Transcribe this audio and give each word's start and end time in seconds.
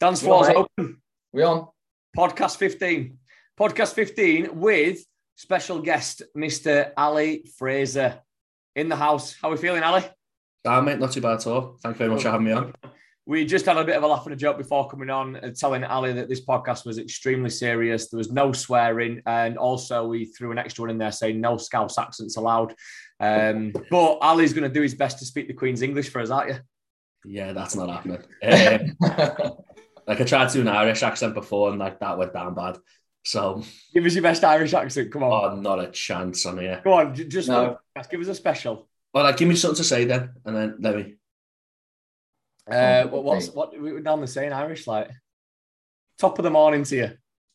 Dance 0.00 0.22
floor's 0.22 0.48
open. 0.48 1.02
We 1.30 1.42
on? 1.42 1.68
Podcast 2.16 2.56
15. 2.56 3.18
Podcast 3.60 3.92
15 3.92 4.58
with 4.58 5.04
special 5.36 5.78
guest, 5.82 6.22
Mr. 6.34 6.92
Ali 6.96 7.44
Fraser 7.58 8.18
in 8.74 8.88
the 8.88 8.96
house. 8.96 9.36
How 9.40 9.48
are 9.48 9.50
we 9.50 9.58
feeling, 9.58 9.82
Ali? 9.82 10.02
Ah, 10.66 10.80
mate, 10.80 10.98
not 10.98 11.12
too 11.12 11.20
bad 11.20 11.34
at 11.34 11.46
all. 11.46 11.76
Thank 11.82 11.96
you 11.96 11.98
very 11.98 12.10
much 12.10 12.22
for 12.22 12.30
having 12.30 12.46
me 12.46 12.52
on. 12.52 12.72
We 13.26 13.44
just 13.44 13.66
had 13.66 13.76
a 13.76 13.84
bit 13.84 13.94
of 13.98 14.02
a 14.02 14.06
laugh 14.06 14.24
and 14.24 14.32
a 14.32 14.36
joke 14.36 14.56
before 14.56 14.88
coming 14.88 15.10
on, 15.10 15.36
uh, 15.36 15.52
telling 15.54 15.84
Ali 15.84 16.14
that 16.14 16.30
this 16.30 16.46
podcast 16.46 16.86
was 16.86 16.98
extremely 16.98 17.50
serious. 17.50 18.08
There 18.08 18.16
was 18.16 18.32
no 18.32 18.52
swearing, 18.52 19.20
and 19.26 19.58
also 19.58 20.06
we 20.06 20.24
threw 20.24 20.50
an 20.50 20.58
extra 20.58 20.82
one 20.82 20.90
in 20.90 20.96
there 20.96 21.12
saying 21.12 21.38
no 21.42 21.58
Scouse 21.58 21.98
accents 21.98 22.38
allowed. 22.38 22.74
Um, 23.20 23.74
but 23.90 24.18
Ali's 24.22 24.54
going 24.54 24.66
to 24.66 24.74
do 24.74 24.80
his 24.80 24.94
best 24.94 25.18
to 25.18 25.26
speak 25.26 25.46
the 25.46 25.52
Queen's 25.52 25.82
English 25.82 26.08
for 26.08 26.22
us, 26.22 26.30
aren't 26.30 26.48
you? 26.48 26.58
Yeah, 27.26 27.52
that's 27.52 27.76
not 27.76 27.90
happening. 27.90 28.22
Um, 28.42 29.56
like 30.10 30.20
I 30.20 30.24
tried 30.24 30.48
to 30.48 30.54
do 30.54 30.60
an 30.62 30.68
Irish 30.68 31.04
accent 31.04 31.34
before, 31.34 31.70
and 31.70 31.78
like 31.78 32.00
that 32.00 32.18
went 32.18 32.34
down 32.34 32.52
bad. 32.52 32.78
So 33.22 33.62
give 33.94 34.04
us 34.04 34.14
your 34.14 34.24
best 34.24 34.42
Irish 34.42 34.74
accent. 34.74 35.12
Come 35.12 35.22
on. 35.22 35.52
Oh, 35.52 35.60
not 35.60 35.78
a 35.78 35.86
chance 35.92 36.44
on 36.46 36.58
here. 36.58 36.80
Go 36.82 36.94
on, 36.94 37.14
just 37.14 37.48
no. 37.48 37.78
give 38.10 38.20
us 38.20 38.26
a 38.26 38.34
special. 38.34 38.88
Well, 39.14 39.22
like 39.22 39.36
give 39.36 39.46
me 39.46 39.54
something 39.54 39.76
to 39.76 39.84
say 39.84 40.06
then, 40.06 40.30
and 40.44 40.56
then 40.56 40.76
let 40.80 40.96
me. 40.96 41.14
Uh, 42.68 43.04
what, 43.04 43.22
what's 43.22 43.50
what 43.50 43.80
we 43.80 43.92
were 43.92 44.00
down 44.00 44.20
the 44.20 44.26
same 44.26 44.52
Irish 44.52 44.88
like? 44.88 45.10
Top 46.18 46.40
of 46.40 46.42
the 46.42 46.50
morning 46.50 46.82
to 46.82 46.96
you. 46.96 47.10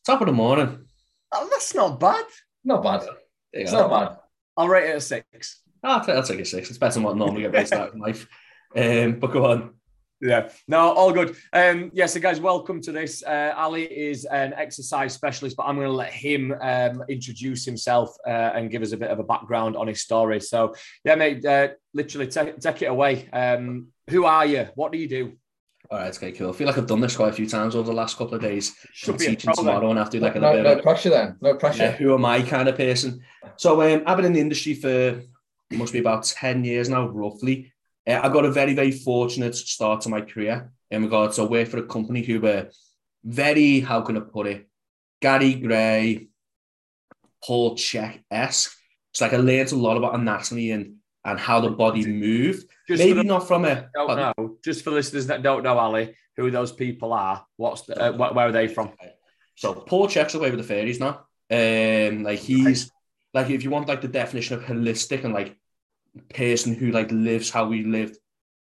Top 0.06 0.22
of 0.22 0.26
the 0.26 0.32
morning. 0.32 0.86
Oh, 1.32 1.48
that's 1.50 1.74
not 1.74 2.00
bad. 2.00 2.24
Not 2.64 2.82
bad. 2.82 3.06
It's 3.52 3.70
not 3.70 3.90
bad. 3.90 4.16
I'll 4.56 4.68
rate 4.68 4.88
it 4.88 4.96
a 4.96 5.00
six. 5.02 5.60
I'll, 5.82 6.00
take, 6.00 6.16
I'll 6.16 6.22
take 6.22 6.40
a 6.40 6.44
six. 6.46 6.70
It's 6.70 6.78
better 6.78 6.94
than 6.94 7.02
what 7.02 7.18
normally 7.18 7.42
get 7.42 7.52
rated 7.52 7.74
out 7.74 7.92
in 7.92 8.00
life. 8.00 8.26
Um, 8.74 9.20
but 9.20 9.30
go 9.30 9.44
on. 9.44 9.74
Yeah, 10.20 10.48
no, 10.66 10.78
all 10.78 11.12
good. 11.12 11.36
Um, 11.52 11.90
yeah, 11.92 12.06
so 12.06 12.20
guys, 12.20 12.40
welcome 12.40 12.80
to 12.82 12.92
this. 12.92 13.22
Uh, 13.22 13.52
Ali 13.54 13.84
is 13.84 14.24
an 14.24 14.54
exercise 14.54 15.12
specialist, 15.12 15.56
but 15.56 15.64
I'm 15.64 15.76
going 15.76 15.88
to 15.88 15.92
let 15.92 16.12
him 16.12 16.54
um, 16.60 17.02
introduce 17.08 17.66
himself 17.66 18.16
uh, 18.26 18.30
and 18.54 18.70
give 18.70 18.82
us 18.82 18.92
a 18.92 18.96
bit 18.96 19.10
of 19.10 19.18
a 19.18 19.22
background 19.22 19.76
on 19.76 19.88
his 19.88 20.00
story. 20.00 20.40
So, 20.40 20.74
yeah, 21.04 21.16
mate, 21.16 21.44
uh, 21.44 21.68
literally 21.92 22.28
take, 22.28 22.58
take 22.60 22.82
it 22.82 22.86
away. 22.86 23.28
Um, 23.30 23.88
who 24.08 24.24
are 24.24 24.46
you? 24.46 24.68
What 24.74 24.90
do 24.90 24.98
you 24.98 25.08
do? 25.08 25.32
All 25.90 25.98
right, 25.98 26.16
okay, 26.16 26.32
cool. 26.32 26.48
I 26.48 26.52
feel 26.52 26.66
like 26.66 26.78
I've 26.78 26.86
done 26.86 27.00
this 27.00 27.14
quite 27.14 27.28
a 27.28 27.32
few 27.34 27.48
times 27.48 27.76
over 27.76 27.86
the 27.86 27.94
last 27.96 28.16
couple 28.16 28.34
of 28.34 28.40
days. 28.40 28.74
Should 28.92 29.18
be 29.18 29.26
teaching 29.26 29.52
tomorrow 29.54 29.90
and 29.90 29.98
I 29.98 30.02
have 30.02 30.10
to 30.10 30.20
like 30.20 30.34
no, 30.34 30.52
a 30.52 30.62
no, 30.62 30.74
no 30.74 30.80
pressure 30.80 31.10
then. 31.10 31.36
No 31.42 31.54
pressure. 31.56 31.84
Yeah, 31.84 31.92
who 31.92 32.14
am 32.14 32.24
I 32.24 32.42
kind 32.42 32.68
of 32.68 32.76
person? 32.76 33.20
So 33.56 33.82
um, 33.82 34.02
I've 34.06 34.16
been 34.16 34.26
in 34.26 34.32
the 34.32 34.40
industry 34.40 34.74
for 34.74 35.20
must 35.70 35.92
be 35.92 35.98
about 35.98 36.24
10 36.24 36.64
years 36.64 36.88
now, 36.88 37.08
roughly. 37.08 37.72
Uh, 38.06 38.20
I 38.22 38.28
got 38.28 38.44
a 38.44 38.50
very, 38.50 38.74
very 38.74 38.92
fortunate 38.92 39.54
start 39.54 40.02
to 40.02 40.08
my 40.08 40.20
career 40.20 40.70
in 40.90 41.02
regards 41.02 41.36
to 41.36 41.44
work 41.44 41.68
for 41.68 41.78
a 41.78 41.86
company 41.86 42.22
who 42.22 42.40
were 42.40 42.70
very, 43.24 43.80
how 43.80 44.00
can 44.02 44.16
I 44.16 44.20
put 44.20 44.46
it, 44.46 44.68
Gary 45.20 45.54
Gray, 45.54 46.28
Paul 47.44 47.76
Chek 47.76 48.22
esque. 48.30 48.72
It's 49.12 49.20
like 49.20 49.32
I 49.32 49.38
learned 49.38 49.72
a 49.72 49.76
lot 49.76 49.96
about 49.96 50.14
anatomy 50.14 50.72
and 50.72 50.96
and 51.24 51.40
how 51.40 51.60
the 51.60 51.70
body 51.70 52.06
moved. 52.06 52.66
Just 52.86 53.02
Maybe 53.02 53.22
the, 53.22 53.24
not 53.24 53.48
from 53.48 53.64
a. 53.64 53.88
Don't 53.92 54.16
know. 54.16 54.56
Just 54.62 54.84
for 54.84 54.92
listeners 54.92 55.26
that 55.26 55.42
don't 55.42 55.64
know, 55.64 55.76
Ali, 55.76 56.14
who 56.36 56.50
those 56.52 56.70
people 56.70 57.12
are. 57.12 57.44
What's 57.56 57.82
the, 57.82 58.00
uh, 58.00 58.32
where 58.32 58.46
are 58.46 58.52
they 58.52 58.68
from? 58.68 58.92
So 59.56 59.74
Paul 59.74 60.06
Chek's 60.06 60.34
away 60.34 60.50
with 60.50 60.60
the 60.60 60.64
fairies 60.64 61.00
now. 61.00 61.26
Um, 61.50 62.22
like 62.22 62.38
he's 62.38 62.90
like 63.34 63.50
if 63.50 63.64
you 63.64 63.70
want 63.70 63.88
like 63.88 64.02
the 64.02 64.08
definition 64.08 64.56
of 64.56 64.64
holistic 64.64 65.24
and 65.24 65.34
like 65.34 65.56
person 66.28 66.74
who 66.74 66.90
like 66.90 67.10
lives 67.10 67.50
how 67.50 67.66
we 67.66 67.84
lived 67.84 68.16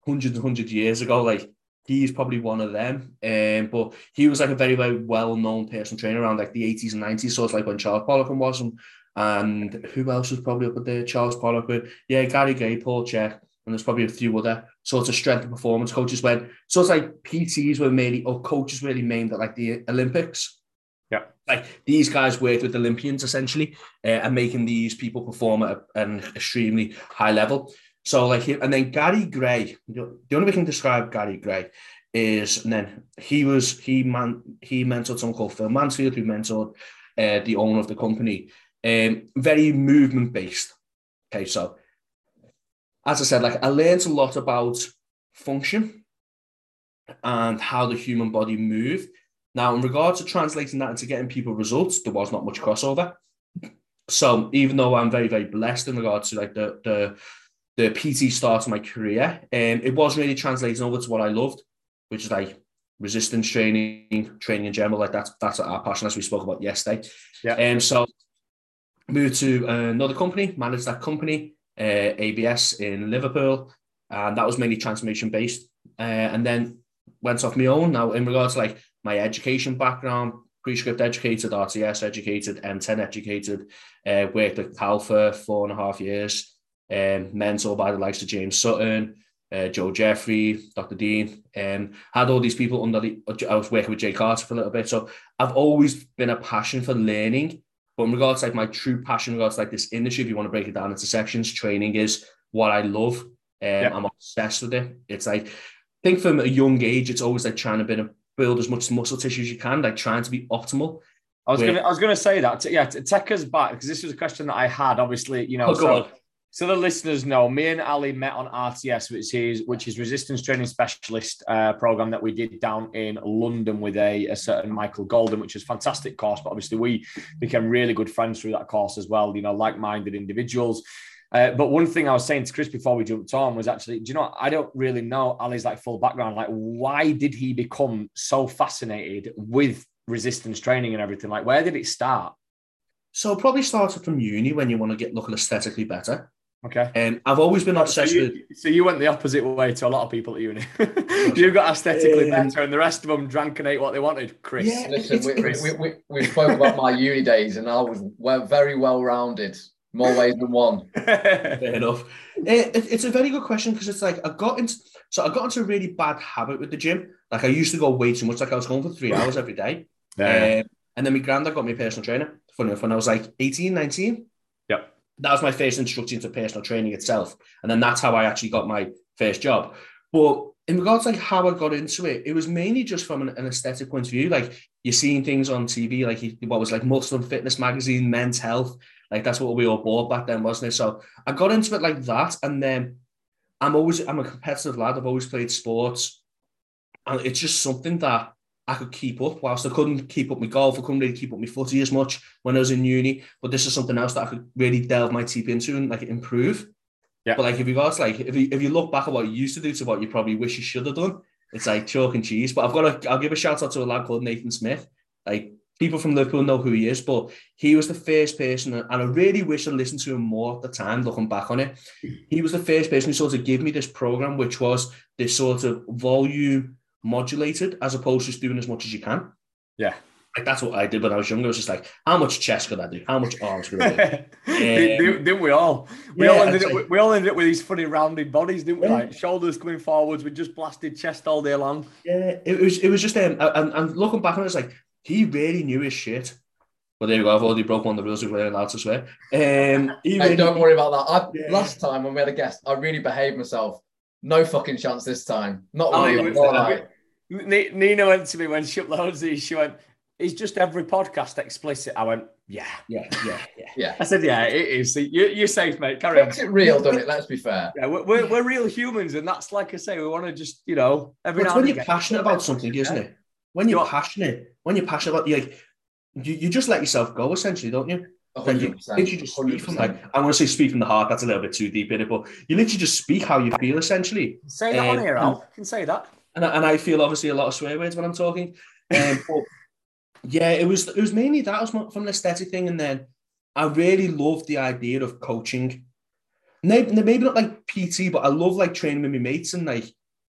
hundreds 0.06 0.36
and 0.36 0.44
hundreds 0.44 0.72
years 0.72 1.02
ago, 1.02 1.24
like 1.24 1.50
he's 1.86 2.12
probably 2.12 2.40
one 2.40 2.62
of 2.62 2.74
them. 2.74 3.16
Um, 3.24 3.68
but 3.68 3.94
he 4.14 4.28
was 4.28 4.40
like 4.40 4.50
a 4.50 4.56
very, 4.56 4.76
very 4.76 4.98
well 4.98 5.36
known 5.36 5.68
personal 5.68 6.00
trainer 6.00 6.22
around 6.22 6.38
like 6.38 6.54
the 6.54 6.74
80s 6.74 6.94
and 6.94 7.04
90s. 7.04 7.32
So 7.32 7.44
it's 7.44 7.54
like 7.54 7.66
when 7.66 7.78
Charles 7.78 8.08
Poliquin 8.08 8.38
was 8.38 8.62
and, 8.62 8.78
and 9.16 9.86
who 9.94 10.12
else 10.12 10.32
was 10.32 10.42
probably 10.42 10.68
up 10.68 10.84
there? 10.84 11.04
Charles 11.04 11.38
Poliquin, 11.38 11.90
yeah, 12.08 12.26
Gary 12.26 12.54
Gray, 12.54 12.78
Paul 12.82 13.06
Chek, 13.06 13.40
and 13.66 13.74
there's 13.74 13.84
probably 13.84 14.06
a 14.06 14.10
few 14.10 14.38
other 14.38 14.66
sorts 14.84 15.10
of 15.10 15.16
strength 15.16 15.44
and 15.44 15.52
performance 15.52 15.92
coaches 15.92 16.22
when 16.22 16.50
so 16.68 16.82
it's 16.82 16.90
like 16.90 17.24
PTs 17.24 17.80
were 17.80 17.90
mainly 17.90 18.24
or 18.24 18.42
coaches 18.42 18.84
really 18.84 19.02
aimed 19.12 19.34
at 19.34 19.40
like 19.40 19.56
the 19.56 19.84
Olympics. 19.90 20.62
Like 21.48 21.86
these 21.86 22.10
guys 22.10 22.42
worked 22.42 22.64
with 22.64 22.76
Olympians 22.76 23.24
essentially 23.24 23.78
uh, 24.04 24.22
and 24.24 24.34
making 24.34 24.66
these 24.66 24.96
people 24.96 25.22
perform 25.22 25.64
at 25.64 25.82
an 25.94 26.20
extremely 26.36 26.96
high 27.10 27.32
level. 27.32 27.72
So 28.04 28.28
like, 28.28 28.48
and 28.48 28.72
then 28.72 28.92
Gary 28.92 29.26
Gray, 29.26 29.78
the 29.88 30.20
only 30.34 30.46
way 30.46 30.52
I 30.52 30.56
can 30.56 30.66
describe 30.66 31.12
Gary 31.12 31.38
Gray 31.38 31.70
is, 32.14 32.64
and 32.64 32.74
then 32.74 33.04
he 33.20 33.46
was, 33.46 33.80
he 33.80 34.04
man, 34.04 34.42
he 34.62 34.86
mentored 34.86 35.20
someone 35.20 35.38
called 35.38 35.54
Phil 35.54 35.70
Mansfield, 35.70 36.16
who 36.16 36.24
mentored 36.24 36.76
uh, 37.18 37.40
the 37.44 37.56
owner 37.56 37.80
of 37.80 37.88
the 37.88 37.96
company. 37.96 38.50
Um, 38.84 39.28
very 39.36 39.74
movement 39.74 40.32
based. 40.32 40.74
Okay, 41.34 41.46
so 41.46 41.78
as 43.06 43.22
I 43.22 43.24
said, 43.24 43.42
like 43.42 43.64
I 43.64 43.68
learned 43.68 44.06
a 44.06 44.10
lot 44.10 44.36
about 44.36 44.78
function 45.34 46.06
and 47.24 47.60
how 47.60 47.88
the 47.88 47.96
human 47.96 48.32
body 48.32 48.58
moved 48.58 49.10
now, 49.56 49.74
in 49.74 49.82
regards 49.82 50.20
to 50.20 50.26
translating 50.26 50.80
that 50.80 50.90
into 50.92 51.06
getting 51.06 51.30
people 51.30 51.54
results, 51.54 52.02
there 52.04 52.12
was 52.12 52.32
not 52.32 52.46
much 52.46 52.60
crossover. 52.60 53.14
So 54.10 54.50
even 54.54 54.76
though 54.76 54.96
I'm 54.96 55.10
very, 55.10 55.30
very 55.30 55.46
blessed 55.46 55.88
in 55.88 55.96
regards 55.96 56.30
to 56.30 56.36
like 56.36 56.54
the 56.54 56.80
the 56.84 57.18
the 57.78 57.90
PT 57.90 58.32
start 58.32 58.64
of 58.64 58.70
my 58.70 58.80
career, 58.80 59.40
um, 59.42 59.82
it 59.84 59.96
was 59.96 60.18
really 60.18 60.36
translating 60.36 60.84
over 60.84 61.00
to 61.00 61.10
what 61.10 61.22
I 61.22 61.30
loved, 61.30 61.62
which 62.10 62.26
is 62.26 62.32
like 62.32 62.62
resistance 63.00 63.50
training, 63.50 64.38
training 64.40 64.68
in 64.68 64.74
general. 64.74 65.00
Like 65.00 65.14
that's 65.14 65.32
that's 65.40 65.62
our 65.62 65.82
passion, 65.82 66.08
as 66.08 66.18
we 66.18 66.22
spoke 66.22 66.44
about 66.44 66.62
yesterday. 66.62 67.08
Yeah. 67.44 67.56
Um, 67.56 67.80
so 67.80 68.06
moved 69.08 69.36
to 69.40 69.66
another 69.68 70.14
company, 70.14 70.54
managed 70.58 70.86
that 70.86 71.02
company, 71.02 71.56
uh, 71.80 72.12
ABS 72.18 72.74
in 72.74 73.10
Liverpool, 73.10 73.74
and 74.10 74.38
that 74.38 74.46
was 74.46 74.58
mainly 74.58 74.78
transformation 74.78 75.30
based. 75.30 75.70
Uh, 75.98 76.28
and 76.34 76.46
then 76.46 76.80
went 77.22 77.44
off 77.44 77.56
my 77.56 77.68
own. 77.68 77.94
Now, 77.94 78.12
in 78.12 78.26
regards 78.26 78.54
to 78.54 78.60
like 78.60 78.78
my 79.06 79.20
education 79.20 79.76
background, 79.76 80.34
prescript 80.64 81.00
educated, 81.00 81.52
RTS 81.52 82.02
educated, 82.02 82.64
M10 82.64 83.00
educated, 83.00 83.68
uh, 84.06 84.26
worked 84.34 84.58
at 84.58 84.76
Cal 84.76 84.98
for 84.98 85.32
four 85.32 85.70
and 85.70 85.72
a 85.72 85.82
half 85.82 86.02
years, 86.02 86.58
um, 86.92 87.32
mentored 87.32 87.78
by 87.78 87.92
the 87.92 88.00
likes 88.00 88.24
of 88.24 88.28
James 88.28 88.60
Sutton, 88.60 89.16
uh, 89.52 89.68
Joe 89.68 89.92
Jeffrey, 89.92 90.60
Dr. 90.76 90.96
Dean, 90.96 91.44
um, 91.56 91.94
had 92.14 92.32
all 92.32 92.40
these 92.40 92.56
people 92.56 92.82
under 92.82 93.00
the, 93.00 93.20
I 93.48 93.54
was 93.54 93.70
working 93.70 93.92
with 93.92 94.00
Jay 94.00 94.12
Carter 94.12 94.44
for 94.44 94.56
a 94.56 94.58
little 94.58 94.72
bit. 94.72 94.90
So 94.90 95.08
I've 95.38 95.56
always 95.56 96.04
been 96.04 96.32
a 96.32 96.36
passion 96.36 96.82
for 96.82 96.96
learning. 96.96 97.62
But 97.96 98.06
in 98.06 98.12
regards 98.12 98.42
to 98.42 98.48
like 98.48 98.56
my 98.56 98.66
true 98.66 99.04
passion, 99.04 99.34
in 99.34 99.40
regards 99.40 99.56
to 99.56 99.62
like 99.62 99.72
this 99.72 99.94
industry, 99.94 100.24
if 100.24 100.30
you 100.30 100.36
want 100.36 100.48
to 100.48 100.52
break 100.52 100.68
it 100.68 100.74
down 100.74 100.92
into 100.92 101.06
sections, 101.06 101.54
training 101.54 101.96
is 101.96 102.26
what 102.52 102.72
I 102.72 102.82
love. 102.82 103.20
Um, 103.20 103.30
yeah. 103.62 103.92
I'm 103.94 104.06
obsessed 104.06 104.64
with 104.64 104.74
it. 104.74 104.98
It's 105.08 105.28
like, 105.28 105.46
I 105.46 105.52
think 106.04 106.20
from 106.20 106.40
a 106.40 106.46
young 106.46 106.82
age, 106.82 107.10
it's 107.12 107.22
always 107.22 107.46
like 107.46 107.56
trying 107.56 107.80
to 107.80 107.86
be 107.86 107.94
a 107.94 108.10
build 108.38 108.60
as 108.60 108.70
much 108.70 108.92
muscle 108.92 109.18
tissue 109.18 109.42
as 109.42 109.52
you 109.52 109.58
can, 109.58 109.82
like 109.82 109.96
trying 109.96 110.24
to 110.24 110.32
be 110.32 110.48
optimal. 110.48 111.02
I 111.48 111.52
was 111.52 111.62
gonna, 111.62 111.80
I 111.80 111.88
was 111.88 112.00
gonna 112.00 112.16
say 112.16 112.42
that. 112.42 112.66
Yeah, 112.66 112.86
take 112.86 113.32
us 113.32 113.44
back 113.44 113.72
because 113.72 113.88
this 113.88 114.04
was 114.04 114.14
a 114.14 114.18
question 114.18 114.48
that 114.48 114.56
I 114.56 114.68
had. 114.68 115.00
Obviously, 115.00 115.46
you 115.46 115.60
know, 115.60 115.68
oh, 115.68 115.74
so, 115.74 116.08
so 116.50 116.66
the 116.66 116.76
listeners 116.76 117.24
know 117.24 117.48
me 117.48 117.68
and 117.68 117.82
Ali 117.82 118.14
met 118.14 118.34
on 118.34 118.48
RTS, 118.48 119.12
which 119.12 119.34
is 119.36 119.64
which 119.68 119.88
is 119.88 120.00
resistance 120.00 120.42
training 120.42 120.66
specialist 120.66 121.44
uh, 121.48 121.74
program 121.74 122.10
that 122.12 122.24
we 122.24 122.32
did 122.32 122.60
down 122.60 122.90
in 122.96 123.20
London 123.24 123.80
with 123.80 123.96
a, 123.98 124.26
a 124.28 124.36
certain 124.36 124.72
Michael 124.72 125.06
Golden, 125.06 125.40
which 125.40 125.56
is 125.56 125.64
fantastic 125.64 126.18
course. 126.18 126.42
But 126.44 126.50
obviously, 126.50 126.80
we 126.80 127.06
became 127.40 127.70
really 127.70 127.94
good 127.94 128.10
friends 128.10 128.42
through 128.42 128.54
that 128.54 128.68
course 128.68 128.98
as 128.98 129.08
well. 129.08 129.36
You 129.36 129.44
know, 129.44 129.54
like-minded 129.54 130.16
individuals. 130.16 130.82
Uh, 131.36 131.52
but 131.52 131.68
one 131.68 131.86
thing 131.86 132.08
I 132.08 132.14
was 132.14 132.26
saying 132.26 132.46
to 132.46 132.54
Chris 132.54 132.70
before 132.70 132.96
we 132.96 133.04
jumped 133.04 133.34
on 133.34 133.58
was 133.58 133.68
actually, 133.68 134.00
do 134.00 134.08
you 134.08 134.14
know, 134.14 134.34
I 134.40 134.50
don't 134.50 134.70
really 134.74 135.02
know 135.02 135.36
Ali's 135.38 135.66
like 135.66 135.84
full 135.84 135.98
background. 135.98 136.38
Like, 136.38 136.48
why 136.48 137.12
did 137.12 137.34
he 137.34 137.52
become 137.52 138.10
so 138.16 138.48
fascinated 138.48 139.34
with 139.36 139.86
resistance 140.08 140.62
training 140.62 140.94
and 140.94 141.04
everything? 141.04 141.30
Like, 141.30 141.46
where 141.46 141.62
did 141.62 141.76
it 141.76 141.88
start? 141.88 142.36
So 143.12 143.36
probably 143.36 143.64
started 143.64 144.02
from 144.06 144.18
uni 144.18 144.54
when 144.54 144.70
you 144.70 144.78
want 144.78 144.94
to 144.94 144.96
get 144.96 145.14
looking 145.14 145.34
aesthetically 145.34 145.84
better. 145.84 146.32
Okay. 146.66 146.90
And 146.96 147.16
um, 147.16 147.22
I've 147.26 147.40
always 147.40 147.66
been 147.66 147.76
obsessed 147.76 148.14
so 148.14 148.18
you, 148.18 148.46
with. 148.48 148.58
So 148.58 148.70
you 148.70 148.86
went 148.86 149.00
the 149.00 149.08
opposite 149.08 149.46
way 149.46 149.74
to 149.74 149.88
a 149.88 149.90
lot 149.90 150.06
of 150.06 150.12
people 150.12 150.38
at 150.38 150.42
uni. 150.42 150.62
you 151.36 151.52
got 151.52 151.70
aesthetically 151.70 152.32
um, 152.32 152.48
better, 152.48 152.62
and 152.62 152.72
the 152.72 152.78
rest 152.78 153.04
of 153.04 153.10
them 153.10 153.28
drank 153.28 153.60
and 153.60 153.68
ate 153.68 153.82
what 153.82 153.92
they 153.92 154.00
wanted. 154.00 154.42
Chris. 154.42 154.68
Yeah, 154.68 154.88
Listen, 154.90 155.20
we, 155.26 155.42
Chris. 155.42 155.62
We, 155.62 155.74
we, 155.74 155.94
we, 156.08 156.26
spoke 156.28 156.54
about 156.54 156.78
my 156.78 156.92
uni 156.92 157.24
days, 157.24 157.58
and 157.58 157.70
I 157.70 157.82
was 157.82 158.02
very 158.50 158.78
well 158.78 159.04
rounded 159.04 159.58
more 159.96 160.16
ways 160.16 160.36
than 160.36 160.52
one. 160.52 160.88
Fair 160.96 161.74
enough. 161.74 162.04
It, 162.38 162.76
it, 162.76 162.92
it's 162.92 163.04
a 163.04 163.10
very 163.10 163.30
good 163.30 163.44
question 163.44 163.74
because 163.74 163.88
it's 163.88 164.02
like 164.02 164.26
I 164.26 164.30
got 164.32 164.60
into 164.60 164.76
so 165.10 165.24
I 165.26 165.30
got 165.30 165.46
into 165.46 165.62
a 165.62 165.64
really 165.64 165.88
bad 165.88 166.20
habit 166.20 166.60
with 166.60 166.72
the 166.72 166.78
gym. 166.78 167.12
Like 167.32 167.44
I 167.44 167.48
used 167.48 167.72
to 167.74 167.80
go 167.80 167.90
way 167.90 168.14
too 168.14 168.26
much. 168.26 168.40
Like 168.40 168.52
I 168.52 168.56
was 168.56 168.68
going 168.68 168.84
for 168.84 168.90
three 168.90 169.14
hours 169.14 169.38
every 169.38 169.54
day. 169.54 169.86
Yeah. 170.18 170.62
Um, 170.62 170.70
and 170.98 171.06
then 171.06 171.14
my 171.14 171.20
granddad 171.20 171.56
got 171.56 171.66
me 171.66 171.74
a 171.74 171.76
personal 171.76 172.06
trainer. 172.06 172.40
Funny 172.56 172.70
enough, 172.70 172.82
when 172.82 172.92
I 172.92 172.96
was 172.96 173.08
like 173.08 173.34
18, 173.40 173.74
19. 173.74 174.26
Yep. 174.70 174.94
That 175.20 175.32
was 175.32 175.42
my 175.42 175.52
first 175.52 175.80
introduction 175.80 176.20
to 176.22 176.30
personal 176.30 176.64
training 176.64 176.94
itself. 176.94 177.36
And 177.62 177.72
then 177.72 177.80
that's 177.80 178.02
how 178.02 178.16
I 178.16 178.26
actually 178.26 178.50
got 178.50 178.68
my 178.68 178.90
first 179.18 179.42
job. 179.42 179.76
But 180.12 180.52
in 180.68 180.80
regards 180.80 181.04
to 181.04 181.12
like 181.12 181.20
how 181.20 181.48
I 181.48 181.58
got 181.58 181.74
into 181.74 182.06
it, 182.06 182.24
it 182.26 182.34
was 182.34 182.48
mainly 182.48 182.84
just 182.84 183.06
from 183.06 183.22
an, 183.22 183.30
an 183.38 183.46
aesthetic 183.46 183.90
point 183.90 184.08
of 184.08 184.12
view. 184.12 184.30
Like 184.30 184.54
you're 184.84 184.94
seeing 184.94 185.24
things 185.24 185.50
on 185.50 185.68
TV, 185.68 186.06
like 186.06 186.38
what 186.50 186.60
was 186.60 186.72
like 186.72 186.84
Muscle 186.84 187.18
and 187.18 187.28
Fitness 187.28 187.60
magazine, 187.60 188.10
Men's 188.10 188.40
Health, 188.40 188.78
like 189.12 189.24
that's 189.24 189.40
what 189.40 189.56
we 189.56 189.68
all 189.68 189.84
bought 189.84 190.10
back 190.10 190.28
then, 190.28 190.44
wasn't 190.44 190.70
it? 190.70 190.76
So 190.76 191.02
I 191.26 191.32
got 191.32 191.52
into 191.52 191.76
it 191.76 191.82
like 191.82 192.02
that, 192.04 192.38
and 192.44 192.62
then 192.62 192.98
I'm 193.62 193.76
always 193.76 194.06
I'm 194.08 194.20
a 194.20 194.24
competitive 194.24 194.78
lad. 194.78 194.98
I've 194.98 195.06
always 195.06 195.28
played 195.28 195.52
sports, 195.52 196.22
and 197.06 197.22
it's 197.22 197.40
just 197.40 197.62
something 197.62 197.98
that 198.00 198.34
I 198.68 198.76
could 198.76 198.92
keep 198.92 199.22
up. 199.22 199.42
Whilst 199.44 199.66
I 199.66 199.70
couldn't 199.70 200.08
keep 200.08 200.32
up 200.32 200.40
my 200.40 200.48
golf, 200.48 200.78
I 200.78 200.82
couldn't 200.82 201.00
really 201.00 201.16
keep 201.16 201.34
up 201.34 201.40
my 201.40 201.46
footy 201.46 201.82
as 201.82 201.92
much 201.92 202.22
when 202.44 202.56
I 202.56 202.60
was 202.60 202.72
in 202.72 202.84
uni. 202.84 203.24
But 203.42 203.52
this 203.52 203.66
is 203.66 203.74
something 203.74 203.98
else 203.98 204.14
that 204.14 204.28
I 204.28 204.30
could 204.30 204.50
really 204.56 204.86
delve 204.86 205.12
my 205.12 205.24
teeth 205.24 205.50
into 205.50 205.78
and 205.78 205.90
like 205.90 206.04
improve. 206.04 206.68
Yeah. 207.26 207.36
But 207.36 207.44
like 207.44 207.60
if 207.60 207.68
you 207.68 207.76
guys 207.76 208.00
like 208.00 208.20
if 208.20 208.36
you 208.36 208.48
if 208.52 208.62
you 208.62 208.70
look 208.70 208.92
back 208.92 209.08
at 209.08 209.14
what 209.14 209.26
you 209.26 209.32
used 209.32 209.56
to 209.56 209.62
do 209.62 209.74
to 209.74 209.86
what 209.86 210.02
you 210.02 210.08
probably 210.08 210.36
wish 210.36 210.58
you 210.58 210.64
should 210.64 210.86
have 210.86 210.96
done, 210.96 211.22
it's 211.54 211.68
like 211.68 211.88
chalk 211.88 212.16
and 212.16 212.24
cheese. 212.24 212.54
But 212.54 212.66
I've 212.66 212.74
got 212.74 213.02
to 213.02 213.10
I'll 213.10 213.20
give 213.20 213.32
a 213.32 213.36
shout 213.36 213.64
out 213.64 213.72
to 213.72 213.84
a 213.84 213.86
lad 213.86 214.06
called 214.06 214.24
Nathan 214.24 214.52
Smith. 214.52 214.88
Like 215.26 215.55
people 215.80 216.00
from 216.00 216.16
Liverpool 216.16 216.44
know 216.44 216.58
who 216.58 216.72
he 216.72 216.88
is, 216.88 217.02
but 217.02 217.32
he 217.56 217.76
was 217.76 217.88
the 217.88 217.94
first 217.94 218.38
person, 218.38 218.74
and 218.74 218.86
I 218.90 219.04
really 219.04 219.44
wish 219.44 219.68
I 219.68 219.72
listened 219.72 220.02
to 220.02 220.16
him 220.16 220.22
more 220.22 220.56
at 220.56 220.62
the 220.62 220.70
time, 220.70 221.04
looking 221.04 221.28
back 221.28 221.52
on 221.52 221.60
it. 221.60 221.78
He 222.30 222.42
was 222.42 222.52
the 222.52 222.60
first 222.60 222.90
person 222.90 223.10
who 223.10 223.14
sort 223.14 223.34
of 223.34 223.44
gave 223.44 223.62
me 223.62 223.72
this 223.72 223.88
program, 223.88 224.38
which 224.38 224.60
was 224.62 224.92
this 225.18 225.36
sort 225.36 225.64
of 225.64 225.84
volume 225.88 226.78
modulated 227.04 227.78
as 227.82 227.94
opposed 227.96 228.26
to 228.26 228.32
just 228.32 228.42
doing 228.42 228.58
as 228.58 228.68
much 228.68 228.86
as 228.86 228.94
you 228.94 229.00
can. 229.00 229.32
Yeah. 229.78 229.94
Like 230.38 230.44
that's 230.46 230.62
what 230.62 230.74
I 230.76 230.86
did 230.86 231.02
when 231.02 231.14
I 231.14 231.16
was 231.16 231.30
younger. 231.30 231.46
I 231.46 231.48
was 231.48 231.56
just 231.56 231.70
like, 231.70 231.86
how 232.06 232.18
much 232.18 232.42
chest 232.42 232.68
could 232.68 232.82
I 232.82 232.88
do? 232.88 233.04
How 233.08 233.20
much 233.20 233.42
arms 233.42 233.70
could 233.70 233.82
I 233.82 233.90
do? 233.96 234.24
Didn't 234.60 235.24
didn't 235.24 235.40
we 235.40 235.52
all? 235.52 235.88
We 236.18 236.26
Yeah, 236.26 236.34
all 236.34 236.42
ended 236.44 236.66
up, 236.66 236.74
with- 236.74 236.90
we 236.90 237.00
all 237.00 237.14
ended 237.14 237.32
up 237.32 237.38
with 237.38 237.46
these 237.46 237.62
funny 237.62 237.86
rounded 237.86 238.34
bodies, 238.34 238.64
didn't 238.66 238.82
we? 238.82 238.88
Yeah. 238.88 238.94
Like 238.96 239.14
shoulders 239.14 239.58
coming 239.58 239.80
forwards, 239.80 240.26
we 240.26 240.32
just 240.32 240.54
blasted 240.54 240.98
chest 240.98 241.26
all 241.28 241.42
day 241.42 241.56
long. 241.56 241.86
Yeah, 242.04 242.40
it 242.46 242.60
was 242.60 242.80
it 242.80 242.90
was 242.90 243.02
just 243.02 243.16
um, 243.16 243.38
and, 243.40 243.72
and 243.74 243.96
looking 243.96 244.22
back 244.22 244.36
on 244.38 244.44
it, 244.44 244.48
it's 244.48 244.56
like 244.56 244.74
he 245.06 245.24
really 245.26 245.64
knew 245.64 245.80
his 245.82 245.94
shit. 245.94 246.34
But 247.00 247.08
there 247.08 247.18
you 247.18 247.24
go. 247.24 247.36
I've 247.36 247.44
already 247.44 247.64
broke 247.64 247.86
one 247.86 247.98
of 247.98 248.04
the 248.04 248.08
rules 248.08 248.24
of 248.24 248.32
we're 248.32 248.48
allowed 248.48 248.70
to 248.70 248.80
swear. 248.80 249.00
Um, 249.34 249.92
he 250.04 250.12
Hey, 250.18 250.20
really- 250.20 250.36
don't 250.36 250.60
worry 250.60 250.74
about 250.74 250.92
that. 250.92 251.12
I, 251.14 251.28
Yeah. 251.34 251.52
Last 251.52 251.80
time 251.80 252.04
when 252.04 252.14
we 252.14 252.20
had 252.20 252.30
a 252.30 252.34
guest, 252.34 252.62
I 252.66 252.74
really 252.74 253.00
behaved 253.00 253.38
myself. 253.38 253.82
No 254.24 254.44
fucking 254.46 254.78
chance 254.78 255.04
this 255.04 255.26
time. 255.26 255.68
Not 255.74 255.90
Oh, 255.94 256.06
really. 256.06 256.20
it 256.28 256.30
was- 256.30 256.38
all 256.38 256.54
right. 256.54 256.88
Ni- 257.30 257.70
Nina 257.74 258.08
went 258.08 258.26
to 258.28 258.38
me 258.38 258.48
when 258.48 258.64
she 258.66 258.82
uploads 258.82 259.20
these. 259.20 259.44
She 259.44 259.56
went, 259.56 259.74
"Is 260.20 260.34
just 260.34 260.58
every 260.58 260.84
podcast 260.86 261.38
explicit?" 261.38 261.94
I 261.98 262.04
went, 262.04 262.24
"Yeah." 262.48 262.66
yeah, 262.88 263.08
yeah, 263.26 263.40
yeah. 263.58 263.66
Yeah. 263.76 263.96
I 264.00 264.04
said, 264.06 264.24
"Yeah, 264.24 264.44
it 264.44 264.68
is." 264.68 264.96
You, 264.96 265.26
you're 265.28 265.48
safe, 265.48 265.80
mate. 265.80 266.00
Carry 266.00 266.22
on. 266.22 266.30
It's 266.30 266.42
real, 266.44 266.80
doesn't 266.82 267.02
it? 267.02 267.08
Let's 267.08 267.26
be 267.26 267.36
fair. 267.38 267.74
Yeah, 267.76 267.88
we're, 267.88 268.04
we're, 268.04 268.28
we're 268.30 268.44
real 268.44 268.68
humans, 268.68 269.16
and 269.16 269.28
that's 269.28 269.52
like 269.52 269.74
I 269.74 269.78
say, 269.78 269.98
we 270.00 270.08
want 270.08 270.26
to 270.28 270.32
just 270.34 270.62
you 270.66 270.76
know 270.76 271.16
every 271.26 271.44
But 271.44 271.48
it's 271.48 271.50
now 271.50 271.56
when 271.56 271.64
and 271.64 271.68
you're 271.70 271.82
again- 271.84 271.86
passionate 271.86 272.20
about 272.22 272.42
something, 272.42 272.74
isn't 272.74 272.98
it? 272.98 273.16
When 273.54 273.68
you're 273.70 273.80
You're- 273.80 273.90
passionate, 273.90 274.55
when 274.66 274.76
you're 274.76 274.86
passionate 274.86 275.16
about, 275.16 275.28
you 275.28 275.36
like, 275.38 275.60
you, 276.16 276.34
you 276.34 276.50
just 276.50 276.68
let 276.68 276.82
yourself 276.82 277.16
go, 277.16 277.32
essentially, 277.34 277.72
don't 277.72 277.88
you? 277.90 278.08
Like 278.36 278.60
you 278.60 278.72
100%. 278.72 278.88
literally 278.98 279.18
just 279.18 279.34
speak 279.36 279.62
from 279.62 279.76
100%. 279.76 279.80
like 279.80 280.16
I 280.16 280.20
want 280.20 280.34
to 280.34 280.38
say 280.38 280.46
speak 280.46 280.72
from 280.72 280.80
the 280.82 280.86
heart. 280.86 281.08
That's 281.08 281.24
a 281.24 281.26
little 281.26 281.42
bit 281.42 281.54
too 281.54 281.70
deep 281.72 281.92
in 281.94 282.02
it, 282.02 282.10
but 282.10 282.28
you 282.50 282.58
literally 282.58 282.80
just 282.80 282.98
speak 282.98 283.24
how 283.24 283.40
you 283.40 283.52
feel, 283.62 283.78
essentially. 283.78 284.40
Say 284.48 284.74
that 284.74 284.80
on 284.90 284.98
Um, 284.98 285.04
here, 285.06 285.16
Al. 285.16 285.32
You 285.36 285.42
can 285.56 285.66
say 285.66 285.86
that. 285.86 286.08
and 286.36 286.44
I, 286.44 286.50
and 286.58 286.66
I 286.66 286.76
feel 286.78 287.02
obviously 287.02 287.30
a 287.30 287.34
lot 287.36 287.48
of 287.48 287.54
swear 287.54 287.80
words 287.80 287.96
when 287.96 288.04
I'm 288.04 288.14
talking. 288.14 288.56
Um, 288.94 289.20
but 289.28 289.44
yeah, 290.24 290.50
it 290.52 290.68
was 290.68 290.88
it 290.90 291.00
was 291.00 291.14
mainly 291.14 291.42
that 291.42 291.62
was 291.62 291.70
from 291.70 292.04
an 292.04 292.10
aesthetic 292.10 292.50
thing, 292.50 292.68
and 292.68 292.78
then 292.80 293.06
I 293.56 293.66
really 293.66 294.10
loved 294.10 294.48
the 294.48 294.58
idea 294.58 295.02
of 295.04 295.20
coaching. 295.22 295.86
Maybe, 296.62 296.92
maybe 296.92 297.24
not 297.24 297.36
like 297.36 297.66
PT, 297.68 298.12
but 298.12 298.26
I 298.26 298.30
love 298.30 298.56
like 298.56 298.74
training 298.74 299.04
with 299.04 299.12
my 299.12 299.20
mates 299.20 299.54
and 299.54 299.66
like 299.66 299.86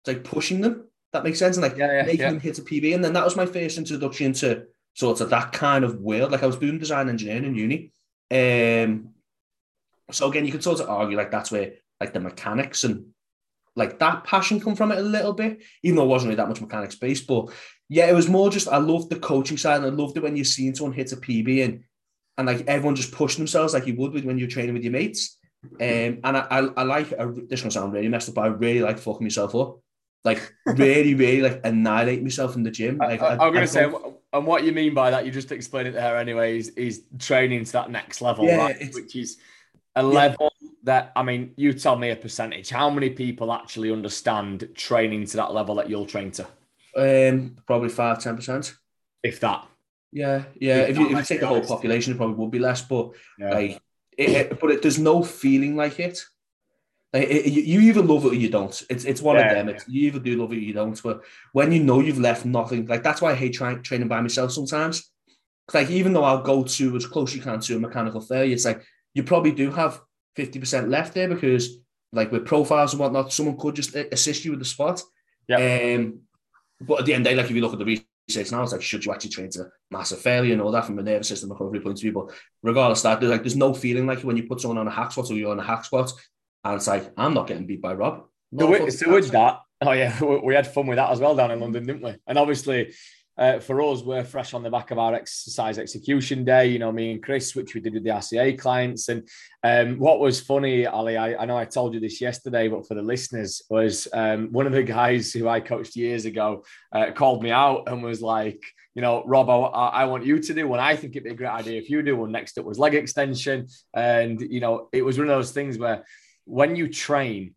like 0.07 0.25
pushing 0.25 0.61
them. 0.61 0.89
That 1.13 1.25
makes 1.25 1.39
sense, 1.39 1.57
and 1.57 1.63
like 1.63 1.77
Yeah, 1.77 1.93
yeah, 1.93 2.03
making 2.03 2.21
yeah. 2.21 2.31
them 2.31 2.41
hit 2.41 2.59
a 2.59 2.63
PB. 2.63 2.95
And 2.95 3.05
then 3.05 3.13
that 3.13 3.25
was 3.25 3.37
my 3.37 3.47
first 3.47 3.79
introduction 3.79 4.33
to 4.35 4.67
sort 4.95 5.21
of 5.21 5.31
that 5.31 5.53
kind 5.53 5.85
of 5.85 6.01
world. 6.01 6.33
Like 6.33 6.43
I 6.43 6.47
was 6.47 6.57
doing 6.57 6.79
design 6.79 7.09
engineering 7.09 7.45
in 7.45 7.55
uni. 7.55 7.93
Um, 8.31 9.11
so 10.11 10.29
again, 10.29 10.47
you 10.47 10.53
could 10.53 10.63
sort 10.63 10.81
of 10.81 10.89
argue 10.89 11.17
like 11.17 11.31
that's 11.31 11.51
where 11.51 11.73
like 12.01 12.13
the 12.13 12.21
mechanics 12.21 12.85
and 12.85 13.07
like 13.75 13.99
that 14.01 14.25
passion 14.25 14.61
come 14.61 14.75
from 14.75 14.93
it 14.93 14.99
a 14.99 15.03
little 15.03 15.33
bit, 15.33 15.63
even 15.83 15.97
though 15.97 16.05
it 16.05 16.09
wasn't 16.09 16.29
really 16.29 16.37
that 16.37 16.49
much 16.49 16.61
mechanics 16.61 16.95
based. 16.95 17.27
But 17.27 17.51
yeah, 17.89 18.09
it 18.09 18.15
was 18.15 18.29
more 18.29 18.51
just 18.51 18.69
I 18.69 18.79
loved 18.79 19.11
the 19.11 19.19
coaching 19.19 19.57
side 19.57 19.77
and 19.77 19.87
I 19.87 19.89
loved 19.89 20.17
it 20.17 20.23
when 20.23 20.37
you're 20.37 20.45
seeing 20.45 20.75
someone 20.75 20.95
hit 20.95 21.13
a 21.13 21.17
PB 21.17 21.65
and 21.65 21.85
and 22.39 22.47
like 22.47 22.67
everyone 22.67 22.97
just 22.97 23.13
pushing 23.13 23.39
themselves 23.39 23.75
like 23.75 23.87
you 23.87 23.95
would 23.97 24.13
with 24.13 24.25
when 24.25 24.39
you're 24.39 24.49
training 24.49 24.75
with 24.75 24.83
your 24.83 24.93
mates. 24.93 25.39
Um, 25.81 26.19
and 26.25 26.37
I, 26.37 26.47
I, 26.51 26.59
I 26.77 26.83
like 26.83 27.13
I, 27.13 27.27
this 27.49 27.61
gonna 27.61 27.71
sound 27.71 27.93
really 27.93 28.09
messed 28.09 28.29
up, 28.29 28.35
but 28.35 28.45
I 28.45 28.49
really 28.49 28.81
like 28.81 28.99
fucking 28.99 29.25
myself 29.25 29.55
up. 29.55 29.79
Like 30.25 30.55
really, 30.67 31.15
really 31.15 31.43
like 31.43 31.61
annihilate 31.65 32.23
myself 32.23 32.55
in 32.55 32.63
the 32.63 32.71
gym. 32.71 32.99
Like 32.99 33.21
I, 33.21 33.33
am 33.35 33.41
I 33.41 33.49
going 33.51 33.61
to 33.63 33.67
say, 33.67 33.93
and 34.33 34.47
what 34.47 34.63
you 34.63 34.71
mean 34.73 34.95
by 34.95 35.11
that, 35.11 35.27
you 35.27 35.33
just 35.33 35.51
explained 35.51 35.89
it 35.89 35.95
there 35.95 36.17
anyway, 36.17 36.59
is, 36.59 36.69
is 36.71 37.03
training 37.19 37.65
to 37.65 37.73
that 37.73 37.91
next 37.91 38.21
level, 38.21 38.47
Yeah, 38.47 38.57
right? 38.59 38.95
Which 38.95 39.17
is 39.17 39.39
a 39.97 40.03
level 40.03 40.53
that, 40.85 41.11
I 41.17 41.23
mean, 41.25 41.53
you 41.57 41.73
tell 41.73 41.97
me 41.97 42.11
a 42.11 42.17
percentage. 42.17 42.71
How 42.71 42.89
many 42.89 43.11
people 43.11 43.53
actually 43.53 43.91
understand 43.91 44.69
training 44.75 45.27
to 45.27 45.37
that 45.39 45.53
level 45.53 45.75
that 45.77 45.91
you'll 45.91 46.07
train 46.07 46.31
to? 46.33 46.47
um 46.95 47.57
probably 47.67 47.89
five, 47.89 48.21
ten 48.23 48.37
percent. 48.37 48.75
If 49.23 49.41
that. 49.41 49.67
Yeah, 50.13 50.45
yeah. 50.61 50.83
If 50.83 50.91
If 50.91 50.99
you, 50.99 51.05
if 51.07 51.11
you 51.19 51.25
take 51.25 51.41
the 51.41 51.47
whole 51.47 51.63
population, 51.65 52.13
it 52.13 52.17
probably 52.17 52.37
would 52.37 52.51
be 52.51 52.59
less. 52.59 52.83
But 52.83 53.13
Yeah. 53.39 53.51
like, 53.51 53.83
it, 54.17 54.29
it- 54.31 54.61
but 54.61 54.71
it, 54.71 54.83
there's 54.83 54.99
no 54.99 55.23
feeling 55.23 55.75
like 55.75 55.99
it. 55.99 56.25
Like 57.13 57.29
it, 57.29 57.53
you, 57.53 57.81
either 57.81 58.03
love 58.03 58.25
it 58.25 58.33
or 58.33 58.35
you 58.35 58.49
don't. 58.49 58.83
It's 58.89 59.05
it's 59.05 59.21
one 59.21 59.37
Yeah, 59.37 59.43
of 59.43 59.51
them. 59.51 59.69
It's, 59.69 59.87
you 59.87 60.07
either 60.07 60.19
do 60.19 60.37
love 60.41 60.53
it 60.53 60.57
or 60.57 60.61
you 60.61 60.73
don't. 60.73 61.01
But 61.03 61.23
when 61.53 61.71
you 61.71 61.83
know 61.83 62.01
you've 62.01 62.19
left 62.19 62.47
nothing, 62.47 62.87
like 62.87 63.03
that's 63.03 63.21
why 63.21 63.33
I 63.33 63.35
hate 63.35 63.53
trying 63.55 63.83
training 63.83 64.09
by 64.09 64.21
myself 64.21 64.53
sometimes. 64.53 65.11
Like 65.75 65.91
even 65.91 66.13
though 66.13 66.25
I'll 66.25 66.43
go 66.43 66.65
to 66.65 66.97
as 66.97 67.07
close 67.07 67.31
as 67.31 67.37
you 67.37 67.43
can 67.43 67.61
to 67.61 67.77
a 67.77 67.81
mechanical 67.81 68.21
failure, 68.21 68.55
it's 68.55 68.65
like 68.65 68.83
you 69.15 69.23
probably 69.25 69.53
do 69.53 69.71
have 69.71 70.01
fifty 70.37 70.59
percent 70.59 70.89
left 70.89 71.15
there 71.15 71.29
because 71.29 71.79
like 72.13 72.33
with 72.33 72.47
profiles 72.47 72.93
and 72.93 73.01
whatnot, 73.01 73.33
someone 73.33 73.59
could 73.59 73.77
just 73.77 73.95
assist 73.95 74.45
you 74.45 74.53
with 74.53 74.61
the 74.61 74.67
spot. 74.67 75.03
Um, 75.55 76.21
but 76.81 77.01
at 77.01 77.07
the 77.07 77.15
end 77.15 77.27
of 77.27 77.31
the 77.31 77.31
day, 77.31 77.37
like 77.37 77.51
if 77.51 77.57
you 77.57 77.63
look 77.63 77.73
at 77.75 77.79
the 77.79 77.85
research 78.29 78.53
now, 78.53 78.63
it's 78.63 78.73
like 78.73 78.83
should 78.83 79.05
you 79.05 79.13
actually 79.13 79.31
train 79.31 79.51
to 79.51 79.69
massive 79.91 80.21
failure 80.21 80.53
and 80.53 80.63
all 80.63 80.73
that 80.73 80.85
from 80.87 80.99
a 80.99 81.03
nervous 81.03 81.29
system 81.29 81.51
recovery 81.51 81.81
point 81.81 81.99
of 81.99 82.03
view? 82.03 82.13
But 82.13 82.33
regardless 82.63 83.01
of 83.01 83.05
that, 83.05 83.21
there's 83.21 83.31
like 83.33 83.43
there's 83.43 83.57
no 83.57 83.75
feeling 83.75 84.07
like 84.07 84.21
when 84.21 84.37
you 84.37 84.45
put 84.45 84.61
someone 84.61 84.79
on 84.79 84.89
a 84.89 84.91
hack 84.91 85.13
squat 85.13 85.31
or 85.31 85.35
you're 85.35 85.53
on 85.53 85.61
a 85.61 85.65
hack 85.65 85.85
squat, 85.85 86.13
and 86.65 86.75
it's 86.77 86.87
like 86.87 87.13
I'm 87.17 87.35
not 87.35 87.47
getting 87.47 87.67
beat 87.67 87.83
by 87.83 87.95
Rob. 87.95 88.25
So 88.59 88.71
with, 88.71 88.93
so 88.95 89.13
with 89.13 89.31
that, 89.31 89.61
oh 89.81 89.93
yeah, 89.93 90.23
we, 90.25 90.39
we 90.39 90.55
had 90.55 90.67
fun 90.67 90.87
with 90.87 90.97
that 90.97 91.11
as 91.11 91.21
well 91.21 91.35
down 91.35 91.51
in 91.51 91.61
London, 91.61 91.87
didn't 91.87 92.03
we? 92.03 92.15
And 92.27 92.39
obviously, 92.39 92.93
uh, 93.39 93.59
for 93.59 93.81
us, 93.81 94.03
we're 94.03 94.25
fresh 94.25 94.53
on 94.53 94.63
the 94.63 94.71
back 94.71 94.91
of 94.91 94.99
our 94.99 95.15
exercise 95.15 95.79
execution 95.79 96.45
day. 96.45 96.67
You 96.67 96.79
know, 96.79 96.93
me 96.93 97.13
and 97.13 97.23
Chris, 97.23 97.55
which 97.57 97.75
we 97.75 97.81
did 97.81 97.95
with 97.95 98.05
the 98.05 98.11
RCA 98.11 98.59
clients. 98.59 99.09
And 99.09 99.27
um, 99.65 99.99
what 99.99 100.21
was 100.21 100.41
funny, 100.41 100.87
Ali, 100.87 101.17
I, 101.17 101.43
I 101.43 101.47
know 101.47 101.57
I 101.57 101.65
told 101.65 101.95
you 101.95 102.01
this 102.01 102.21
yesterday, 102.21 102.69
but 102.69 102.87
for 102.87 102.95
the 102.95 103.03
listeners, 103.03 103.63
was 103.71 104.07
um, 104.13 104.53
one 104.53 104.67
of 104.67 104.73
the 104.73 104.83
guys 104.83 105.33
who 105.33 105.49
I 105.49 105.61
coached 105.61 105.97
years 105.97 106.27
ago 106.27 106.65
uh, 106.93 107.13
called 107.13 107.43
me 107.43 107.51
out 107.51 107.85
and 107.89 108.03
was 108.03 108.23
like. 108.23 108.63
You 108.95 109.01
know, 109.01 109.25
Rob, 109.25 109.49
I, 109.49 109.55
I 109.55 110.05
want 110.05 110.27
you 110.27 110.39
to 110.39 110.53
do 110.53 110.69
one. 110.69 110.79
I 110.79 110.97
think 110.97 111.17
it'd 111.17 111.25
be 111.25 111.31
a 111.31 111.35
great 111.35 111.49
idea 111.49 111.81
if 111.81 111.89
you 111.89 112.03
do 112.03 112.15
one. 112.15 112.31
Next 112.31 112.59
up 112.59 112.67
was 112.67 112.79
leg 112.79 112.95
extension. 112.95 113.67
And, 113.95 114.39
you 114.39 114.61
know, 114.61 114.91
it 114.93 115.01
was 115.01 115.17
one 115.17 115.31
of 115.31 115.35
those 115.35 115.51
things 115.51 115.79
where 115.79 116.05
when 116.45 116.77
you 116.77 116.89
train, 116.89 117.55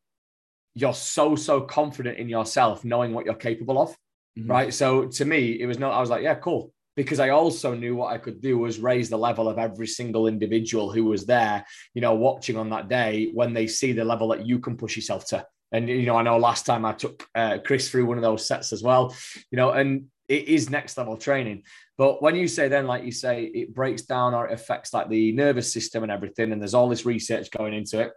you're 0.76 0.94
so 0.94 1.36
so 1.36 1.62
confident 1.62 2.18
in 2.18 2.28
yourself 2.30 2.84
knowing 2.84 3.14
what 3.14 3.26
you're 3.26 3.36
capable 3.36 3.80
of 3.80 3.96
Mhm. 4.38 4.50
right? 4.50 4.74
So 4.74 5.08
to 5.08 5.24
me 5.26 5.60
it 5.62 5.66
was 5.66 5.80
no 5.80 5.90
i 5.90 6.00
was 6.02 6.10
like 6.10 6.24
yeah 6.24 6.36
cool. 6.36 6.72
Because 6.98 7.20
i 7.20 7.30
also 7.30 7.74
knew 7.74 7.96
what 7.96 8.14
i 8.14 8.18
could 8.18 8.42
do 8.42 8.58
was 8.58 8.80
raise 8.80 9.10
the 9.10 9.18
level 9.18 9.48
of 9.50 9.58
every 9.58 9.88
single 9.88 10.28
individual 10.28 10.92
who 10.92 11.06
was 11.06 11.26
there 11.26 11.66
you 11.94 12.02
know 12.02 12.14
watching 12.16 12.58
on 12.58 12.70
that 12.72 12.90
day 12.90 13.30
when 13.34 13.54
they 13.54 13.68
see 13.68 13.92
the 13.94 14.04
level 14.06 14.28
that 14.30 14.46
you 14.46 14.60
can 14.60 14.76
push 14.78 14.96
yourself 14.96 15.26
to. 15.28 15.46
And 15.72 15.88
you 15.90 16.06
know 16.06 16.18
i 16.18 16.24
know 16.24 16.38
last 16.38 16.66
time 16.66 16.84
i 16.86 16.94
took 16.94 17.28
uh, 17.36 17.58
chris 17.66 17.90
through 17.90 18.06
one 18.06 18.18
of 18.18 18.24
those 18.24 18.46
sets 18.48 18.72
as 18.74 18.82
well 18.84 19.16
you 19.52 19.58
know 19.58 19.72
and 19.72 20.06
it 20.28 20.48
is 20.48 20.70
next 20.72 20.98
level 20.98 21.18
training. 21.18 21.62
But 21.98 22.20
when 22.24 22.36
you 22.36 22.48
say 22.48 22.68
then 22.68 22.88
like 22.88 23.04
you 23.06 23.12
say 23.12 23.44
it 23.44 23.74
breaks 23.76 24.02
down 24.02 24.34
or 24.34 24.48
it 24.48 24.54
affects 24.54 24.92
like 24.94 25.08
the 25.08 25.32
nervous 25.34 25.72
system 25.72 26.02
and 26.04 26.12
everything 26.12 26.52
and 26.52 26.60
there's 26.62 26.74
all 26.74 26.90
this 26.90 27.06
research 27.06 27.52
going 27.52 27.74
into 27.74 28.00
it 28.02 28.12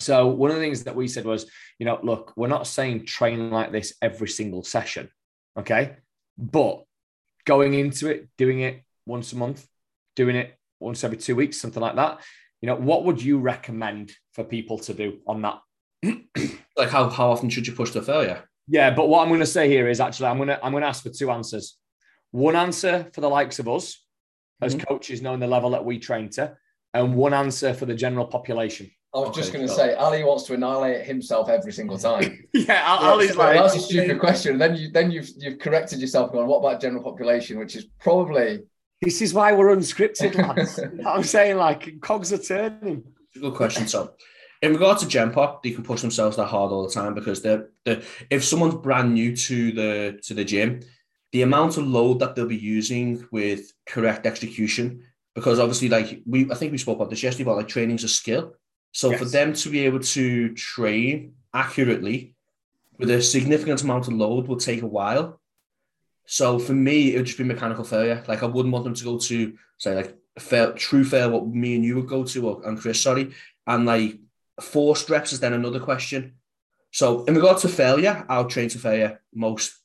so 0.00 0.26
one 0.26 0.50
of 0.50 0.56
the 0.56 0.62
things 0.62 0.84
that 0.84 0.94
we 0.94 1.08
said 1.08 1.24
was, 1.24 1.50
you 1.78 1.86
know, 1.86 1.98
look, 2.02 2.32
we're 2.36 2.48
not 2.48 2.66
saying 2.66 3.06
train 3.06 3.50
like 3.50 3.72
this 3.72 3.94
every 4.02 4.28
single 4.28 4.62
session, 4.62 5.08
okay? 5.58 5.96
But 6.36 6.84
going 7.46 7.74
into 7.74 8.08
it, 8.08 8.28
doing 8.36 8.60
it 8.60 8.82
once 9.06 9.32
a 9.32 9.36
month, 9.36 9.66
doing 10.14 10.36
it 10.36 10.58
once 10.80 11.02
every 11.04 11.16
two 11.16 11.34
weeks, 11.34 11.60
something 11.60 11.80
like 11.82 11.96
that. 11.96 12.20
You 12.60 12.66
know, 12.68 12.76
what 12.76 13.04
would 13.04 13.22
you 13.22 13.38
recommend 13.38 14.12
for 14.34 14.44
people 14.44 14.78
to 14.80 14.94
do 14.94 15.20
on 15.26 15.42
that? 15.42 15.60
Like 16.78 16.90
how, 16.90 17.08
how 17.08 17.30
often 17.30 17.48
should 17.48 17.66
you 17.66 17.72
push 17.72 17.92
to 17.92 18.02
failure? 18.02 18.44
Yeah, 18.68 18.90
but 18.90 19.08
what 19.08 19.22
I'm 19.22 19.28
going 19.28 19.40
to 19.40 19.46
say 19.46 19.66
here 19.66 19.88
is 19.88 19.98
actually 19.98 20.26
I'm 20.26 20.36
going 20.36 20.48
to 20.48 20.62
I'm 20.62 20.72
going 20.72 20.82
to 20.82 20.88
ask 20.88 21.02
for 21.02 21.08
two 21.08 21.30
answers. 21.30 21.78
One 22.32 22.54
answer 22.54 23.10
for 23.14 23.22
the 23.22 23.30
likes 23.30 23.58
of 23.58 23.66
us 23.66 24.04
as 24.60 24.74
Mhm. 24.76 24.86
coaches, 24.86 25.22
knowing 25.22 25.40
the 25.40 25.46
level 25.46 25.70
that 25.70 25.86
we 25.86 25.98
train 25.98 26.28
to, 26.32 26.54
and 26.92 27.14
one 27.14 27.32
answer 27.32 27.72
for 27.72 27.86
the 27.86 27.94
general 27.94 28.26
population. 28.26 28.90
I 29.16 29.20
was 29.20 29.28
okay, 29.30 29.40
just 29.40 29.52
going 29.54 29.66
to 29.66 29.72
say, 29.72 29.94
Ali 29.94 30.22
wants 30.24 30.44
to 30.44 30.54
annihilate 30.54 31.06
himself 31.06 31.48
every 31.48 31.72
single 31.72 31.96
time. 31.96 32.44
yeah, 32.52 32.84
Ali's 32.86 33.30
yeah, 33.30 33.36
like 33.36 33.56
that's 33.58 33.74
a 33.74 33.80
stupid 33.90 34.20
question. 34.20 34.52
And 34.52 34.60
then 34.60 34.76
you 34.76 34.90
then 34.90 35.10
you've 35.10 35.30
you've 35.38 35.58
corrected 35.58 36.00
yourself 36.00 36.34
on 36.34 36.46
what 36.46 36.58
about 36.58 36.82
general 36.82 37.02
population, 37.02 37.58
which 37.58 37.76
is 37.76 37.86
probably 37.98 38.64
this 39.00 39.22
is 39.22 39.32
why 39.32 39.52
we're 39.52 39.74
unscripted, 39.74 40.34
lads. 40.56 40.78
I'm 41.06 41.22
saying 41.22 41.56
like 41.56 41.98
cogs 42.02 42.30
are 42.34 42.38
turning. 42.38 43.04
Good 43.40 43.54
question. 43.54 43.86
Tom. 43.86 44.10
in 44.60 44.72
regard 44.72 44.98
to 44.98 45.08
Gen 45.08 45.32
Pop, 45.32 45.62
they 45.62 45.70
can 45.70 45.82
push 45.82 46.02
themselves 46.02 46.36
that 46.36 46.46
hard 46.46 46.70
all 46.70 46.86
the 46.86 46.92
time 46.92 47.14
because 47.14 47.40
they're, 47.40 47.70
they're 47.86 48.02
if 48.28 48.44
someone's 48.44 48.74
brand 48.74 49.14
new 49.14 49.34
to 49.34 49.72
the 49.72 50.20
to 50.24 50.34
the 50.34 50.44
gym, 50.44 50.80
the 51.32 51.40
amount 51.40 51.78
of 51.78 51.86
load 51.86 52.18
that 52.18 52.34
they'll 52.34 52.46
be 52.46 52.56
using 52.56 53.26
with 53.32 53.72
correct 53.86 54.26
execution, 54.26 55.04
because 55.34 55.58
obviously, 55.58 55.88
like 55.88 56.20
we 56.26 56.50
I 56.50 56.54
think 56.54 56.72
we 56.72 56.78
spoke 56.78 56.96
about 56.96 57.08
this 57.08 57.22
yesterday 57.22 57.44
about 57.44 57.56
like 57.56 57.68
training's 57.68 58.04
a 58.04 58.08
skill. 58.08 58.52
So 58.96 59.10
yes. 59.10 59.18
for 59.18 59.26
them 59.26 59.52
to 59.52 59.68
be 59.68 59.80
able 59.80 60.00
to 60.00 60.54
train 60.54 61.34
accurately 61.52 62.34
with 62.96 63.10
a 63.10 63.20
significant 63.20 63.82
amount 63.82 64.08
of 64.08 64.14
load 64.14 64.48
will 64.48 64.56
take 64.56 64.80
a 64.80 64.86
while. 64.86 65.38
So 66.24 66.58
for 66.58 66.72
me, 66.72 67.12
it 67.12 67.18
would 67.18 67.26
just 67.26 67.36
be 67.36 67.44
mechanical 67.44 67.84
failure. 67.84 68.24
Like 68.26 68.42
I 68.42 68.46
wouldn't 68.46 68.72
want 68.72 68.84
them 68.84 68.94
to 68.94 69.04
go 69.04 69.18
to 69.18 69.52
say 69.76 69.94
like 69.94 70.16
fail, 70.38 70.72
true 70.72 71.04
fail, 71.04 71.28
what 71.28 71.46
me 71.46 71.74
and 71.74 71.84
you 71.84 71.96
would 71.96 72.08
go 72.08 72.24
to, 72.24 72.48
or 72.48 72.66
and 72.66 72.80
Chris, 72.80 73.02
sorry, 73.02 73.34
and 73.66 73.84
like 73.84 74.18
forced 74.62 75.10
reps 75.10 75.34
is 75.34 75.40
then 75.40 75.52
another 75.52 75.78
question. 75.78 76.36
So 76.90 77.24
in 77.24 77.34
regards 77.34 77.60
to 77.62 77.68
failure, 77.68 78.24
I'll 78.30 78.48
train 78.48 78.70
to 78.70 78.78
failure 78.78 79.20
most 79.34 79.78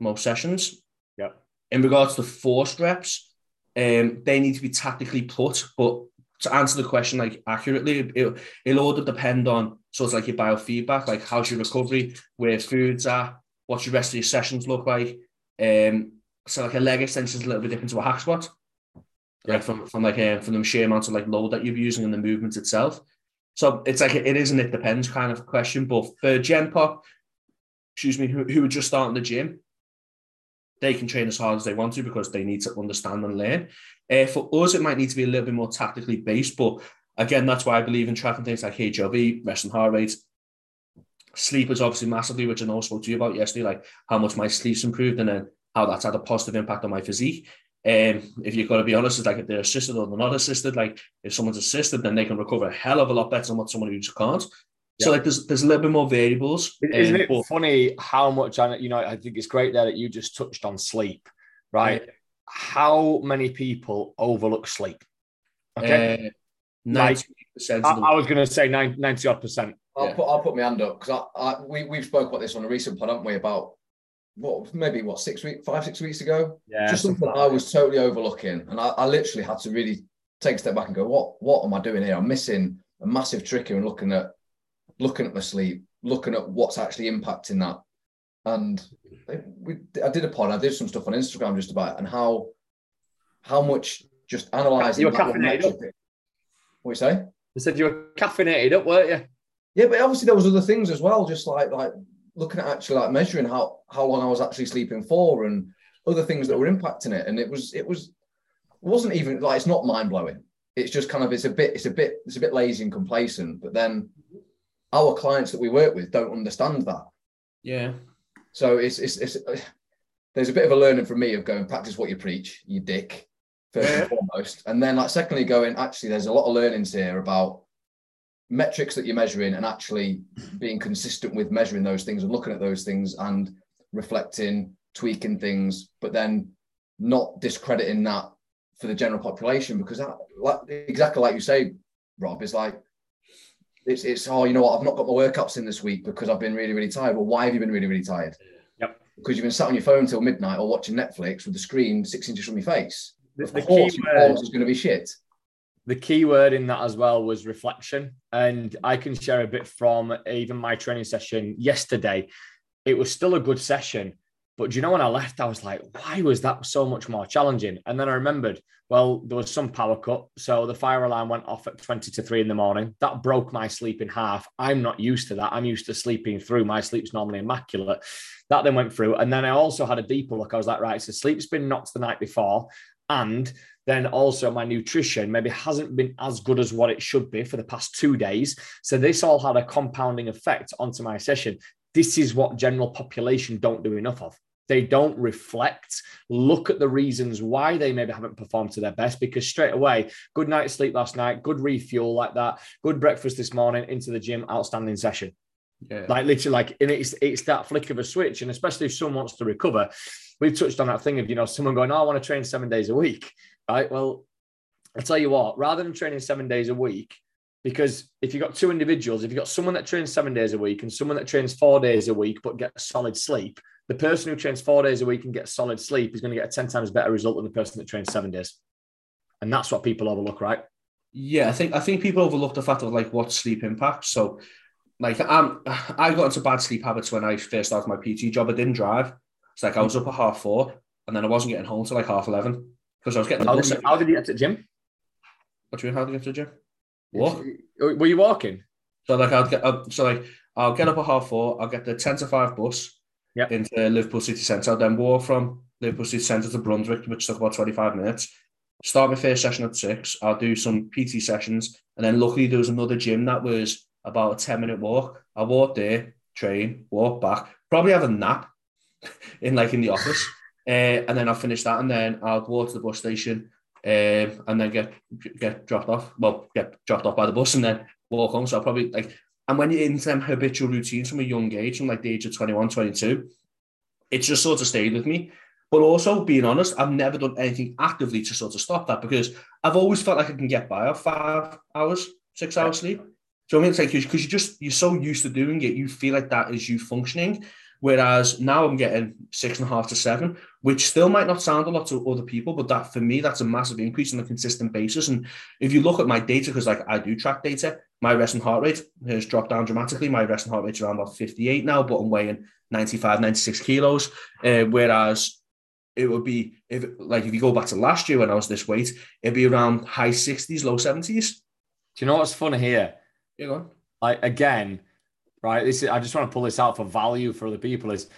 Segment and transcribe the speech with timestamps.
[0.00, 0.82] most sessions.
[1.18, 1.32] Yeah.
[1.70, 3.30] In regards to forced reps,
[3.76, 6.04] um, they need to be tactically put, but
[6.44, 10.36] to answer the question like accurately, it, it'll all depend on so it's like your
[10.36, 14.86] biofeedback, like how's your recovery, where foods are, what's your rest of your sessions look
[14.86, 15.18] like.
[15.60, 16.12] Um,
[16.46, 18.50] so like a leg extension is a little bit different to a hack squat,
[19.46, 19.54] yeah.
[19.54, 22.04] like from from like uh, from the sheer amount of like load that you're using
[22.04, 23.00] and the movement itself.
[23.54, 25.86] So it's like it is and it depends kind of question.
[25.86, 27.04] But for Gen Pop,
[27.94, 29.60] excuse me, who, who are just starting the gym,
[30.84, 33.38] they can train as hard as they want to because they need to understand and
[33.38, 33.68] learn.
[34.10, 36.80] Uh, for us, it might need to be a little bit more tactically based, but
[37.16, 40.14] again, that's why I believe in tracking things like HRV, rest and heart rate.
[41.34, 44.36] Sleep is obviously massively, which I know spoke to you about yesterday, like how much
[44.36, 47.48] my sleep's improved and then how that's had a positive impact on my physique.
[47.86, 50.34] Um, if you've got to be honest, it's like if they're assisted or they're not
[50.34, 53.48] assisted, like if someone's assisted, then they can recover a hell of a lot better
[53.48, 54.44] than what someone who just can't.
[55.00, 56.78] So like there's there's a little bit more variables.
[56.80, 59.86] Isn't um, it but, funny how much I you know I think it's great there
[59.86, 61.28] that you just touched on sleep,
[61.72, 62.02] right?
[62.04, 62.12] Yeah
[62.46, 65.02] how many people overlook sleep?
[65.78, 66.26] Okay.
[66.26, 66.30] Uh,
[66.86, 67.18] like,
[67.70, 69.74] I, I, was going to say 90 odd percent.
[69.96, 70.14] I'll, yeah.
[70.14, 72.64] put, I'll put my hand up because I, I, we, we've spoke about this on
[72.64, 73.34] a recent pod, haven't we?
[73.34, 73.72] About
[74.36, 76.60] what, maybe what, six weeks, five, six weeks ago?
[76.68, 76.90] Yeah.
[76.90, 78.66] Just something I was totally overlooking.
[78.68, 80.04] And I, I literally had to really
[80.40, 82.16] take a step back and go, what, what am I doing here?
[82.16, 84.32] I'm missing a massive trick here and looking at,
[84.98, 87.80] looking at my sleep, looking at what's actually impacting that.
[88.46, 88.82] And
[89.60, 90.50] we, I did a pod.
[90.50, 92.48] I did some stuff on Instagram just about it and how
[93.42, 95.02] how much just analysing.
[95.02, 95.76] You were caffeinated up.
[96.82, 97.24] What you say?
[97.56, 99.26] I said you were caffeinated up, weren't you?
[99.74, 101.92] Yeah, but obviously there was other things as well, just like like
[102.36, 105.68] looking at actually like measuring how how long I was actually sleeping for and
[106.06, 107.26] other things that were impacting it.
[107.26, 110.42] And it was it was it wasn't even like it's not mind blowing.
[110.76, 112.92] It's just kind of it's a bit it's a bit it's a bit lazy and
[112.92, 113.62] complacent.
[113.62, 114.10] But then
[114.94, 117.04] our clients that we work with don't understand that.
[117.62, 117.92] Yeah.
[118.52, 119.36] So it's, it's, it's,
[120.34, 122.80] there's a bit of a learning from me of going practice what you preach, you
[122.80, 123.28] dick,
[123.72, 124.00] first yeah.
[124.02, 124.62] and foremost.
[124.66, 127.62] And then like secondly, going, actually, there's a lot of learnings here about
[128.50, 130.22] metrics that you're measuring and actually
[130.58, 133.54] being consistent with measuring those things and looking at those things and
[133.92, 136.48] reflecting, tweaking things, but then
[137.00, 138.30] not discrediting that
[138.80, 141.72] for the general population because that, like, exactly like you say,
[142.20, 142.80] Rob, is like
[143.86, 146.28] it's it's oh, you know what, I've not got my workouts in this week because
[146.28, 147.16] I've been really, really tired.
[147.16, 148.36] Well, why have you been really, really tired?
[148.80, 149.00] Yep.
[149.16, 152.04] Because you've been sat on your phone until midnight or watching Netflix with the screen
[152.04, 153.14] six inches from your face.
[153.36, 155.10] The, the key word is going to be shit.
[155.86, 158.14] The key word in that as well was reflection.
[158.32, 162.28] And I can share a bit from even my training session yesterday.
[162.84, 164.14] It was still a good session,
[164.56, 167.08] but do you know when I left, I was like, why was that so much
[167.08, 167.78] more challenging?
[167.86, 170.26] And then I remembered, well, there was some power cut.
[170.36, 172.94] So the fire alarm went off at 20 to 3 in the morning.
[173.00, 174.46] That broke my sleep in half.
[174.58, 175.52] I'm not used to that.
[175.52, 176.64] I'm used to sleeping through.
[176.64, 178.04] My sleep's normally immaculate.
[178.50, 179.16] That then went through.
[179.16, 180.54] And then I also had a deeper look.
[180.54, 182.68] I was like, right, so sleep's been knocked the night before.
[183.08, 183.52] And
[183.86, 187.56] then also my nutrition maybe hasn't been as good as what it should be for
[187.56, 188.56] the past two days.
[188.82, 191.58] So this all had a compounding effect onto my session
[191.94, 194.36] this is what general population don't do enough of.
[194.68, 199.20] They don't reflect, look at the reasons why they maybe haven't performed to their best
[199.20, 203.52] because straight away, good night's sleep last night, good refuel like that, good breakfast this
[203.52, 205.32] morning, into the gym, outstanding session.
[205.90, 206.06] Yeah.
[206.08, 209.16] Like literally, like and it's it's that flick of a switch, and especially if someone
[209.16, 209.90] wants to recover,
[210.40, 212.42] we've touched on that thing of you know someone going, "Oh, I want to train
[212.42, 213.30] seven days a week,"
[213.68, 213.90] right?
[213.90, 214.24] Well,
[214.96, 217.14] I tell you what, rather than training seven days a week,
[217.64, 220.58] because if you've got two individuals, if you've got someone that trains seven days a
[220.58, 224.30] week and someone that trains four days a week but gets solid sleep, the person
[224.30, 226.52] who trains four days a week and gets solid sleep is going to get a
[226.52, 228.54] 10 times better result than the person that trains seven days.
[229.40, 230.62] And that's what people overlook, right?
[231.12, 234.08] Yeah, I think I think people overlook the fact of like what sleep impacts.
[234.08, 234.40] So
[235.00, 238.50] like I'm I got into bad sleep habits when I first started my PT job.
[238.50, 239.12] I didn't drive.
[239.54, 240.74] It's like I was up at half four
[241.06, 243.46] and then I wasn't getting home till like half eleven because I was getting.
[243.46, 244.66] How did, you, how did you get to the gym?
[245.70, 245.98] What do you mean?
[245.98, 246.48] How did you get to the gym?
[247.14, 247.44] What?
[247.98, 248.62] Were you walking?
[249.04, 250.24] So like I'll get up, so like
[250.56, 251.60] I'll get up at half four.
[251.60, 252.90] I'll get the ten to five bus
[253.36, 253.50] Yep.
[253.50, 254.70] into Liverpool City Centre.
[254.70, 258.32] I'll then walk from Liverpool City Centre to Brunswick, which took about twenty five minutes.
[258.84, 260.16] Start my first session at six.
[260.22, 264.34] I'll do some PT sessions, and then luckily there was another gym that was about
[264.40, 265.20] a ten minute walk.
[265.34, 268.48] I walk there, train, walk back, probably have a nap
[269.40, 270.24] in like in the office,
[270.68, 273.50] uh, and then I'll finish that, and then I'll walk to the bus station,
[273.84, 274.92] um, and then get
[275.38, 276.12] get dropped off.
[276.18, 278.46] Well, get dropped off by the bus, and then walk home.
[278.46, 279.14] So I'll probably like,
[279.48, 282.24] and when you're into them habitual routines from a young age, from like the age
[282.24, 283.28] of 21, 22,
[284.10, 285.32] it's just sort of stayed with me.
[285.70, 289.34] But also, being honest, I've never done anything actively to sort of stop that because
[289.62, 292.98] I've always felt like I can get by off five hours, six hours sleep.
[292.98, 293.70] Do you know what I mean?
[293.70, 296.54] It's like because you just you're so used to doing it, you feel like that
[296.54, 297.44] is you functioning.
[297.84, 301.66] Whereas now I'm getting six and a half to seven, which still might not sound
[301.66, 304.24] a lot to other people, but that for me, that's a massive increase on a
[304.24, 305.08] consistent basis.
[305.08, 305.26] And
[305.60, 308.62] if you look at my data, because like I do track data, my resting heart
[308.62, 310.08] rate has dropped down dramatically.
[310.08, 314.10] My resting heart rate's around about 58 now, but I'm weighing 95, 96 kilos.
[314.42, 315.38] Uh, whereas
[315.94, 318.48] it would be if like if you go back to last year when I was
[318.48, 321.32] this weight, it'd be around high 60s, low 70s.
[321.96, 322.94] Do you know what's funny here?
[323.36, 324.80] You know, Like again,
[325.44, 325.64] right?
[325.64, 327.92] This is I just want to pull this out for value for other people.
[327.92, 328.08] Is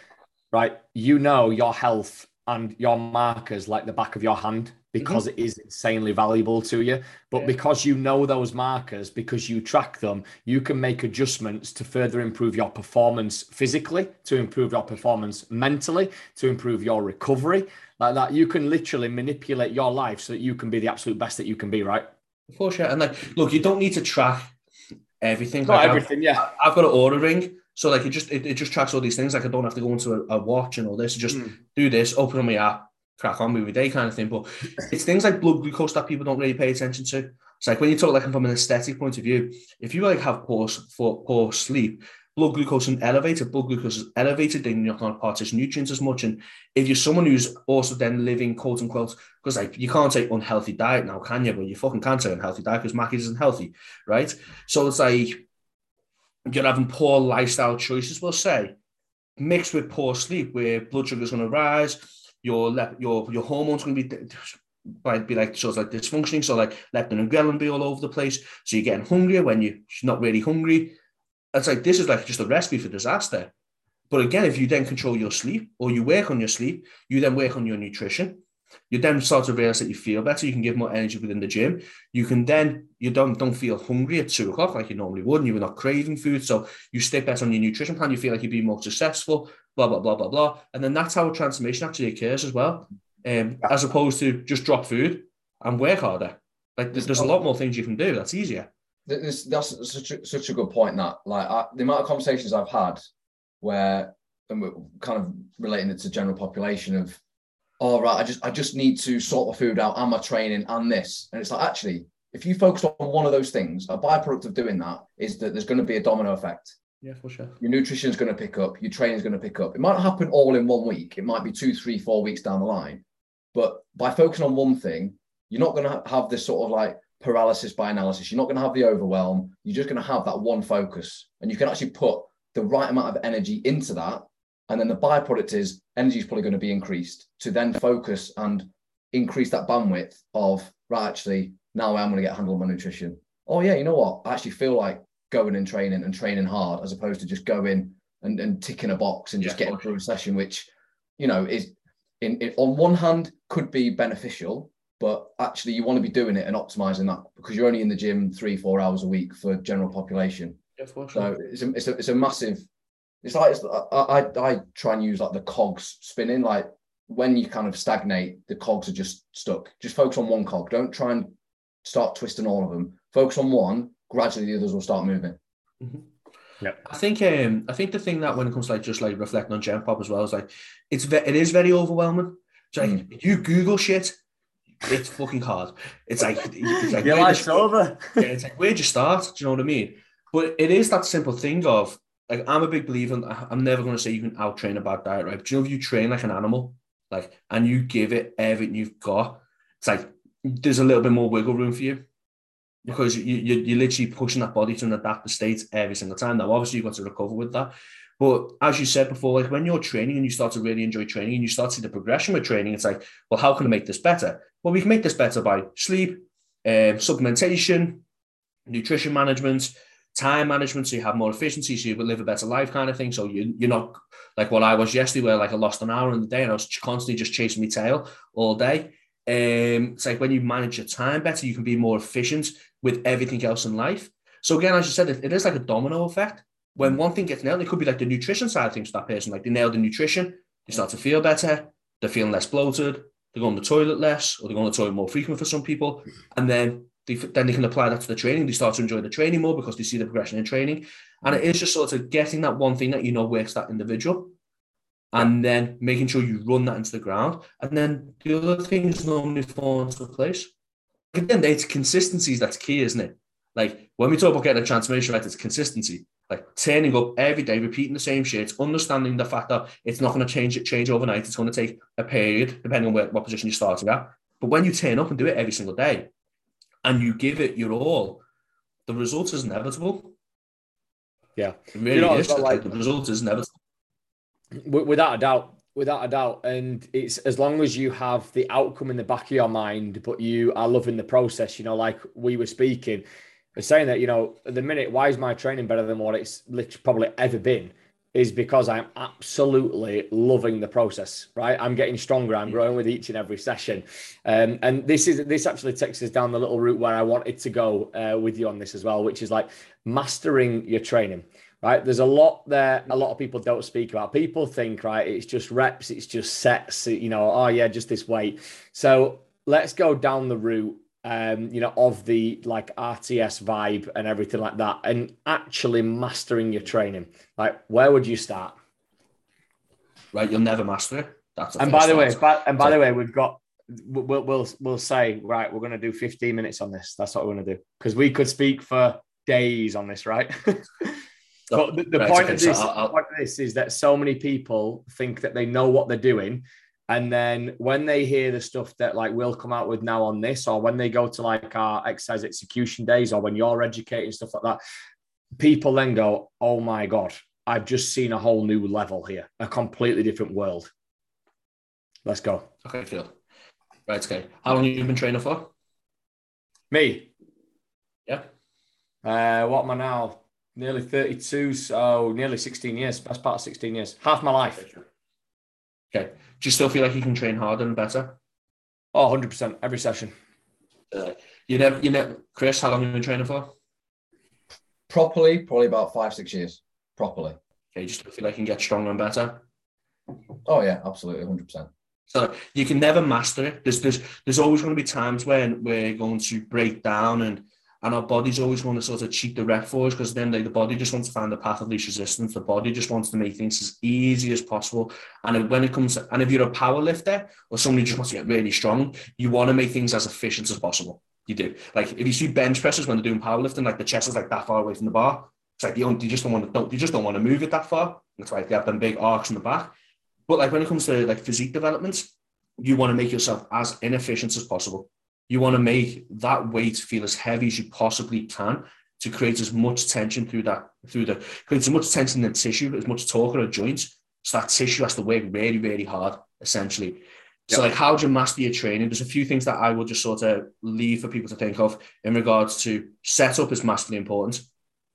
[0.52, 0.78] right?
[0.94, 5.40] You know your health and your markers like the back of your hand because mm-hmm.
[5.40, 7.02] it is insanely valuable to you.
[7.30, 7.46] But Yeah.
[7.48, 12.20] because you know those markers, because you track them, you can make adjustments to further
[12.20, 17.66] improve your performance physically, to improve your performance mentally, to improve your recovery.
[17.98, 21.18] Like that, you can literally manipulate your life so that you can be the absolute
[21.18, 22.06] best that you can be, right?
[22.56, 22.86] for sure.
[22.86, 24.55] And like, look, you don't need to track
[25.22, 25.62] everything.
[25.66, 26.48] Not Like, I've- everything, yeah.
[26.62, 27.56] I've got an Oura ring.
[27.74, 29.34] So like it just it, it just tracks all these things.
[29.34, 31.14] Like I don't have to go into a, a watch and all this.
[31.14, 31.52] Just Mm.
[31.74, 32.86] do this, open on my app,
[33.18, 34.28] crack on movie day kind of thing.
[34.28, 34.46] But
[34.92, 37.30] it's things like blood glucose that people don't really pay attention to.
[37.58, 40.20] It's like when you talk like from an aesthetic point of view, if you like
[40.20, 42.02] have poor poor sleep,
[42.36, 45.90] blood glucose is elevated, blood glucose is elevated, then you're not going to partition nutrients
[45.90, 46.22] as much.
[46.22, 46.42] And
[46.74, 50.72] if you're someone who's also then living quote unquote, because like you can't say unhealthy
[50.72, 51.54] diet now, can you?
[51.54, 53.72] But you fucking can't say unhealthy diet because Mackey's isn't healthy,
[54.06, 54.34] right?
[54.66, 55.30] So it's like
[56.52, 58.74] you're having poor lifestyle choices, we'll say,
[59.38, 61.98] mixed with poor sleep, where blood sugar's going to rise,
[62.42, 64.28] your lep- your your hormones going to be
[65.04, 68.00] might be like sort of like dysfunctioning, so like leptin and ghrelin be all over
[68.00, 68.38] the place.
[68.64, 70.96] So you're getting hungrier when you're not really hungry.
[71.56, 73.52] It's like this is like just a recipe for disaster.
[74.10, 77.20] But again, if you then control your sleep or you work on your sleep, you
[77.20, 78.42] then work on your nutrition.
[78.90, 80.46] You then start to realize that you feel better.
[80.46, 81.82] You can give more energy within the gym.
[82.12, 85.40] You can then you don't don't feel hungry at two o'clock like you normally would,
[85.40, 86.44] and you're not craving food.
[86.44, 88.10] So you stay better on your nutrition plan.
[88.10, 89.50] You feel like you'd be more successful.
[89.76, 90.58] Blah blah blah blah blah.
[90.74, 92.88] And then that's how a transformation actually occurs as well,
[93.24, 95.22] um, as opposed to just drop food
[95.64, 96.36] and work harder.
[96.76, 98.14] Like there's, there's a lot more things you can do.
[98.14, 98.72] That's easier.
[99.06, 100.96] This, that's such a, such a good point.
[100.96, 103.00] That like I, the amount of conversations I've had
[103.60, 104.14] where
[104.48, 107.18] and we're kind of relating it to general population of,
[107.80, 110.64] all right, I just I just need to sort my food out and my training
[110.68, 113.98] and this, and it's like actually, if you focus on one of those things, a
[113.98, 116.74] byproduct of doing that is that there's going to be a domino effect.
[117.02, 117.48] Yeah, for sure.
[117.60, 119.74] Your nutrition is going to pick up, your training is going to pick up.
[119.74, 121.18] It might not happen all in one week.
[121.18, 123.04] It might be two, three, four weeks down the line.
[123.54, 125.14] But by focusing on one thing,
[125.50, 128.30] you're not going to have this sort of like paralysis by analysis.
[128.30, 129.50] You're not going to have the overwhelm.
[129.64, 132.20] You're just going to have that one focus, and you can actually put
[132.54, 134.22] the right amount of energy into that.
[134.68, 138.32] And then the byproduct is energy is probably going to be increased to then focus
[138.36, 138.68] and
[139.12, 141.08] increase that bandwidth of right.
[141.08, 143.16] Actually, now I'm going to get a handle on my nutrition.
[143.46, 144.22] Oh yeah, you know what?
[144.24, 147.92] I actually feel like going and training and training hard as opposed to just going
[148.22, 150.68] and, and ticking a box and just Yeah, getting through a session, which
[151.18, 151.72] you know is
[152.20, 156.36] in, in on one hand could be beneficial, but actually you want to be doing
[156.36, 159.34] it and optimizing that because you're only in the gym three four hours a week
[159.34, 160.54] for general population.
[160.78, 162.58] Yeah, for So it's a, it's a, it's a massive.
[163.22, 166.42] It's like it's, I, I I try and use like the cogs spinning.
[166.42, 166.66] Like
[167.08, 169.70] when you kind of stagnate, the cogs are just stuck.
[169.80, 170.70] Just focus on one cog.
[170.70, 171.26] Don't try and
[171.82, 172.94] start twisting all of them.
[173.12, 173.90] Focus on one.
[174.08, 175.34] Gradually, the others will start moving.
[176.60, 176.72] Yeah.
[176.86, 179.18] I think um I think the thing that when it comes to like just like
[179.18, 180.50] reflecting on Gen Pop as well is like
[180.90, 182.36] it's ve- it is very overwhelming.
[182.68, 184.14] It's like you Google shit,
[184.84, 185.72] it's fucking hard.
[186.06, 187.98] It's like it's like Your life's over.
[188.16, 189.24] yeah, it's like where'd you start?
[189.24, 189.94] Do you know what I mean?
[190.32, 193.14] But it is that simple thing of like I'm a big believer.
[193.14, 195.38] In, I'm never going to say you can out train a bad diet, right?
[195.38, 196.74] But you know if you train like an animal,
[197.10, 199.40] like and you give it everything you've got,
[199.78, 200.10] it's like
[200.44, 202.04] there's a little bit more wiggle room for you
[202.84, 206.38] because you, you you're literally pushing that body to an adaptive state every single time.
[206.38, 207.72] Now, obviously, you've got to recover with that.
[208.18, 211.04] But as you said before, like when you're training and you start to really enjoy
[211.04, 213.66] training and you start to see the progression with training, it's like, well, how can
[213.66, 214.42] I make this better?
[214.62, 216.12] Well, we can make this better by sleep,
[216.64, 218.00] um, supplementation,
[218.66, 219.70] nutrition management,
[220.16, 222.96] time management, so you have more efficiency, so you live a better life, kind of
[222.96, 223.12] thing.
[223.12, 223.96] So you you're not
[224.36, 226.50] like what I was yesterday, where like I lost an hour in the day and
[226.50, 228.92] I was constantly just chasing my tail all day.
[229.28, 232.48] Um, it's like when you manage your time better, you can be more efficient
[232.82, 234.08] with everything else in life.
[234.42, 236.42] So again, as you said, it, it is like a domino effect.
[236.76, 238.98] When one thing gets nailed, it could be like the nutrition side of things for
[238.98, 239.32] that person.
[239.32, 241.68] Like they nail the nutrition, they start to feel better,
[242.00, 243.02] they're feeling less bloated,
[243.34, 245.46] they go on the toilet less, or they go on the toilet more frequent for
[245.46, 246.04] some people,
[246.36, 248.46] and then they, then they can apply that to the training.
[248.46, 250.86] They start to enjoy the training more because they see the progression in training,
[251.24, 253.70] and it is just sort of getting that one thing that you know works that
[253.70, 254.30] individual,
[255.12, 259.06] and then making sure you run that into the ground, and then the other things
[259.06, 260.46] normally fall into place.
[261.14, 263.16] Again, it's consistencies that's key, isn't it?
[263.54, 266.06] Like when we talk about getting a transformation right, it's consistency.
[266.28, 270.12] Like turning up every day, repeating the same shit, understanding the fact that it's not
[270.12, 271.18] going to change it change overnight.
[271.18, 274.10] It's going to take a period, depending on where, what position you're starting at.
[274.40, 276.08] But when you turn up and do it every single day,
[276.84, 278.22] and you give it your all,
[278.86, 280.12] the result is inevitable.
[281.36, 282.30] Yeah, it really you know, is.
[282.30, 283.60] Like, the result is inevitable.
[284.64, 286.44] Without a doubt, without a doubt.
[286.44, 290.02] And it's as long as you have the outcome in the back of your mind,
[290.02, 291.58] but you are loving the process.
[291.58, 293.04] You know, like we were speaking,
[293.60, 296.42] saying that you know, at the minute, why is my training better than what it's
[296.82, 297.72] probably ever been?
[298.14, 301.58] Is because I'm absolutely loving the process, right?
[301.60, 302.34] I'm getting stronger.
[302.34, 303.82] I'm growing with each and every session,
[304.24, 307.38] um, and this is this actually takes us down the little route where I wanted
[307.38, 309.50] to go uh, with you on this as well, which is like
[309.84, 311.24] mastering your training
[311.62, 311.84] right?
[311.84, 312.84] There's a lot there.
[312.90, 314.12] A lot of people don't speak about.
[314.12, 316.86] People think, right, it's just reps, it's just sets.
[316.86, 318.40] You know, oh yeah, just this weight.
[318.72, 324.08] So let's go down the route um, you know, of the like RTS vibe and
[324.08, 327.06] everything like that, and actually mastering your training.
[327.38, 328.54] Like, where would you start?
[330.12, 331.08] Right, you'll never master it.
[331.36, 333.38] That's and by the way, by, and by so, the way, we've got
[333.86, 336.96] we'll we'll we'll say right, we're going to do 15 minutes on this.
[336.98, 340.28] That's what we're going to do because we could speak for days on this, right?
[340.44, 343.96] but the, the right, point okay, of this, so point of this is that so
[343.96, 346.42] many people think that they know what they're doing
[346.88, 350.20] and then when they hear the stuff that like we'll come out with now on
[350.20, 354.12] this, or when they go to like our exercise execution days, or when you're educating
[354.12, 354.60] stuff like that,
[355.38, 357.12] people then go, "Oh my god,
[357.46, 360.70] I've just seen a whole new level here, a completely different world."
[362.04, 362.44] Let's go.
[362.66, 363.12] Okay, Phil.
[363.88, 364.26] Right, okay.
[364.44, 365.48] How long have you been training for?
[366.70, 367.12] Me.
[368.06, 368.22] Yeah.
[369.04, 370.20] Uh, what am I now?
[370.54, 373.00] Nearly 32, so nearly 16 years.
[373.00, 373.96] Best part of 16 years.
[374.02, 374.64] Half my life.
[375.96, 376.10] Okay.
[376.40, 378.18] Do you still feel like you can train harder and better?
[378.92, 380.12] Oh, 100% every session.
[380.94, 381.12] Uh,
[381.48, 383.52] you never, you never, Chris, how long have you been training for?
[384.88, 386.62] Properly, probably about five, six years.
[386.96, 387.32] Properly.
[387.32, 389.42] Okay, you just feel like you can get stronger and better?
[390.46, 391.68] Oh, yeah, absolutely, 100%.
[392.06, 393.64] So you can never master it.
[393.64, 397.42] There's, there's, there's always going to be times when we're going to break down and
[397.86, 400.32] and our bodies always want to sort of cheat the rep for us because then
[400.32, 402.34] like, the body just wants to find the path of least resistance.
[402.34, 404.90] The body just wants to make things as easy as possible.
[405.22, 408.10] And when it comes to, and if you're a power lifter or somebody just wants
[408.10, 411.00] to get really strong, you want to make things as efficient as possible.
[411.28, 411.54] You do.
[411.76, 414.30] Like if you see bench presses when they're doing powerlifting, like the chest is like
[414.30, 415.28] that far away from the bar.
[415.56, 417.44] It's like you, you just don't want to don't you just don't want to move
[417.44, 418.00] it that far.
[418.18, 419.72] That's why they have them big arcs in the back.
[420.26, 422.02] But like when it comes to like physique development,
[422.58, 424.90] you want to make yourself as inefficient as possible.
[425.28, 428.64] You want to make that weight feel as heavy as you possibly can
[429.00, 432.38] to create as much tension through that, through the, create as much tension in the
[432.38, 433.98] tissue, as much torque or joints.
[434.22, 437.02] So that tissue has to work really, really hard, essentially.
[437.48, 438.88] So, like, how do you master your training?
[438.88, 441.60] There's a few things that I will just sort of leave for people to think
[441.60, 444.40] of in regards to setup is massively important.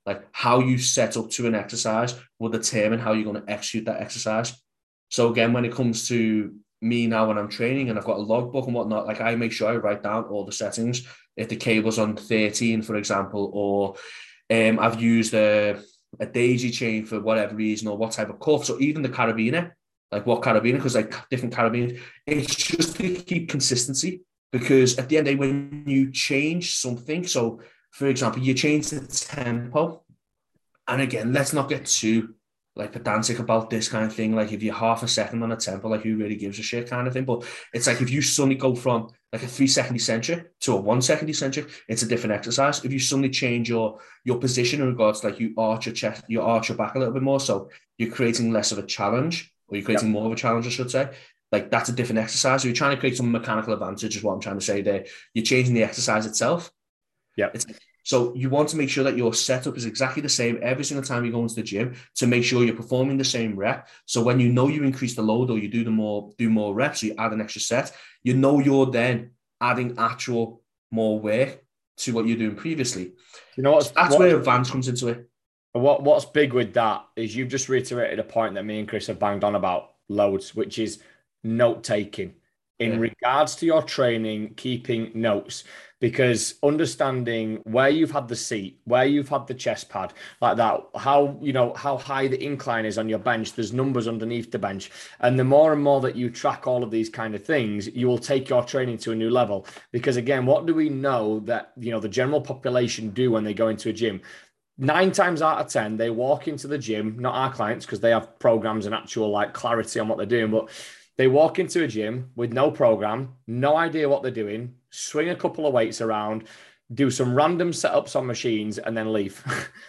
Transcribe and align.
Like, 0.05 0.27
how 0.33 0.59
you 0.59 0.77
set 0.77 1.15
up 1.15 1.29
to 1.31 1.47
an 1.47 1.55
exercise 1.55 2.13
will 2.39 2.49
determine 2.49 2.99
how 2.99 3.13
you're 3.13 3.31
going 3.31 3.41
to 3.41 3.49
execute 3.49 3.85
that 3.85 4.01
exercise. 4.01 4.61
So, 5.09 5.31
again, 5.31 5.53
when 5.53 5.63
it 5.63 5.71
comes 5.71 6.09
to 6.09 6.53
me 6.81 7.07
now 7.07 7.27
when 7.27 7.37
I'm 7.37 7.47
training 7.47 7.89
and 7.89 7.97
I've 7.97 8.05
got 8.05 8.17
a 8.17 8.21
logbook 8.21 8.65
and 8.65 8.75
whatnot, 8.75 9.05
like 9.05 9.21
I 9.21 9.35
make 9.35 9.51
sure 9.51 9.69
I 9.69 9.75
write 9.75 10.03
down 10.03 10.25
all 10.25 10.45
the 10.45 10.51
settings. 10.51 11.05
If 11.37 11.49
the 11.49 11.55
cable's 11.55 11.99
on 11.99 12.15
13, 12.15 12.81
for 12.81 12.95
example, 12.95 13.51
or 13.53 13.95
um, 14.49 14.79
I've 14.79 15.01
used 15.01 15.33
a, 15.33 15.79
a 16.19 16.25
daisy 16.25 16.71
chain 16.71 17.05
for 17.05 17.21
whatever 17.21 17.55
reason, 17.55 17.87
or 17.87 17.97
what 17.97 18.11
type 18.11 18.29
of 18.29 18.39
cuffs, 18.39 18.69
or 18.69 18.79
even 18.79 19.01
the 19.01 19.09
carabiner, 19.09 19.71
like 20.11 20.25
what 20.25 20.41
carabiner, 20.41 20.73
because 20.73 20.95
like 20.95 21.13
different 21.29 21.53
carabiners, 21.53 21.99
it's 22.25 22.55
just 22.55 22.97
to 22.97 23.15
keep 23.15 23.49
consistency. 23.49 24.23
Because 24.51 24.97
at 24.97 25.07
the 25.07 25.17
end 25.17 25.27
of 25.27 25.31
the 25.31 25.37
day, 25.37 25.39
when 25.39 25.83
you 25.87 26.11
change 26.11 26.75
something, 26.75 27.25
so 27.25 27.61
for 27.91 28.07
example, 28.07 28.41
you 28.41 28.53
change 28.53 28.89
the 28.89 28.99
tempo, 29.07 30.03
and 30.87 31.01
again, 31.01 31.31
let's 31.31 31.53
not 31.53 31.69
get 31.69 31.85
too 31.85 32.35
like 32.75 32.93
pedantic 32.93 33.39
about 33.39 33.69
this 33.69 33.89
kind 33.89 34.05
of 34.05 34.13
thing. 34.13 34.36
Like 34.36 34.51
if 34.51 34.63
you're 34.63 34.73
half 34.73 35.03
a 35.03 35.07
second 35.07 35.43
on 35.43 35.51
a 35.51 35.57
tempo, 35.57 35.89
like 35.89 36.01
who 36.01 36.15
really 36.15 36.36
gives 36.36 36.57
a 36.60 36.63
shit 36.63 36.89
kind 36.89 37.07
of 37.07 37.13
thing. 37.13 37.25
But 37.25 37.43
it's 37.73 37.88
like 37.88 38.01
if 38.01 38.10
you 38.10 38.21
suddenly 38.21 38.55
go 38.55 38.75
from 38.75 39.10
like 39.34 39.43
a 39.43 39.47
three 39.47 39.67
second 39.67 39.95
eccentric 39.95 40.57
to 40.62 40.73
a 40.73 40.81
one 40.81 41.01
second 41.01 41.29
eccentric, 41.29 41.69
it's 41.88 42.03
a 42.03 42.07
different 42.07 42.34
exercise. 42.34 42.84
If 42.86 42.93
you 42.93 42.99
suddenly 42.99 43.29
change 43.29 43.69
your 43.69 43.99
your 44.23 44.38
position 44.38 44.81
in 44.81 44.88
regards 44.88 45.21
to 45.21 45.27
like 45.27 45.39
you 45.39 45.53
arch 45.57 45.86
your 45.86 45.95
chest, 45.95 46.23
you 46.27 46.41
arch 46.41 46.69
your 46.69 46.77
back 46.77 46.95
a 46.95 46.99
little 46.99 47.13
bit 47.13 47.23
more, 47.23 47.39
so 47.39 47.69
you're 47.97 48.12
creating 48.12 48.51
less 48.51 48.71
of 48.71 48.77
a 48.77 48.86
challenge, 48.86 49.53
or 49.67 49.77
you're 49.77 49.86
creating 49.86 50.07
yep. 50.07 50.13
more 50.13 50.25
of 50.25 50.31
a 50.31 50.36
challenge, 50.36 50.65
I 50.65 50.69
should 50.69 50.91
say. 50.91 51.10
Like 51.51 51.69
that's 51.69 51.89
a 51.89 51.93
different 51.93 52.19
exercise. 52.19 52.62
So 52.62 52.69
you're 52.69 52.75
trying 52.75 52.95
to 52.95 52.99
create 52.99 53.17
some 53.17 53.31
mechanical 53.31 53.73
advantage, 53.73 54.15
is 54.15 54.23
what 54.23 54.34
I'm 54.34 54.39
trying 54.39 54.60
to 54.60 54.65
say 54.65 54.81
there. 54.81 55.05
You're 55.34 55.45
changing 55.45 55.73
the 55.73 55.84
exercise 55.84 56.25
itself. 56.25 56.71
Yeah. 57.36 57.49
It's 57.53 57.65
so 58.03 58.33
you 58.35 58.49
want 58.49 58.69
to 58.69 58.77
make 58.77 58.89
sure 58.89 59.03
that 59.03 59.17
your 59.17 59.33
setup 59.33 59.77
is 59.77 59.85
exactly 59.85 60.21
the 60.21 60.29
same 60.29 60.59
every 60.61 60.83
single 60.83 61.03
time 61.03 61.23
you 61.23 61.31
go 61.31 61.41
into 61.41 61.55
the 61.55 61.63
gym 61.63 61.95
to 62.15 62.27
make 62.27 62.43
sure 62.43 62.63
you're 62.63 62.75
performing 62.75 63.17
the 63.17 63.23
same 63.23 63.55
rep. 63.55 63.87
So 64.05 64.23
when 64.23 64.39
you 64.39 64.51
know 64.51 64.67
you 64.67 64.83
increase 64.83 65.15
the 65.15 65.21
load 65.21 65.49
or 65.49 65.57
you 65.57 65.67
do 65.67 65.83
the 65.83 65.91
more 65.91 66.31
do 66.37 66.49
more 66.49 66.73
reps, 66.73 67.01
so 67.01 67.07
you 67.07 67.15
add 67.17 67.33
an 67.33 67.41
extra 67.41 67.61
set, 67.61 67.95
you 68.23 68.33
know 68.33 68.59
you're 68.59 68.87
then 68.87 69.31
adding 69.59 69.95
actual 69.97 70.61
more 70.89 71.19
work 71.19 71.63
to 71.97 72.13
what 72.13 72.25
you're 72.25 72.37
doing 72.37 72.55
previously. 72.55 73.13
You 73.55 73.63
know 73.63 73.73
what's 73.73 73.91
That's 73.91 74.11
what, 74.11 74.19
where 74.19 74.37
advance 74.37 74.71
comes 74.71 74.87
into 74.87 75.09
it. 75.09 75.29
what 75.73 76.03
what's 76.03 76.25
big 76.25 76.53
with 76.53 76.73
that 76.73 77.05
is 77.15 77.35
you've 77.35 77.49
just 77.49 77.69
reiterated 77.69 78.19
a 78.19 78.23
point 78.23 78.55
that 78.55 78.65
me 78.65 78.79
and 78.79 78.87
Chris 78.87 79.07
have 79.07 79.19
banged 79.19 79.43
on 79.43 79.55
about 79.55 79.91
loads, 80.09 80.55
which 80.55 80.79
is 80.79 81.01
note 81.43 81.83
taking 81.83 82.33
in 82.81 82.93
Yeah. 82.93 82.97
regards 82.99 83.55
to 83.57 83.65
your 83.65 83.83
training, 83.83 84.55
keeping 84.55 85.11
notes. 85.15 85.63
Because 85.99 86.55
understanding 86.63 87.61
where 87.65 87.89
you've 87.89 88.09
had 88.09 88.27
the 88.27 88.35
seat, 88.35 88.81
where 88.85 89.05
you've 89.05 89.29
had 89.29 89.45
the 89.45 89.53
chest 89.53 89.87
pad, 89.89 90.13
like 90.41 90.57
that, 90.57 90.81
how 90.95 91.37
you 91.41 91.53
know 91.53 91.73
how 91.75 91.95
high 91.97 92.27
the 92.27 92.43
incline 92.43 92.85
is 92.85 92.97
on 92.97 93.07
your 93.07 93.19
bench. 93.19 93.53
There's 93.53 93.71
numbers 93.71 94.07
underneath 94.07 94.49
the 94.51 94.57
bench, 94.57 94.89
and 95.19 95.37
the 95.37 95.43
more 95.43 95.73
and 95.73 95.83
more 95.83 96.01
that 96.01 96.15
you 96.15 96.31
track 96.31 96.65
all 96.65 96.83
of 96.83 96.89
these 96.89 97.09
kind 97.09 97.35
of 97.35 97.45
things, 97.45 97.87
you 97.87 98.07
will 98.07 98.17
take 98.17 98.49
your 98.49 98.63
training 98.63 98.97
to 98.99 99.11
a 99.11 99.15
new 99.15 99.29
level. 99.29 99.67
Because 99.91 100.17
again, 100.17 100.47
what 100.47 100.65
do 100.65 100.73
we 100.73 100.89
know 100.89 101.39
that 101.41 101.73
you 101.77 101.91
know 101.91 101.99
the 101.99 102.09
general 102.09 102.41
population 102.41 103.11
do 103.11 103.29
when 103.31 103.43
they 103.43 103.53
go 103.53 103.67
into 103.67 103.89
a 103.89 103.93
gym? 103.93 104.21
nine 104.77 105.11
times 105.11 105.41
out 105.41 105.59
of 105.59 105.67
ten 105.67 105.97
they 105.97 106.09
walk 106.09 106.47
into 106.47 106.67
the 106.67 106.77
gym 106.77 107.17
not 107.19 107.35
our 107.35 107.51
clients 107.53 107.85
because 107.85 107.99
they 107.99 108.09
have 108.09 108.39
programs 108.39 108.85
and 108.85 108.95
actual 108.95 109.29
like 109.29 109.53
clarity 109.53 109.99
on 109.99 110.07
what 110.07 110.17
they're 110.17 110.25
doing 110.25 110.49
but 110.49 110.69
they 111.21 111.27
walk 111.27 111.60
into 111.60 111.84
a 111.84 111.88
gym 111.88 112.31
with 112.36 112.51
no 112.51 112.71
program 112.71 113.36
no 113.45 113.77
idea 113.77 114.10
what 114.10 114.23
they're 114.23 114.31
doing 114.31 114.73
swing 114.89 115.29
a 115.29 115.36
couple 115.36 115.67
of 115.67 115.73
weights 115.73 116.01
around 116.01 116.45
do 116.95 117.12
some 117.12 117.36
random 117.36 117.69
setups 117.69 118.15
on 118.15 118.25
machines 118.25 118.79
and 118.79 118.97
then 118.97 119.13
leave 119.13 119.43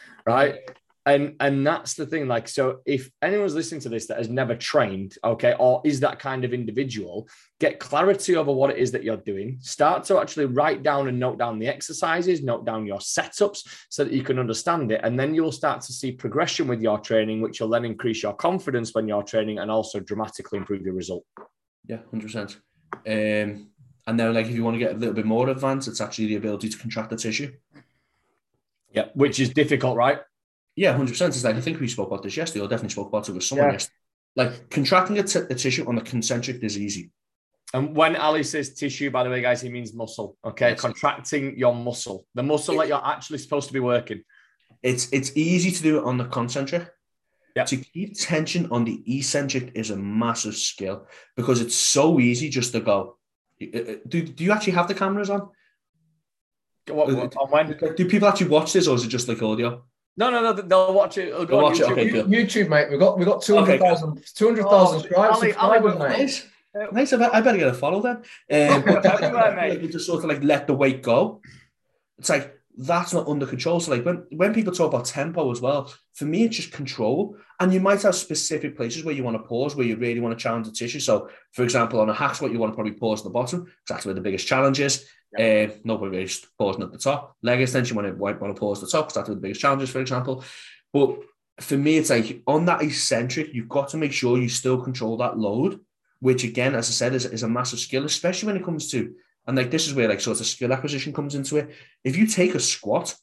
right 0.27 0.59
and 1.07 1.35
and 1.41 1.67
that's 1.67 1.95
the 1.95 2.07
thing 2.07 2.29
like 2.29 2.47
so 2.47 2.79
if 2.87 3.11
anyone's 3.23 3.55
listening 3.55 3.81
to 3.81 3.88
this 3.88 4.07
that 4.07 4.19
has 4.19 4.29
never 4.29 4.55
trained 4.55 5.17
okay 5.25 5.55
or 5.59 5.81
is 5.85 5.99
that 6.01 6.19
kind 6.19 6.45
of 6.45 6.55
individual 6.55 7.29
get 7.59 7.81
clarity 7.81 8.37
over 8.37 8.53
what 8.53 8.71
it 8.71 8.79
is 8.79 8.93
that 8.93 9.03
you're 9.03 9.17
doing 9.17 9.59
start 9.61 10.05
to 10.05 10.19
actually 10.21 10.45
write 10.45 10.83
down 10.83 11.09
and 11.09 11.19
note 11.19 11.38
down 11.38 11.59
the 11.59 11.67
exercises 11.67 12.43
note 12.43 12.65
down 12.65 12.87
your 12.87 12.99
setups 12.99 13.67
so 13.88 14.05
that 14.05 14.12
you 14.12 14.23
can 14.23 14.38
understand 14.38 14.93
it 14.93 15.01
and 15.03 15.19
then 15.19 15.35
you'll 15.35 15.51
start 15.51 15.81
to 15.81 15.93
see 15.93 16.12
progression 16.12 16.69
with 16.69 16.81
your 16.81 16.99
training 17.01 17.41
which 17.41 17.61
will 17.61 17.69
then 17.69 17.85
increase 17.85 18.23
your 18.23 18.35
confidence 18.35 18.95
when 18.95 19.09
you're 19.09 19.25
training 19.25 19.59
and 19.59 19.71
also 19.71 19.99
dramatically 19.99 20.59
improve 20.59 20.83
your 20.83 20.95
result 20.95 21.25
Yeah, 21.88 21.99
hundred 22.11 22.27
percent. 22.27 22.59
Um, 23.07 23.71
and 24.07 24.19
then, 24.19 24.35
like, 24.35 24.47
if 24.47 24.55
you 24.55 24.65
want 24.65 24.75
to 24.75 24.79
get 24.79 24.95
a 24.95 24.99
little 24.99 25.15
bit 25.15 25.25
more 25.25 25.49
advanced, 25.49 25.87
it's 25.88 26.01
actually 26.01 26.27
the 26.27 26.35
ability 26.37 26.69
to 26.69 26.79
contract 26.79 27.11
the 27.11 27.17
tissue. 27.17 27.53
yeah 28.93 29.07
which 29.15 29.41
is 29.41 29.51
difficult 29.51 29.97
right 29.97 30.21
Yeah, 30.77 30.93
hundred 30.93 31.11
percent. 31.11 31.35
Is 31.37 31.45
like 31.45 31.57
I 31.57 31.61
think 31.61 31.81
we 31.81 31.89
spoke 31.89 32.09
about 32.09 32.23
this 32.23 32.37
yesterday, 32.37 32.65
or 32.65 32.69
definitely 32.69 32.91
spoke 32.91 33.09
about 33.09 33.29
it 33.29 33.33
with 33.33 33.45
someone 33.45 33.69
Yeah. 33.69 33.73
yesterday. 33.73 33.95
Like 34.35 34.71
contracting 34.71 35.19
a, 35.19 35.23
t- 35.23 35.41
a 35.51 35.55
tissue 35.55 35.87
on 35.87 35.95
the 35.97 36.01
concentric 36.03 36.63
is 36.65 36.79
easy. 36.79 37.11
And 37.75 37.95
when 37.95 38.17
Ali 38.17 38.43
says 38.43 38.75
tissue, 38.75 39.11
by 39.11 39.23
the 39.25 39.31
way, 39.31 39.43
guys, 39.43 39.61
he 39.61 39.69
means 39.69 39.93
muscle. 39.95 40.37
Okay, 40.45 40.71
Yes. 40.71 40.81
contracting 40.81 41.59
your 41.59 41.75
muscle, 41.75 42.27
the 42.35 42.43
muscle 42.43 42.77
that 42.79 42.89
you're 42.89 43.05
actually 43.07 43.39
supposed 43.39 43.67
to 43.69 43.73
be 43.75 43.81
working. 43.81 44.23
It's 44.83 45.13
it's 45.13 45.37
easy 45.37 45.71
to 45.71 45.83
do 45.83 45.99
it 45.99 46.05
on 46.05 46.17
the 46.19 46.25
concentric. 46.25 46.89
Yeah. 47.55 47.65
To 47.65 47.77
keep 47.77 48.19
tension 48.19 48.69
on 48.71 48.85
the 48.85 49.03
eccentric 49.07 49.73
is 49.75 49.91
a 49.91 49.97
massive 49.97 50.57
skill 50.57 51.07
because 51.37 51.61
it's 51.61 51.75
so 51.75 52.19
easy 52.19 52.49
just 52.49 52.73
to 52.73 52.81
go. 52.81 53.19
Uh, 53.63 53.79
uh, 53.79 53.95
Do, 54.09 54.23
do 54.23 54.43
you 54.45 54.53
actually 54.53 54.73
have 54.73 54.89
the 54.89 54.95
cameras 54.95 55.29
on? 55.29 55.51
What, 56.89 57.15
what- 57.15 57.37
on 57.37 57.51
when? 57.51 57.77
Do 57.97 58.09
people 58.09 58.27
actually 58.29 58.49
watch 58.49 58.73
this 58.73 58.89
or 58.89 58.97
is 58.97 59.05
it 59.05 59.09
just 59.09 59.29
like 59.29 59.43
audio? 59.43 59.85
No, 60.16 60.31
no, 60.31 60.42
no. 60.42 60.53
They'll 60.53 60.92
watch 60.92 61.16
it. 61.18 61.29
It'll 61.29 61.46
go 61.46 61.57
They'll 61.57 61.57
on 61.59 61.62
watch 61.72 61.81
it, 61.81 61.87
YouTube. 61.87 61.92
okay. 61.92 62.05
You- 62.38 62.46
YouTube, 62.46 62.68
mate. 62.68 62.90
We've 62.90 63.01
got 63.01 63.18
we've 63.18 63.27
got 63.27 63.42
200,000 63.42 64.22
200,000 64.35 64.68
Oh, 64.70 64.98
subscribers, 64.98 65.37
Ali- 65.37 65.53
Ali 65.55 65.79
subscribers, 65.79 65.83
was 65.85 65.98
mate. 65.98 66.18
Nice. 66.18 66.48
Nice. 66.92 67.12
I, 67.12 67.40
better 67.42 67.59
get 67.59 67.68
a 67.68 67.75
follow 67.75 68.01
then. 68.01 68.16
Um, 68.72 68.88
Everywhere, 68.88 69.55
mate. 69.57 69.70
like, 69.70 69.83
you 69.83 69.88
just 69.88 70.07
sort 70.07 70.22
of 70.25 70.29
like 70.31 70.42
let 70.42 70.66
the 70.66 70.75
weight 70.75 71.03
go. 71.03 71.40
It's 72.18 72.29
like 72.29 72.59
that's 72.77 73.13
not 73.13 73.29
under 73.29 73.47
control. 73.47 73.81
So 73.81 73.91
like 73.91 74.05
when 74.05 74.25
when 74.31 74.55
people 74.55 74.73
talk 74.73 74.93
about 74.93 75.05
tempo 75.05 75.51
as 75.51 75.61
well, 75.61 75.93
for 76.15 76.25
me 76.25 76.45
it's 76.45 76.57
just 76.57 76.73
control. 76.73 77.37
And 77.61 77.73
you 77.73 77.81
might 77.81 78.03
have 78.03 78.15
specific 78.15 78.77
places 78.77 79.05
where 79.05 79.15
you 79.15 79.23
want 79.23 79.37
to 79.37 79.43
pause, 79.47 79.77
where 79.77 79.87
you 79.87 79.97
really 79.97 80.21
want 80.21 80.37
to 80.37 80.43
challenge 80.43 80.67
the 80.67 80.73
tissue. 80.73 81.01
So 81.01 81.29
for 81.53 81.63
example, 81.63 82.01
on 82.01 82.09
a 82.09 82.15
hack 82.15 82.35
squat, 82.35 82.53
you 82.53 82.59
want 82.59 82.73
to 82.73 82.75
probably 82.75 82.95
pause 82.95 83.21
at 83.21 83.25
the 83.25 83.31
bottom 83.31 83.65
because 83.65 83.77
that's 83.89 84.05
where 84.07 84.15
the 84.15 84.21
biggest 84.21 84.47
challenge 84.47 84.81
is. 84.81 85.07
Uh, 85.39 85.69
nobody 85.85 86.17
really 86.17 86.33
pausing 86.59 86.83
at 86.83 86.93
the 86.93 86.99
top. 86.99 87.37
Leg 87.43 87.61
extension, 87.61 87.97
you 87.97 88.03
want 88.03 88.15
to 88.15 88.23
want 88.23 88.55
to 88.57 88.61
pause 88.61 88.83
at 88.83 88.87
the 88.87 88.93
top 88.93 89.07
because 89.07 89.15
that's 89.15 89.29
where 89.29 89.35
the 89.35 89.41
biggest 89.41 89.61
challenge 89.61 89.83
is, 89.83 89.91
for 89.91 90.01
example. 90.01 90.45
But 90.93 91.21
for 91.61 91.77
me, 91.77 91.99
it's 91.99 92.11
like 92.11 92.43
on 92.47 92.65
that 92.67 92.83
eccentric, 92.83 93.55
you've 93.55 93.69
got 93.69 93.89
to 93.91 93.97
make 93.97 94.13
sure 94.13 94.39
you 94.39 94.49
still 94.49 94.83
control 94.83 95.17
that 95.19 95.39
load, 95.39 95.81
which 96.21 96.45
again, 96.45 96.75
as 96.75 96.89
I 96.89 96.93
said, 96.93 97.15
is, 97.15 97.25
is 97.27 97.43
a 97.43 97.49
massive 97.49 97.79
skill, 97.79 98.05
especially 98.05 98.49
when 98.49 98.57
it 98.57 98.65
comes 98.65 98.91
to, 98.91 99.15
and 99.46 99.57
like 99.57 99.70
this 99.70 99.87
is 99.87 99.94
where 99.94 100.09
like 100.09 100.20
sort 100.20 100.40
of 100.40 100.46
skill 100.46 100.72
acquisition 100.72 101.12
comes 101.12 101.35
into 101.35 101.57
it. 101.57 101.70
If 102.05 102.16
you 102.16 102.26
take 102.26 102.55
a 102.55 102.61
squat, 102.61 103.14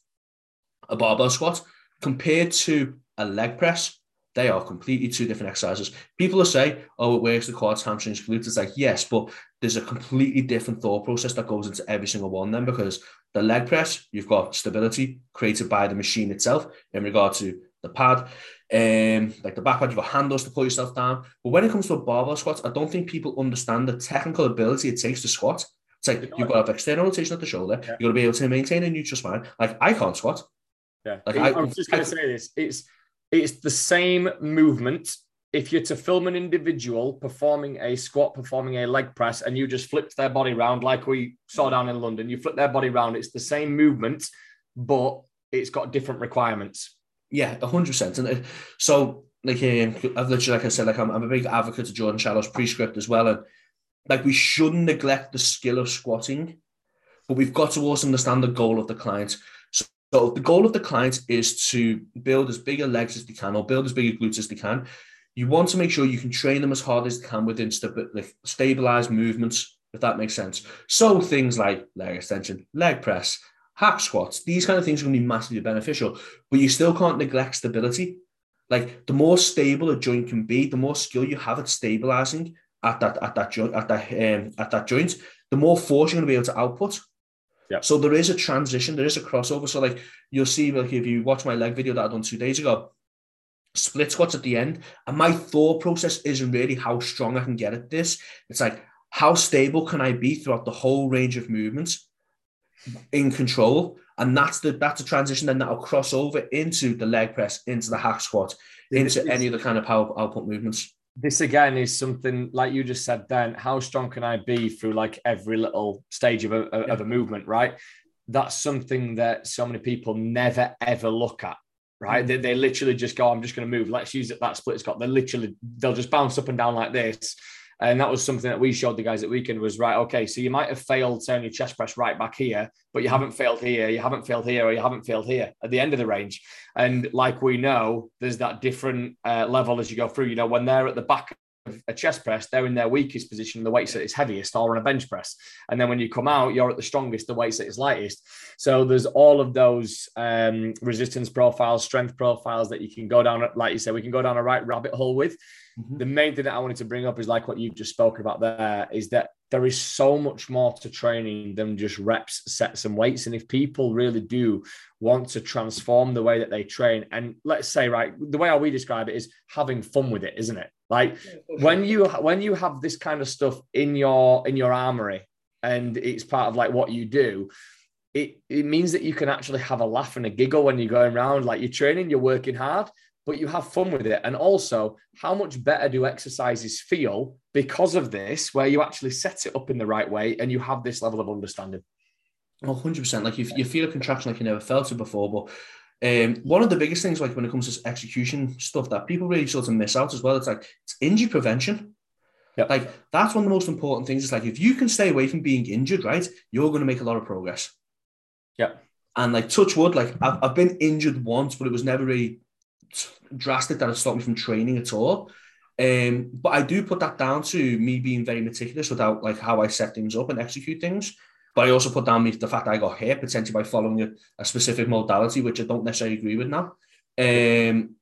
a 0.88 0.96
barbell 0.96 1.30
squat, 1.30 1.62
compared 2.00 2.52
to 2.52 2.98
a 3.18 3.24
leg 3.24 3.58
press, 3.58 4.00
they 4.34 4.48
are 4.48 4.62
completely 4.62 5.08
two 5.08 5.26
different 5.26 5.50
exercises. 5.50 5.90
People 6.16 6.38
will 6.38 6.44
say, 6.44 6.84
oh, 6.98 7.16
it 7.16 7.22
works 7.22 7.46
the 7.46 7.52
quads, 7.52 7.82
hamstrings, 7.82 8.26
glutes. 8.26 8.46
It's 8.46 8.56
like, 8.56 8.72
yes, 8.76 9.04
but 9.04 9.30
there's 9.60 9.76
a 9.76 9.80
completely 9.80 10.42
different 10.42 10.80
thought 10.80 11.04
process 11.04 11.32
that 11.32 11.48
goes 11.48 11.66
into 11.66 11.88
every 11.90 12.06
single 12.06 12.30
one 12.30 12.50
then 12.50 12.64
because 12.64 13.02
the 13.34 13.42
leg 13.42 13.66
press, 13.66 14.06
you've 14.12 14.28
got 14.28 14.54
stability 14.54 15.20
created 15.32 15.68
by 15.68 15.88
the 15.88 15.94
machine 15.94 16.30
itself 16.30 16.66
in 16.92 17.02
regard 17.02 17.32
to 17.34 17.60
the 17.82 17.88
pad. 17.88 18.28
Um, 18.72 19.34
like 19.42 19.56
the 19.56 19.62
back 19.62 19.80
pad, 19.80 19.90
you've 19.90 19.96
got 19.96 20.06
handles 20.06 20.44
to 20.44 20.50
pull 20.50 20.64
yourself 20.64 20.94
down. 20.94 21.24
But 21.42 21.50
when 21.50 21.64
it 21.64 21.72
comes 21.72 21.88
to 21.88 21.94
a 21.94 22.00
barbell 22.00 22.36
squat, 22.36 22.60
I 22.64 22.70
don't 22.70 22.90
think 22.90 23.10
people 23.10 23.38
understand 23.38 23.88
the 23.88 23.96
technical 23.96 24.44
ability 24.44 24.88
it 24.88 25.00
takes 25.00 25.22
to 25.22 25.28
squat. 25.28 25.64
It's 26.00 26.08
like 26.08 26.22
you've 26.22 26.48
got 26.48 26.54
to 26.54 26.56
have 26.56 26.68
external 26.70 27.04
rotation 27.04 27.34
at 27.34 27.40
the 27.40 27.46
shoulder. 27.46 27.78
Yeah. 27.82 27.96
You've 28.00 28.00
got 28.00 28.08
to 28.08 28.12
be 28.14 28.22
able 28.22 28.32
to 28.34 28.48
maintain 28.48 28.82
a 28.84 28.90
neutral 28.90 29.18
spine. 29.18 29.46
Like 29.58 29.76
I 29.80 29.92
can't 29.92 30.16
squat. 30.16 30.42
Yeah. 31.04 31.18
Like, 31.26 31.36
I, 31.36 31.48
I- 31.50 31.60
was 31.60 31.74
just 31.74 31.90
going 31.90 32.02
to 32.02 32.08
say 32.08 32.26
this. 32.26 32.50
It's 32.56 32.84
it's 33.30 33.60
the 33.60 33.70
same 33.70 34.30
movement. 34.40 35.14
If 35.52 35.72
you're 35.72 35.82
to 35.82 35.96
film 35.96 36.26
an 36.26 36.36
individual 36.36 37.14
performing 37.14 37.80
a 37.80 37.96
squat, 37.96 38.34
performing 38.34 38.78
a 38.78 38.86
leg 38.86 39.14
press, 39.16 39.42
and 39.42 39.58
you 39.58 39.66
just 39.66 39.90
flipped 39.90 40.16
their 40.16 40.28
body 40.30 40.54
round 40.54 40.84
like 40.84 41.06
we 41.06 41.36
saw 41.48 41.70
down 41.70 41.88
in 41.88 42.00
London, 42.00 42.30
you 42.30 42.38
flip 42.38 42.56
their 42.56 42.68
body 42.68 42.88
round. 42.88 43.16
It's 43.16 43.32
the 43.32 43.40
same 43.40 43.76
movement, 43.76 44.24
but 44.76 45.22
it's 45.52 45.70
got 45.70 45.92
different 45.92 46.20
requirements. 46.20 46.96
Yeah, 47.30 47.58
hundred 47.64 47.88
percent. 47.88 48.18
And 48.18 48.28
uh, 48.28 48.34
so, 48.78 49.24
like, 49.44 49.62
um, 49.62 49.96
I've 50.16 50.30
literally, 50.30 50.58
like 50.58 50.64
I 50.64 50.68
said, 50.68 50.86
like 50.86 50.98
I'm, 50.98 51.10
I'm 51.10 51.24
a 51.24 51.28
big 51.28 51.46
advocate 51.46 51.88
of 51.88 51.94
Jordan 51.94 52.18
Shallow's 52.18 52.48
prescript 52.48 52.96
as 52.96 53.08
well, 53.08 53.26
and 53.26 53.38
like 54.08 54.24
we 54.24 54.32
shouldn't 54.32 54.84
neglect 54.84 55.32
the 55.32 55.38
skill 55.38 55.78
of 55.78 55.88
squatting, 55.88 56.58
but 57.28 57.36
we've 57.36 57.54
got 57.54 57.72
to 57.72 57.80
also 57.82 58.06
understand 58.06 58.42
the 58.42 58.48
goal 58.48 58.80
of 58.80 58.86
the 58.86 58.94
client. 58.94 59.36
So, 59.72 59.84
so 60.12 60.30
the 60.30 60.40
goal 60.40 60.66
of 60.66 60.72
the 60.72 60.80
client 60.80 61.20
is 61.28 61.68
to 61.68 62.00
build 62.22 62.48
as 62.48 62.58
big 62.58 62.80
a 62.80 62.86
legs 62.86 63.16
as 63.16 63.26
they 63.26 63.34
can, 63.34 63.56
or 63.56 63.64
build 63.64 63.86
as 63.86 63.92
big 63.92 64.14
a 64.14 64.18
glutes 64.18 64.38
as 64.38 64.48
they 64.48 64.56
can. 64.56 64.86
You 65.36 65.46
want 65.46 65.68
to 65.70 65.76
make 65.76 65.90
sure 65.90 66.04
you 66.04 66.18
can 66.18 66.30
train 66.30 66.60
them 66.60 66.72
as 66.72 66.80
hard 66.80 67.06
as 67.06 67.20
they 67.20 67.28
can 67.28 67.46
within 67.46 67.70
like 68.12 68.34
stabilized 68.44 69.10
movements, 69.10 69.78
if 69.94 70.00
that 70.00 70.18
makes 70.18 70.34
sense. 70.34 70.66
So 70.88 71.20
things 71.20 71.58
like 71.58 71.86
leg 71.94 72.16
extension, 72.16 72.66
leg 72.74 73.00
press, 73.00 73.38
hack 73.74 74.00
squats, 74.00 74.42
these 74.42 74.66
kind 74.66 74.78
of 74.78 74.84
things 74.84 75.00
are 75.00 75.04
going 75.04 75.14
to 75.14 75.20
be 75.20 75.26
massively 75.26 75.60
beneficial, 75.60 76.18
but 76.50 76.60
you 76.60 76.68
still 76.68 76.94
can't 76.94 77.18
neglect 77.18 77.54
stability. 77.54 78.16
Like 78.68 79.06
the 79.06 79.12
more 79.12 79.38
stable 79.38 79.90
a 79.90 79.98
joint 79.98 80.28
can 80.28 80.44
be, 80.44 80.68
the 80.68 80.76
more 80.76 80.94
skill 80.94 81.24
you 81.24 81.36
have 81.36 81.58
at 81.58 81.68
stabilizing 81.68 82.56
at 82.82 83.00
that 83.00 83.22
at 83.22 83.34
that 83.34 83.50
joint 83.50 83.74
at 83.74 83.88
that 83.88 84.12
um, 84.12 84.52
at 84.58 84.70
that 84.70 84.86
joint, 84.86 85.16
the 85.50 85.56
more 85.56 85.76
force 85.76 86.12
you're 86.12 86.20
going 86.20 86.26
to 86.26 86.30
be 86.30 86.34
able 86.34 86.44
to 86.44 86.58
output. 86.58 87.00
Yeah. 87.70 87.80
So 87.82 87.98
there 87.98 88.14
is 88.14 88.30
a 88.30 88.34
transition, 88.34 88.96
there 88.96 89.06
is 89.06 89.16
a 89.16 89.20
crossover. 89.20 89.68
So 89.68 89.80
like 89.80 90.00
you'll 90.30 90.46
see, 90.46 90.72
like 90.72 90.92
if 90.92 91.06
you 91.06 91.22
watch 91.22 91.44
my 91.44 91.54
leg 91.54 91.74
video 91.74 91.94
that 91.94 92.04
I 92.04 92.08
done 92.08 92.22
two 92.22 92.38
days 92.38 92.58
ago, 92.58 92.90
split 93.74 94.10
squats 94.10 94.34
at 94.34 94.42
the 94.42 94.56
end, 94.56 94.80
and 95.06 95.16
my 95.16 95.32
thought 95.32 95.80
process 95.80 96.20
isn't 96.22 96.50
really 96.50 96.74
how 96.74 96.98
strong 97.00 97.36
I 97.36 97.44
can 97.44 97.56
get 97.56 97.74
at 97.74 97.90
this. 97.90 98.18
It's 98.48 98.60
like 98.60 98.84
how 99.10 99.34
stable 99.34 99.86
can 99.86 100.00
I 100.00 100.12
be 100.12 100.36
throughout 100.36 100.64
the 100.64 100.70
whole 100.70 101.08
range 101.08 101.36
of 101.36 101.50
movements 101.50 102.08
in 103.12 103.30
control, 103.30 103.98
and 104.18 104.36
that's 104.36 104.60
the 104.60 104.72
that's 104.72 105.00
a 105.00 105.04
transition 105.04 105.46
then 105.46 105.58
that'll 105.58 105.76
cross 105.76 106.12
over 106.12 106.38
into 106.38 106.94
the 106.96 107.06
leg 107.06 107.34
press, 107.34 107.62
into 107.66 107.90
the 107.90 107.98
hack 107.98 108.20
squat, 108.20 108.54
into 108.90 109.24
any 109.30 109.46
of 109.46 109.52
the 109.52 109.58
kind 109.58 109.78
of 109.78 109.84
power 109.84 110.18
output 110.18 110.48
movements. 110.48 110.92
This 111.20 111.42
again 111.42 111.76
is 111.76 111.98
something 111.98 112.48
like 112.52 112.72
you 112.72 112.82
just 112.82 113.04
said. 113.04 113.26
Then, 113.28 113.54
how 113.54 113.78
strong 113.80 114.08
can 114.10 114.24
I 114.24 114.38
be 114.38 114.70
through 114.70 114.94
like 114.94 115.18
every 115.24 115.58
little 115.58 116.02
stage 116.10 116.44
of 116.44 116.52
a, 116.52 116.62
of 116.92 117.00
a 117.00 117.04
movement? 117.04 117.46
Right. 117.46 117.74
That's 118.28 118.54
something 118.54 119.16
that 119.16 119.46
so 119.46 119.66
many 119.66 119.80
people 119.80 120.14
never 120.14 120.74
ever 120.80 121.10
look 121.10 121.44
at. 121.44 121.56
Right. 122.00 122.24
Mm. 122.24 122.28
They, 122.28 122.36
they 122.38 122.54
literally 122.54 122.94
just 122.94 123.16
go, 123.16 123.30
I'm 123.30 123.42
just 123.42 123.54
going 123.54 123.70
to 123.70 123.78
move. 123.78 123.90
Let's 123.90 124.14
use 124.14 124.30
it. 124.30 124.40
That 124.40 124.56
split 124.56 124.80
squat. 124.80 124.98
They 124.98 125.06
literally, 125.06 125.54
they'll 125.76 125.92
just 125.92 126.10
bounce 126.10 126.38
up 126.38 126.48
and 126.48 126.56
down 126.56 126.74
like 126.74 126.92
this. 126.92 127.36
And 127.80 128.00
that 128.00 128.10
was 128.10 128.22
something 128.22 128.50
that 128.50 128.60
we 128.60 128.72
showed 128.72 128.96
the 128.96 129.02
guys 129.02 129.22
at 129.22 129.30
weekend 129.30 129.58
was 129.58 129.78
right. 129.78 129.96
Okay, 129.96 130.26
so 130.26 130.40
you 130.40 130.50
might 130.50 130.68
have 130.68 130.80
failed 130.80 131.24
turn 131.24 131.42
your 131.42 131.50
chest 131.50 131.76
press 131.76 131.96
right 131.96 132.18
back 132.18 132.34
here, 132.34 132.70
but 132.92 133.02
you 133.02 133.08
haven't 133.08 133.32
failed 133.32 133.60
here, 133.60 133.88
you 133.88 134.00
haven't 134.00 134.26
failed 134.26 134.44
here, 134.44 134.66
or 134.66 134.72
you 134.72 134.80
haven't 134.80 135.06
failed 135.06 135.26
here 135.26 135.52
at 135.62 135.70
the 135.70 135.80
end 135.80 135.94
of 135.94 135.98
the 135.98 136.06
range. 136.06 136.42
And 136.76 137.08
like 137.12 137.40
we 137.40 137.56
know, 137.56 138.10
there's 138.20 138.38
that 138.38 138.60
different 138.60 139.16
uh, 139.24 139.46
level 139.48 139.80
as 139.80 139.90
you 139.90 139.96
go 139.96 140.08
through. 140.08 140.26
You 140.26 140.36
know, 140.36 140.46
when 140.46 140.66
they're 140.66 140.88
at 140.88 140.94
the 140.94 141.02
back 141.02 141.36
of 141.66 141.82
a 141.88 141.94
chest 141.94 142.24
press, 142.24 142.48
they're 142.48 142.66
in 142.66 142.74
their 142.74 142.88
weakest 142.88 143.30
position, 143.30 143.64
the 143.64 143.70
weights 143.70 143.94
its 143.94 144.12
heaviest, 144.12 144.54
or 144.56 144.72
on 144.72 144.80
a 144.80 144.84
bench 144.84 145.08
press. 145.08 145.36
And 145.70 145.80
then 145.80 145.88
when 145.88 145.98
you 145.98 146.08
come 146.08 146.28
out, 146.28 146.54
you're 146.54 146.70
at 146.70 146.76
the 146.76 146.82
strongest, 146.82 147.26
the 147.26 147.34
weights 147.34 147.60
its 147.60 147.78
lightest. 147.78 148.26
So 148.58 148.84
there's 148.84 149.06
all 149.06 149.40
of 149.40 149.54
those 149.54 150.08
um, 150.16 150.74
resistance 150.82 151.28
profiles, 151.28 151.84
strength 151.84 152.16
profiles 152.16 152.68
that 152.70 152.80
you 152.80 152.94
can 152.94 153.08
go 153.08 153.22
down, 153.22 153.42
like 153.56 153.72
you 153.72 153.78
said, 153.78 153.94
we 153.94 154.02
can 154.02 154.10
go 154.10 154.22
down 154.22 154.36
a 154.36 154.42
right 154.42 154.66
rabbit 154.66 154.92
hole 154.92 155.14
with. 155.14 155.36
Mm-hmm. 155.78 155.98
The 155.98 156.06
main 156.06 156.34
thing 156.34 156.44
that 156.44 156.54
I 156.54 156.58
wanted 156.58 156.76
to 156.78 156.84
bring 156.84 157.06
up 157.06 157.18
is 157.18 157.28
like 157.28 157.48
what 157.48 157.58
you've 157.58 157.74
just 157.74 157.90
spoken 157.90 158.20
about 158.20 158.40
there 158.40 158.88
is 158.92 159.10
that 159.10 159.30
there 159.50 159.66
is 159.66 159.80
so 159.80 160.16
much 160.16 160.48
more 160.48 160.72
to 160.74 160.90
training 160.90 161.56
than 161.56 161.76
just 161.76 161.98
reps, 161.98 162.42
sets, 162.46 162.84
and 162.84 162.96
weights. 162.96 163.26
And 163.26 163.34
if 163.34 163.48
people 163.48 163.94
really 163.94 164.20
do 164.20 164.62
want 165.00 165.30
to 165.30 165.40
transform 165.40 166.14
the 166.14 166.22
way 166.22 166.38
that 166.38 166.50
they 166.50 166.62
train, 166.62 167.06
and 167.10 167.34
let's 167.44 167.68
say, 167.68 167.88
right, 167.88 168.14
the 168.18 168.38
way 168.38 168.56
we 168.58 168.70
describe 168.70 169.08
it 169.08 169.16
is 169.16 169.32
having 169.48 169.82
fun 169.82 170.10
with 170.10 170.24
it, 170.24 170.34
isn't 170.36 170.56
it? 170.56 170.70
Like 170.88 171.18
when 171.46 171.84
you 171.84 172.06
when 172.06 172.42
you 172.42 172.54
have 172.54 172.80
this 172.80 172.96
kind 172.96 173.20
of 173.20 173.28
stuff 173.28 173.60
in 173.72 173.94
your 173.96 174.46
in 174.46 174.56
your 174.56 174.72
armory, 174.72 175.22
and 175.62 175.96
it's 175.96 176.24
part 176.24 176.48
of 176.48 176.56
like 176.56 176.72
what 176.72 176.90
you 176.90 177.04
do. 177.04 177.50
It, 178.12 178.40
it 178.48 178.64
means 178.64 178.90
that 178.92 179.02
you 179.02 179.14
can 179.14 179.28
actually 179.28 179.60
have 179.60 179.80
a 179.80 179.86
laugh 179.86 180.16
and 180.16 180.26
a 180.26 180.30
giggle 180.30 180.64
when 180.64 180.80
you're 180.80 180.88
going 180.88 181.16
around. 181.16 181.44
Like 181.44 181.60
you're 181.60 181.70
training, 181.70 182.10
you're 182.10 182.18
working 182.18 182.56
hard, 182.56 182.90
but 183.30 183.38
you 183.38 183.46
have 183.46 183.72
fun 183.72 183.92
with 183.92 184.08
it. 184.08 184.20
And 184.24 184.34
also, 184.34 184.96
how 185.16 185.36
much 185.36 185.62
better 185.62 185.88
do 185.88 186.04
exercises 186.04 186.80
feel 186.80 187.36
because 187.54 187.94
of 187.94 188.10
this, 188.10 188.52
where 188.52 188.66
you 188.66 188.82
actually 188.82 189.12
set 189.12 189.46
it 189.46 189.54
up 189.54 189.70
in 189.70 189.78
the 189.78 189.86
right 189.86 190.10
way 190.10 190.36
and 190.40 190.50
you 190.50 190.58
have 190.58 190.82
this 190.82 191.00
level 191.00 191.20
of 191.20 191.30
understanding? 191.30 191.84
Oh, 192.64 192.74
100%. 192.74 193.22
Like 193.22 193.38
you, 193.38 193.48
you 193.54 193.64
feel 193.64 193.88
a 193.88 193.92
contraction 193.92 194.32
like 194.32 194.40
you 194.40 194.46
never 194.46 194.58
felt 194.58 194.90
it 194.90 194.96
before. 194.96 195.30
But 195.30 196.24
um, 196.24 196.42
one 196.42 196.64
of 196.64 196.70
the 196.70 196.76
biggest 196.76 197.04
things, 197.04 197.20
like 197.20 197.36
when 197.36 197.44
it 197.44 197.52
comes 197.52 197.72
to 197.72 197.88
execution 197.88 198.58
stuff, 198.58 198.90
that 198.90 199.06
people 199.06 199.28
really 199.28 199.46
sort 199.46 199.68
of 199.68 199.74
miss 199.74 199.94
out 199.94 200.12
as 200.12 200.24
well, 200.24 200.36
it's 200.36 200.48
like 200.48 200.66
it's 200.82 200.96
injury 201.00 201.28
prevention. 201.28 201.94
Yep. 202.56 202.68
Like 202.68 202.90
that's 203.12 203.36
one 203.36 203.44
of 203.44 203.48
the 203.48 203.54
most 203.54 203.68
important 203.68 204.08
things. 204.08 204.24
It's 204.24 204.32
like 204.32 204.44
if 204.44 204.58
you 204.58 204.74
can 204.74 204.88
stay 204.88 205.10
away 205.10 205.28
from 205.28 205.42
being 205.42 205.66
injured, 205.66 206.02
right, 206.02 206.28
you're 206.50 206.70
going 206.70 206.80
to 206.80 206.84
make 206.84 207.00
a 207.00 207.04
lot 207.04 207.16
of 207.16 207.26
progress. 207.26 207.70
Yeah. 208.58 208.72
And 209.14 209.32
like 209.32 209.50
touch 209.50 209.76
wood, 209.76 209.94
like 209.94 210.16
I've, 210.20 210.42
I've 210.42 210.54
been 210.56 210.78
injured 210.78 211.24
once, 211.24 211.54
but 211.54 211.68
it 211.68 211.72
was 211.72 211.84
never 211.84 212.04
really 212.04 212.40
drastic 213.36 213.78
that 213.78 213.88
it 213.88 213.96
stopped 213.96 214.18
me 214.18 214.22
from 214.22 214.34
training 214.34 214.78
at 214.78 214.92
all. 214.92 215.30
Um, 215.78 216.30
but 216.34 216.50
I 216.50 216.62
do 216.62 216.82
put 216.82 217.00
that 217.00 217.16
down 217.16 217.42
to 217.44 217.78
me 217.78 218.00
being 218.00 218.24
very 218.24 218.42
meticulous 218.42 218.90
without 218.90 219.22
like 219.22 219.38
how 219.38 219.62
I 219.62 219.68
set 219.68 219.94
things 219.94 220.14
up 220.14 220.28
and 220.30 220.38
execute 220.38 220.80
things. 220.80 221.16
But 221.54 221.66
I 221.66 221.70
also 221.70 221.90
put 221.90 222.04
down 222.04 222.30
the 222.30 222.48
fact 222.48 222.68
I 222.68 222.76
got 222.76 222.98
hit 222.98 223.20
potentially 223.20 223.52
by 223.52 223.64
following 223.64 224.02
a, 224.02 224.10
a 224.38 224.44
specific 224.44 224.88
modality, 224.88 225.40
which 225.40 225.60
I 225.60 225.64
don't 225.64 225.84
necessarily 225.84 226.18
agree 226.18 226.36
with 226.36 226.48
now. 226.48 226.74
Um, 227.18 227.96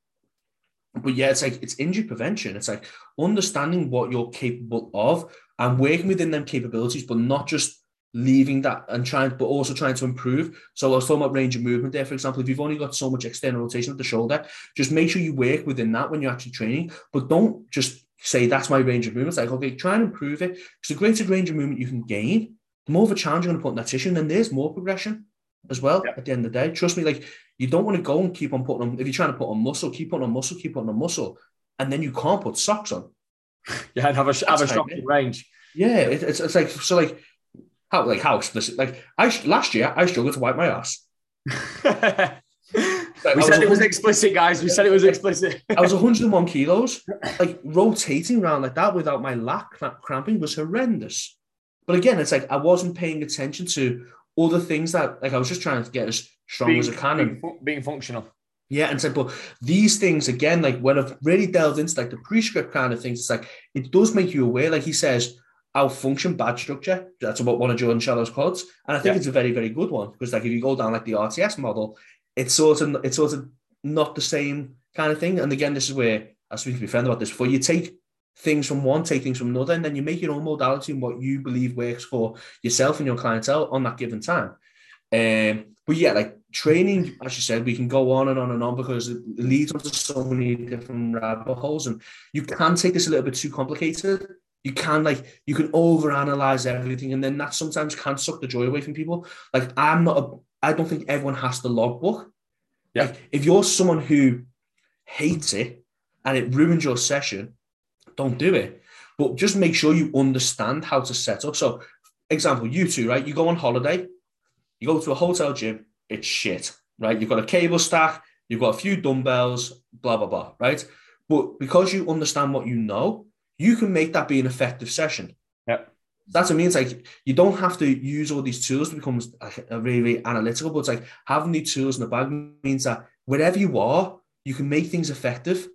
but 0.95 1.15
yeah, 1.15 1.29
it's 1.29 1.41
like 1.41 1.61
it's 1.63 1.79
injury 1.79 2.03
prevention. 2.03 2.55
It's 2.55 2.67
like 2.67 2.85
understanding 3.19 3.89
what 3.89 4.11
you're 4.11 4.29
capable 4.29 4.91
of 4.93 5.33
and 5.57 5.79
working 5.79 6.07
within 6.07 6.31
them 6.31 6.45
capabilities, 6.45 7.05
but 7.05 7.17
not 7.17 7.47
just 7.47 7.81
leaving 8.13 8.61
that 8.63 8.85
and 8.89 9.05
trying, 9.05 9.29
but 9.29 9.45
also 9.45 9.73
trying 9.73 9.93
to 9.95 10.05
improve. 10.05 10.59
So 10.73 10.91
I 10.91 10.95
was 10.95 11.07
talking 11.07 11.21
about 11.21 11.35
range 11.35 11.55
of 11.55 11.61
movement 11.61 11.93
there, 11.93 12.05
for 12.05 12.13
example. 12.13 12.41
If 12.41 12.49
you've 12.49 12.59
only 12.59 12.77
got 12.77 12.95
so 12.95 13.09
much 13.09 13.25
external 13.25 13.61
rotation 13.61 13.91
of 13.91 13.97
the 13.97 14.03
shoulder, 14.03 14.45
just 14.75 14.91
make 14.91 15.09
sure 15.09 15.21
you 15.21 15.33
work 15.33 15.65
within 15.65 15.91
that 15.91 16.09
when 16.09 16.21
you're 16.21 16.31
actually 16.31 16.53
training, 16.53 16.91
but 17.13 17.29
don't 17.29 17.69
just 17.69 18.05
say 18.21 18.47
that's 18.47 18.69
my 18.69 18.77
range 18.77 19.07
of 19.07 19.13
movement. 19.13 19.29
It's 19.29 19.37
like, 19.37 19.51
okay, 19.51 19.75
try 19.75 19.95
and 19.95 20.03
improve 20.03 20.41
it. 20.41 20.53
Because 20.53 20.89
the 20.89 20.95
greater 20.95 21.23
range 21.25 21.49
of 21.49 21.55
movement 21.55 21.79
you 21.79 21.87
can 21.87 22.03
gain, 22.03 22.55
the 22.85 22.91
more 22.91 23.03
of 23.03 23.11
a 23.11 23.15
challenge 23.15 23.45
you're 23.45 23.53
going 23.53 23.59
to 23.59 23.63
put 23.63 23.69
in 23.69 23.75
that 23.75 23.87
tissue, 23.87 24.09
and 24.09 24.17
then 24.17 24.27
there's 24.27 24.51
more 24.51 24.73
progression 24.73 25.25
as 25.69 25.81
well 25.81 26.03
at 26.17 26.25
the 26.25 26.31
end 26.31 26.45
of 26.45 26.51
the 26.51 26.59
day. 26.59 26.71
Trust 26.71 26.97
me, 26.97 27.03
like 27.03 27.25
you 27.57 27.67
don't 27.67 27.85
want 27.85 27.97
to 27.97 28.03
go 28.03 28.19
and 28.21 28.33
keep 28.33 28.53
on 28.53 28.65
putting 28.65 28.89
on, 28.89 28.99
if 28.99 29.05
you're 29.05 29.13
trying 29.13 29.31
to 29.31 29.37
put 29.37 29.49
on 29.49 29.61
muscle, 29.61 29.91
keep 29.91 30.13
on 30.13 30.23
on 30.23 30.31
muscle, 30.31 30.57
keep 30.57 30.77
on 30.77 30.89
on 30.89 30.97
muscle, 30.97 31.37
and 31.77 31.91
then 31.91 32.01
you 32.01 32.11
can't 32.11 32.41
put 32.41 32.57
socks 32.57 32.91
on. 32.91 33.11
Yeah, 33.93 34.07
and 34.07 34.15
have 34.15 34.27
a, 34.27 34.49
have 34.49 34.61
a 34.61 34.67
strong 34.67 34.89
range. 35.03 35.47
Yeah, 35.75 35.97
it, 35.97 36.23
it's, 36.23 36.39
it's 36.39 36.55
like, 36.55 36.69
so 36.69 36.95
like, 36.95 37.21
how 37.89 38.05
like 38.05 38.21
how 38.21 38.37
explicit? 38.37 38.77
Like 38.77 39.03
I 39.17 39.25
last 39.45 39.73
year 39.73 39.93
I 39.95 40.05
struggled 40.05 40.35
to 40.35 40.39
wipe 40.39 40.55
my 40.55 40.67
ass. 40.67 41.05
like, 41.83 43.35
we 43.35 43.41
said 43.41 43.63
it 43.63 43.69
was 43.69 43.81
explicit, 43.81 44.33
guys. 44.33 44.61
We 44.61 44.69
said 44.69 44.85
it 44.85 44.91
was 44.91 45.03
explicit. 45.03 45.63
I 45.75 45.81
was 45.81 45.93
101 45.93 46.45
kilos. 46.45 47.03
Like 47.39 47.59
rotating 47.63 48.43
around 48.43 48.61
like 48.61 48.75
that 48.75 48.93
without 48.93 49.21
my 49.21 49.33
lat 49.33 49.67
cramping 50.01 50.39
was 50.39 50.55
horrendous. 50.55 51.37
But 51.87 51.97
again, 51.97 52.19
it's 52.19 52.31
like 52.31 52.49
I 52.51 52.57
wasn't 52.57 52.95
paying 52.95 53.23
attention 53.23 53.65
to 53.67 54.05
all 54.35 54.49
the 54.49 54.59
things 54.59 54.91
that 54.91 55.21
like 55.21 55.33
I 55.33 55.37
was 55.37 55.49
just 55.49 55.61
trying 55.61 55.83
to 55.83 55.91
get 55.91 56.07
as 56.07 56.29
strong 56.47 56.69
being, 56.69 56.79
as 56.79 56.89
I 56.89 56.93
can 56.93 57.17
being, 57.17 57.41
and 57.43 57.65
being 57.65 57.81
functional. 57.81 58.27
Yeah, 58.69 58.91
and 58.91 59.01
so 59.01 59.11
but 59.11 59.33
these 59.61 59.97
things 59.97 60.27
again, 60.27 60.61
like 60.61 60.79
when 60.79 60.99
I've 60.99 61.17
really 61.23 61.47
delved 61.47 61.79
into 61.79 61.99
like 61.99 62.11
the 62.11 62.17
prescript 62.17 62.71
kind 62.71 62.93
of 62.93 63.01
things, 63.01 63.19
it's 63.19 63.29
like 63.29 63.49
it 63.73 63.91
does 63.91 64.13
make 64.13 64.33
you 64.33 64.45
aware. 64.45 64.69
Like 64.69 64.83
he 64.83 64.93
says, 64.93 65.39
our 65.79 65.89
function 65.89 66.35
badge 66.35 66.61
structure. 66.61 67.07
That's 67.21 67.39
about 67.39 67.59
one 67.59 67.71
of 67.71 67.77
Jordan 67.77 67.99
Shallow's 67.99 68.29
quotes, 68.29 68.63
and 68.87 68.97
I 68.97 68.99
think 68.99 69.13
yeah. 69.13 69.17
it's 69.17 69.27
a 69.27 69.31
very 69.31 69.51
very 69.51 69.69
good 69.69 69.89
one 69.89 70.11
because 70.11 70.33
like 70.33 70.45
if 70.45 70.51
you 70.51 70.61
go 70.61 70.75
down 70.75 70.91
like 70.91 71.05
the 71.05 71.13
RTS 71.13 71.57
model, 71.57 71.97
it's 72.35 72.53
sort 72.53 72.81
of 72.81 72.97
it's 73.03 73.15
sort 73.15 73.33
of 73.33 73.49
not 73.83 74.15
the 74.15 74.21
same 74.21 74.75
kind 74.93 75.11
of 75.11 75.19
thing. 75.19 75.39
And 75.39 75.51
again, 75.51 75.73
this 75.73 75.89
is 75.89 75.95
where 75.95 76.29
I 76.51 76.53
was 76.53 76.61
speaking 76.61 76.79
to 76.79 76.85
my 76.85 76.91
friend 76.91 77.07
about 77.07 77.19
this 77.19 77.29
before. 77.29 77.47
You 77.47 77.59
take 77.59 77.95
things 78.37 78.67
from 78.67 78.83
one, 78.83 79.03
take 79.03 79.23
things 79.23 79.37
from 79.37 79.49
another, 79.49 79.73
and 79.73 79.83
then 79.83 79.95
you 79.95 80.01
make 80.01 80.21
your 80.21 80.33
own 80.33 80.43
modality 80.43 80.91
and 80.91 81.01
what 81.01 81.21
you 81.21 81.39
believe 81.39 81.77
works 81.77 82.03
for 82.03 82.35
yourself 82.61 82.99
and 82.99 83.07
your 83.07 83.17
clientele 83.17 83.69
on 83.71 83.83
that 83.83 83.97
given 83.97 84.19
time. 84.19 84.55
Um, 85.11 85.75
but 85.87 85.95
yeah, 85.95 86.11
like 86.11 86.37
training, 86.51 87.17
as 87.23 87.35
you 87.37 87.41
said, 87.41 87.65
we 87.65 87.75
can 87.75 87.87
go 87.87 88.11
on 88.11 88.27
and 88.27 88.37
on 88.37 88.51
and 88.51 88.63
on 88.63 88.75
because 88.75 89.07
it 89.07 89.21
leads 89.37 89.71
to 89.71 89.89
so 89.89 90.23
many 90.23 90.55
different 90.55 91.15
rabbit 91.15 91.55
holes, 91.55 91.87
and 91.87 92.01
you 92.33 92.41
can 92.41 92.75
take 92.75 92.93
this 92.93 93.07
a 93.07 93.09
little 93.09 93.25
bit 93.25 93.35
too 93.35 93.49
complicated 93.49 94.27
you 94.63 94.73
can 94.73 95.03
like 95.03 95.41
you 95.45 95.55
can 95.55 95.71
overanalyze 95.71 96.65
everything, 96.65 97.13
and 97.13 97.23
then 97.23 97.37
that 97.37 97.53
sometimes 97.53 97.95
can 97.95 98.17
suck 98.17 98.41
the 98.41 98.47
joy 98.47 98.63
away 98.63 98.81
from 98.81 98.93
people. 98.93 99.25
Like 99.53 99.71
I'm 99.77 100.03
not 100.03 100.17
a, 100.17 100.37
I 100.61 100.73
don't 100.73 100.87
think 100.87 101.05
everyone 101.07 101.35
has 101.35 101.61
the 101.61 101.69
logbook. 101.69 102.31
Yeah. 102.93 103.05
Like, 103.05 103.29
if 103.31 103.45
you're 103.45 103.63
someone 103.63 104.01
who 104.01 104.43
hates 105.05 105.53
it 105.53 105.83
and 106.25 106.37
it 106.37 106.53
ruins 106.53 106.83
your 106.83 106.97
session, 106.97 107.53
don't 108.15 108.37
do 108.37 108.53
it. 108.55 108.81
But 109.17 109.35
just 109.35 109.55
make 109.55 109.75
sure 109.75 109.93
you 109.93 110.11
understand 110.15 110.85
how 110.85 111.01
to 111.01 111.13
set 111.13 111.45
up. 111.45 111.55
So, 111.55 111.81
example, 112.29 112.67
you 112.67 112.87
two, 112.87 113.07
right? 113.07 113.25
You 113.25 113.33
go 113.33 113.47
on 113.47 113.55
holiday, 113.55 114.07
you 114.79 114.87
go 114.87 114.99
to 114.99 115.11
a 115.11 115.15
hotel 115.15 115.53
gym, 115.53 115.85
it's 116.09 116.27
shit, 116.27 116.75
right? 116.99 117.19
You've 117.19 117.29
got 117.29 117.39
a 117.39 117.45
cable 117.45 117.79
stack, 117.79 118.23
you've 118.47 118.59
got 118.59 118.75
a 118.75 118.77
few 118.77 118.97
dumbbells, 118.97 119.81
blah, 119.93 120.17
blah, 120.17 120.27
blah, 120.27 120.53
right? 120.59 120.85
But 121.27 121.59
because 121.59 121.93
you 121.93 122.09
understand 122.09 122.53
what 122.53 122.65
you 122.65 122.75
know, 122.75 123.25
you 123.59 123.75
can 123.75 123.93
make 123.93 124.13
that 124.13 124.27
be 124.27 124.39
an 124.39 124.47
effective 124.47 124.89
session. 124.89 125.35
Yeah. 125.67 125.81
That's 126.29 126.49
what 126.49 126.55
I 126.55 126.57
mean. 126.57 126.67
It's 126.67 126.75
like 126.75 127.05
you 127.25 127.33
don't 127.33 127.59
have 127.59 127.77
to 127.79 127.85
use 127.85 128.31
all 128.31 128.41
these 128.41 128.65
tools 128.65 128.89
to 128.89 128.95
become 128.95 129.19
a 129.69 129.79
really, 129.79 130.01
really 130.01 130.25
analytical, 130.25 130.71
but 130.71 130.79
it's 130.79 130.87
like 130.87 131.03
having 131.25 131.51
these 131.51 131.73
tools 131.73 131.97
in 131.97 132.01
the 132.01 132.07
bag 132.07 132.31
means 132.63 132.85
that 132.85 133.05
wherever 133.25 133.59
you 133.59 133.77
are, 133.77 134.17
you 134.45 134.53
can 134.53 134.69
make 134.69 134.87
things 134.87 135.09
effective. 135.09 135.67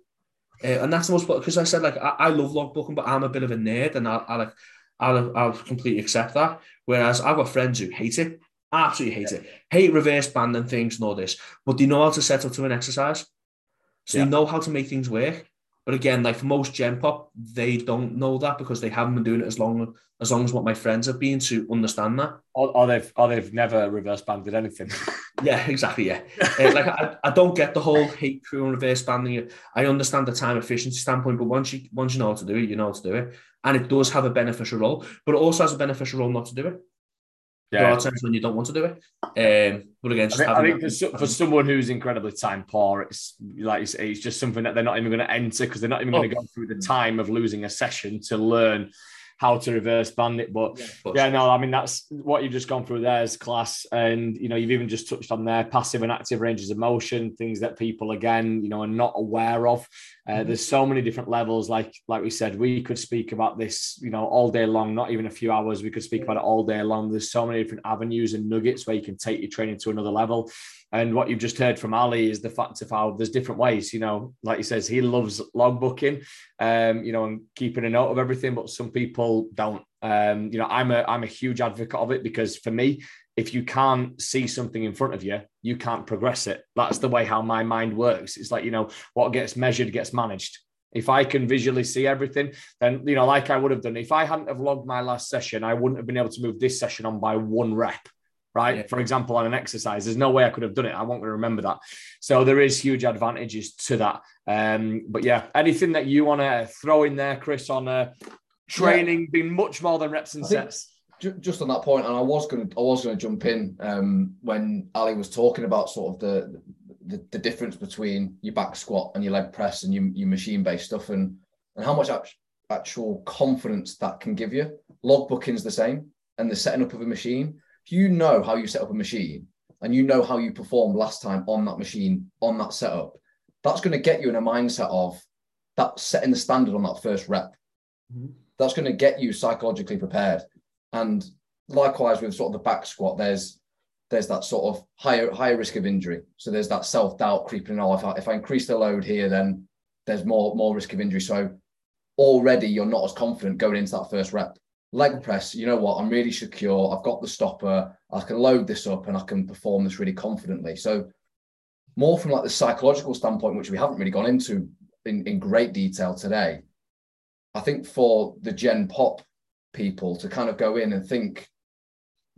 Uh, 0.63 0.79
and 0.81 0.91
that's 0.91 1.07
the 1.07 1.13
most 1.13 1.27
because 1.27 1.57
I 1.57 1.65
said 1.65 1.83
like 1.83 1.97
I, 1.97 2.15
I, 2.19 2.29
love 2.29 2.51
logbooking, 2.51 2.95
but 2.95 3.07
I'm 3.07 3.23
a 3.23 3.29
bit 3.29 3.43
of 3.43 3.51
a 3.51 3.55
nerd, 3.55 3.95
and 3.95 4.07
I, 4.07 4.23
I 4.27 4.35
like 4.37 4.53
I'll, 4.99 5.37
I'll 5.37 5.51
completely 5.51 5.99
accept 5.99 6.33
that. 6.33 6.61
Whereas 6.85 7.19
I've 7.19 7.35
got 7.35 7.49
friends 7.49 7.79
who 7.79 7.89
hate 7.89 8.17
it, 8.17 8.39
absolutely 8.71 9.15
hate 9.15 9.31
yeah. 9.31 9.39
it, 9.39 9.49
hate 9.69 9.93
reverse 9.93 10.27
banding 10.27 10.63
things 10.63 10.95
and 10.95 11.03
all 11.03 11.15
this, 11.15 11.37
but 11.65 11.77
they 11.77 11.85
know 11.85 12.03
how 12.03 12.11
to 12.11 12.21
set 12.21 12.45
up 12.45 12.53
to 12.53 12.63
an 12.63 12.71
exercise, 12.71 13.25
so 14.05 14.17
yeah. 14.17 14.23
they 14.23 14.29
know 14.29 14.45
how 14.45 14.59
to 14.59 14.69
make 14.69 14.87
things 14.87 15.09
work. 15.09 15.45
But 15.85 15.93
again, 15.93 16.23
like 16.23 16.37
for 16.37 16.47
most 16.47 16.73
Gen 16.73 16.99
Pop, 16.99 17.29
they 17.35 17.77
don't 17.77 18.17
know 18.17 18.39
that 18.39 18.57
because 18.57 18.81
they 18.81 18.89
haven't 18.89 19.13
been 19.15 19.23
doing 19.23 19.41
it 19.41 19.47
as 19.47 19.59
long 19.59 19.93
as 20.19 20.31
long 20.31 20.43
as 20.43 20.53
what 20.53 20.63
my 20.63 20.73
friends 20.73 21.07
have 21.07 21.19
been 21.19 21.39
to 21.39 21.67
understand 21.71 22.19
that. 22.19 22.39
Or, 22.55 22.69
or 22.75 22.87
they've 22.87 23.13
or 23.15 23.27
they've 23.27 23.53
never 23.53 23.89
reverse 23.91 24.21
banded 24.21 24.55
anything. 24.55 24.89
yeah, 25.43 25.63
exactly. 25.67 26.07
Yeah, 26.07 26.21
uh, 26.59 26.73
like 26.73 26.87
I, 26.87 27.17
I 27.23 27.29
don't 27.29 27.55
get 27.55 27.75
the 27.75 27.81
whole 27.81 28.07
hate 28.07 28.43
crew 28.43 28.63
and 28.63 28.73
reverse 28.73 29.03
banding. 29.03 29.49
I 29.75 29.85
understand 29.85 30.27
the 30.27 30.31
time 30.31 30.57
efficiency 30.57 30.97
standpoint, 30.97 31.37
but 31.37 31.45
once 31.45 31.71
you 31.71 31.87
once 31.93 32.13
you 32.13 32.19
know 32.19 32.29
how 32.29 32.35
to 32.35 32.45
do 32.45 32.55
it, 32.55 32.69
you 32.69 32.75
know 32.75 32.87
how 32.87 32.93
to 32.93 33.03
do 33.03 33.13
it, 33.13 33.35
and 33.63 33.77
it 33.77 33.87
does 33.87 34.11
have 34.11 34.25
a 34.25 34.31
beneficial 34.31 34.79
role. 34.79 35.05
But 35.25 35.35
it 35.35 35.39
also 35.39 35.63
has 35.63 35.73
a 35.73 35.77
beneficial 35.77 36.19
role 36.19 36.29
not 36.29 36.47
to 36.47 36.55
do 36.55 36.67
it. 36.67 36.81
Yeah. 37.71 37.81
There 37.81 37.91
are 37.91 37.99
times 37.99 38.21
when 38.21 38.33
you 38.33 38.39
don't 38.39 38.55
want 38.55 38.67
to 38.67 38.73
do 38.73 38.85
it. 38.85 39.03
Um, 39.23 39.89
but 40.01 40.11
again, 40.11 40.31
I 40.31 40.35
think, 40.35 40.49
I 40.49 40.61
think 40.61 40.81
for, 40.81 41.17
for, 41.17 41.27
someone 41.27 41.65
who's 41.65 41.89
incredibly 41.89 42.31
time 42.31 42.63
poor, 42.63 43.01
it's 43.01 43.35
like 43.57 43.81
you 43.81 43.85
say, 43.87 44.11
it's 44.11 44.19
just 44.19 44.39
something 44.39 44.63
that 44.63 44.75
they're 44.75 44.83
not 44.83 44.97
even 44.97 45.09
going 45.09 45.19
to 45.19 45.31
enter 45.31 45.65
because 45.65 45.81
they're 45.81 45.89
not 45.89 46.01
even 46.01 46.13
oh. 46.13 46.19
going 46.19 46.29
to 46.29 46.35
go 46.35 46.45
through 46.53 46.67
the 46.67 46.75
time 46.75 47.19
of 47.19 47.29
losing 47.29 47.65
a 47.65 47.69
session 47.69 48.21
to 48.27 48.37
learn 48.37 48.91
how 49.37 49.57
to 49.57 49.73
reverse 49.73 50.11
band 50.11 50.39
it. 50.39 50.53
But 50.53 50.79
yeah, 50.79 51.13
yeah, 51.15 51.29
no, 51.29 51.49
I 51.49 51.57
mean 51.57 51.71
that's 51.71 52.05
what 52.09 52.43
you've 52.43 52.51
just 52.51 52.67
gone 52.67 52.85
through 52.85 53.01
there 53.01 53.23
is 53.23 53.37
class, 53.37 53.85
and 53.91 54.37
you 54.37 54.49
know 54.49 54.55
you've 54.55 54.71
even 54.71 54.87
just 54.87 55.09
touched 55.09 55.31
on 55.31 55.45
there 55.45 55.63
passive 55.63 56.03
and 56.03 56.11
active 56.11 56.41
ranges 56.41 56.69
of 56.69 56.77
motion, 56.77 57.35
things 57.35 57.59
that 57.59 57.77
people 57.77 58.11
again 58.11 58.63
you 58.63 58.69
know 58.69 58.81
are 58.81 58.87
not 58.87 59.13
aware 59.15 59.67
of. 59.67 59.87
Uh, 60.27 60.33
mm-hmm. 60.33 60.47
There's 60.47 60.65
so 60.65 60.85
many 60.85 61.01
different 61.01 61.29
levels. 61.29 61.69
Like 61.69 61.93
like 62.07 62.23
we 62.23 62.29
said, 62.29 62.57
we 62.57 62.81
could 62.81 62.99
speak 62.99 63.31
about 63.31 63.57
this 63.57 63.99
you 64.01 64.09
know 64.09 64.25
all 64.25 64.49
day 64.49 64.65
long, 64.65 64.95
not 64.95 65.11
even 65.11 65.25
a 65.25 65.31
few 65.31 65.51
hours. 65.51 65.83
We 65.83 65.91
could 65.91 66.03
speak 66.03 66.23
about 66.23 66.37
it 66.37 66.43
all 66.43 66.63
day 66.63 66.81
long. 66.81 67.11
There's 67.11 67.31
so 67.31 67.45
many 67.45 67.61
different 67.61 67.85
avenues 67.85 68.33
and 68.33 68.49
nuggets 68.49 68.87
where 68.87 68.95
you 68.95 69.03
can 69.03 69.17
take 69.17 69.41
your 69.41 69.49
training 69.49 69.79
to 69.79 69.89
another 69.89 70.11
level. 70.11 70.49
And 70.91 71.13
what 71.13 71.29
you've 71.29 71.39
just 71.39 71.57
heard 71.57 71.77
from 71.77 71.93
Ali 71.93 72.29
is 72.29 72.41
the 72.41 72.49
fact 72.49 72.81
of 72.81 72.89
how 72.89 73.11
there's 73.11 73.29
different 73.29 73.59
ways. 73.59 73.93
You 73.93 73.99
know, 73.99 74.33
like 74.43 74.57
he 74.57 74.63
says, 74.63 74.87
he 74.87 75.01
loves 75.01 75.41
logbooking, 75.55 76.23
um, 76.59 77.03
you 77.03 77.11
know, 77.11 77.25
and 77.25 77.41
keeping 77.55 77.85
a 77.85 77.89
note 77.89 78.11
of 78.11 78.17
everything, 78.17 78.55
but 78.55 78.69
some 78.69 78.91
people 78.91 79.49
don't. 79.53 79.83
Um, 80.01 80.51
you 80.51 80.59
know, 80.59 80.67
I'm 80.67 80.91
a 80.91 81.03
I'm 81.07 81.23
a 81.23 81.27
huge 81.27 81.61
advocate 81.61 81.99
of 81.99 82.11
it 82.11 82.23
because 82.23 82.57
for 82.57 82.71
me, 82.71 83.01
if 83.35 83.53
you 83.53 83.63
can't 83.63 84.21
see 84.21 84.47
something 84.47 84.83
in 84.83 84.93
front 84.93 85.13
of 85.13 85.23
you, 85.23 85.41
you 85.61 85.75
can't 85.75 86.07
progress 86.07 86.47
it. 86.47 86.63
That's 86.75 86.99
the 86.99 87.09
way 87.09 87.25
how 87.25 87.41
my 87.41 87.63
mind 87.63 87.95
works. 87.95 88.37
It's 88.37 88.51
like, 88.51 88.63
you 88.63 88.71
know, 88.71 88.89
what 89.13 89.33
gets 89.33 89.55
measured 89.55 89.91
gets 89.91 90.13
managed. 90.13 90.59
If 90.93 91.09
I 91.09 91.25
can 91.25 91.45
visually 91.45 91.83
see 91.83 92.07
everything, 92.07 92.53
then, 92.79 93.05
you 93.05 93.15
know, 93.15 93.25
like 93.25 93.49
I 93.49 93.57
would 93.57 93.71
have 93.71 93.81
done, 93.81 93.97
if 93.97 94.13
I 94.13 94.23
hadn't 94.23 94.47
have 94.47 94.61
logged 94.61 94.87
my 94.87 95.01
last 95.01 95.29
session, 95.29 95.61
I 95.61 95.73
wouldn't 95.73 95.97
have 95.97 96.07
been 96.07 96.15
able 96.15 96.29
to 96.29 96.41
move 96.41 96.59
this 96.59 96.79
session 96.79 97.05
on 97.05 97.19
by 97.19 97.35
one 97.35 97.75
rep, 97.75 98.07
right? 98.55 98.77
Yeah. 98.77 98.87
For 98.87 98.99
example, 98.99 99.35
on 99.35 99.45
an 99.45 99.53
exercise, 99.53 100.05
there's 100.05 100.17
no 100.17 100.31
way 100.31 100.45
I 100.45 100.49
could 100.49 100.63
have 100.63 100.73
done 100.73 100.85
it. 100.85 100.95
I 100.95 101.03
won't 101.03 101.21
remember 101.21 101.61
that. 101.63 101.77
So 102.21 102.43
there 102.43 102.61
is 102.61 102.79
huge 102.79 103.03
advantages 103.03 103.75
to 103.75 103.97
that. 103.97 104.21
Um, 104.47 105.05
but 105.09 105.23
yeah, 105.23 105.47
anything 105.53 105.91
that 105.91 106.07
you 106.07 106.25
want 106.25 106.41
to 106.41 106.67
throw 106.81 107.03
in 107.03 107.15
there, 107.15 107.35
Chris, 107.35 107.69
on 107.69 107.87
uh, 107.87 108.13
training 108.67 109.21
yeah. 109.21 109.27
being 109.31 109.53
much 109.53 109.83
more 109.83 109.99
than 109.99 110.09
reps 110.09 110.35
and 110.35 110.45
sets? 110.45 110.91
just 111.19 111.61
on 111.61 111.67
that 111.69 111.81
point, 111.81 112.05
and 112.05 112.15
I 112.15 112.21
was 112.21 112.47
going 112.47 112.67
to 112.67 112.77
I 112.77 112.81
was 112.81 113.03
going 113.03 113.17
to 113.17 113.21
jump 113.21 113.45
in 113.45 113.77
um, 113.79 114.35
when 114.41 114.89
Ali 114.95 115.15
was 115.15 115.29
talking 115.29 115.65
about 115.65 115.89
sort 115.89 116.15
of 116.15 116.19
the, 116.19 116.61
the, 117.05 117.25
the 117.31 117.39
difference 117.39 117.75
between 117.75 118.37
your 118.41 118.53
back 118.53 118.75
squat 118.75 119.11
and 119.15 119.23
your 119.23 119.33
leg 119.33 119.53
press 119.53 119.83
and 119.83 119.93
your, 119.93 120.05
your 120.07 120.27
machine 120.27 120.63
based 120.63 120.85
stuff, 120.85 121.09
and 121.09 121.37
and 121.75 121.85
how 121.85 121.93
much 121.93 122.09
actual 122.69 123.21
confidence 123.25 123.97
that 123.97 124.19
can 124.19 124.35
give 124.35 124.53
you. 124.53 124.77
Logbooking's 125.03 125.63
the 125.63 125.71
same, 125.71 126.07
and 126.37 126.49
the 126.49 126.55
setting 126.55 126.83
up 126.83 126.93
of 126.93 127.01
a 127.01 127.05
machine. 127.05 127.59
You 127.87 128.09
know 128.09 128.41
how 128.41 128.55
you 128.55 128.67
set 128.67 128.81
up 128.81 128.91
a 128.91 128.93
machine 128.93 129.47
and 129.81 129.93
you 129.93 130.03
know 130.03 130.23
how 130.23 130.37
you 130.37 130.51
performed 130.51 130.95
last 130.95 131.21
time 131.21 131.43
on 131.47 131.65
that 131.65 131.77
machine 131.77 132.31
on 132.41 132.57
that 132.57 132.73
setup, 132.73 133.13
that's 133.63 133.81
going 133.81 133.91
to 133.91 133.99
get 133.99 134.21
you 134.21 134.29
in 134.29 134.35
a 134.35 134.41
mindset 134.41 134.89
of 134.89 135.21
that 135.77 135.99
setting 135.99 136.31
the 136.31 136.37
standard 136.37 136.75
on 136.75 136.83
that 136.83 137.01
first 137.03 137.27
rep. 137.27 137.55
Mm-hmm. 138.15 138.31
That's 138.57 138.73
going 138.73 138.85
to 138.85 138.93
get 138.93 139.19
you 139.19 139.33
psychologically 139.33 139.97
prepared 139.97 140.41
and 140.93 141.25
likewise 141.67 142.21
with 142.21 142.33
sort 142.33 142.53
of 142.53 142.53
the 142.53 142.63
back 142.63 142.85
squat, 142.85 143.17
there's 143.17 143.59
there's 144.09 144.27
that 144.27 144.43
sort 144.43 144.75
of 144.75 144.83
higher 144.95 145.31
higher 145.31 145.57
risk 145.57 145.75
of 145.75 145.85
injury. 145.85 146.21
So 146.37 146.51
there's 146.51 146.69
that 146.69 146.85
self 146.85 147.17
doubt 147.17 147.47
creeping 147.47 147.75
in. 147.75 147.79
Oh, 147.79 147.93
if 147.93 148.03
I, 148.03 148.11
if 148.13 148.27
I 148.27 148.33
increase 148.33 148.67
the 148.67 148.77
load 148.77 149.03
here, 149.03 149.29
then 149.29 149.67
there's 150.05 150.25
more 150.25 150.55
more 150.55 150.75
risk 150.75 150.93
of 150.93 151.01
injury. 151.01 151.21
So 151.21 151.55
already 152.17 152.67
you're 152.67 152.85
not 152.85 153.05
as 153.05 153.13
confident 153.13 153.57
going 153.57 153.75
into 153.75 153.91
that 153.93 154.09
first 154.09 154.31
rep. 154.33 154.57
Leg 154.91 155.21
press, 155.21 155.53
you 155.53 155.65
know 155.65 155.75
what? 155.75 155.97
I'm 155.97 156.09
really 156.09 156.31
secure. 156.31 156.95
I've 156.95 157.03
got 157.03 157.21
the 157.21 157.27
stopper. 157.27 157.97
I 158.11 158.21
can 158.21 158.37
load 158.37 158.67
this 158.67 158.87
up 158.87 159.07
and 159.07 159.17
I 159.17 159.21
can 159.21 159.45
perform 159.45 159.83
this 159.83 159.99
really 159.99 160.13
confidently. 160.13 160.75
So 160.75 161.09
more 161.95 162.17
from 162.17 162.31
like 162.31 162.43
the 162.43 162.49
psychological 162.49 163.13
standpoint, 163.13 163.57
which 163.57 163.69
we 163.69 163.77
haven't 163.77 163.97
really 163.97 164.11
gone 164.11 164.25
into 164.25 164.69
in, 165.05 165.25
in 165.27 165.39
great 165.39 165.73
detail 165.73 166.15
today. 166.15 166.61
I 167.53 167.61
think 167.61 167.85
for 167.85 168.35
the 168.41 168.51
Gen 168.51 168.87
Pop 168.87 169.21
people 169.73 170.15
to 170.17 170.29
kind 170.29 170.49
of 170.49 170.57
go 170.57 170.77
in 170.77 170.93
and 170.93 171.05
think 171.05 171.49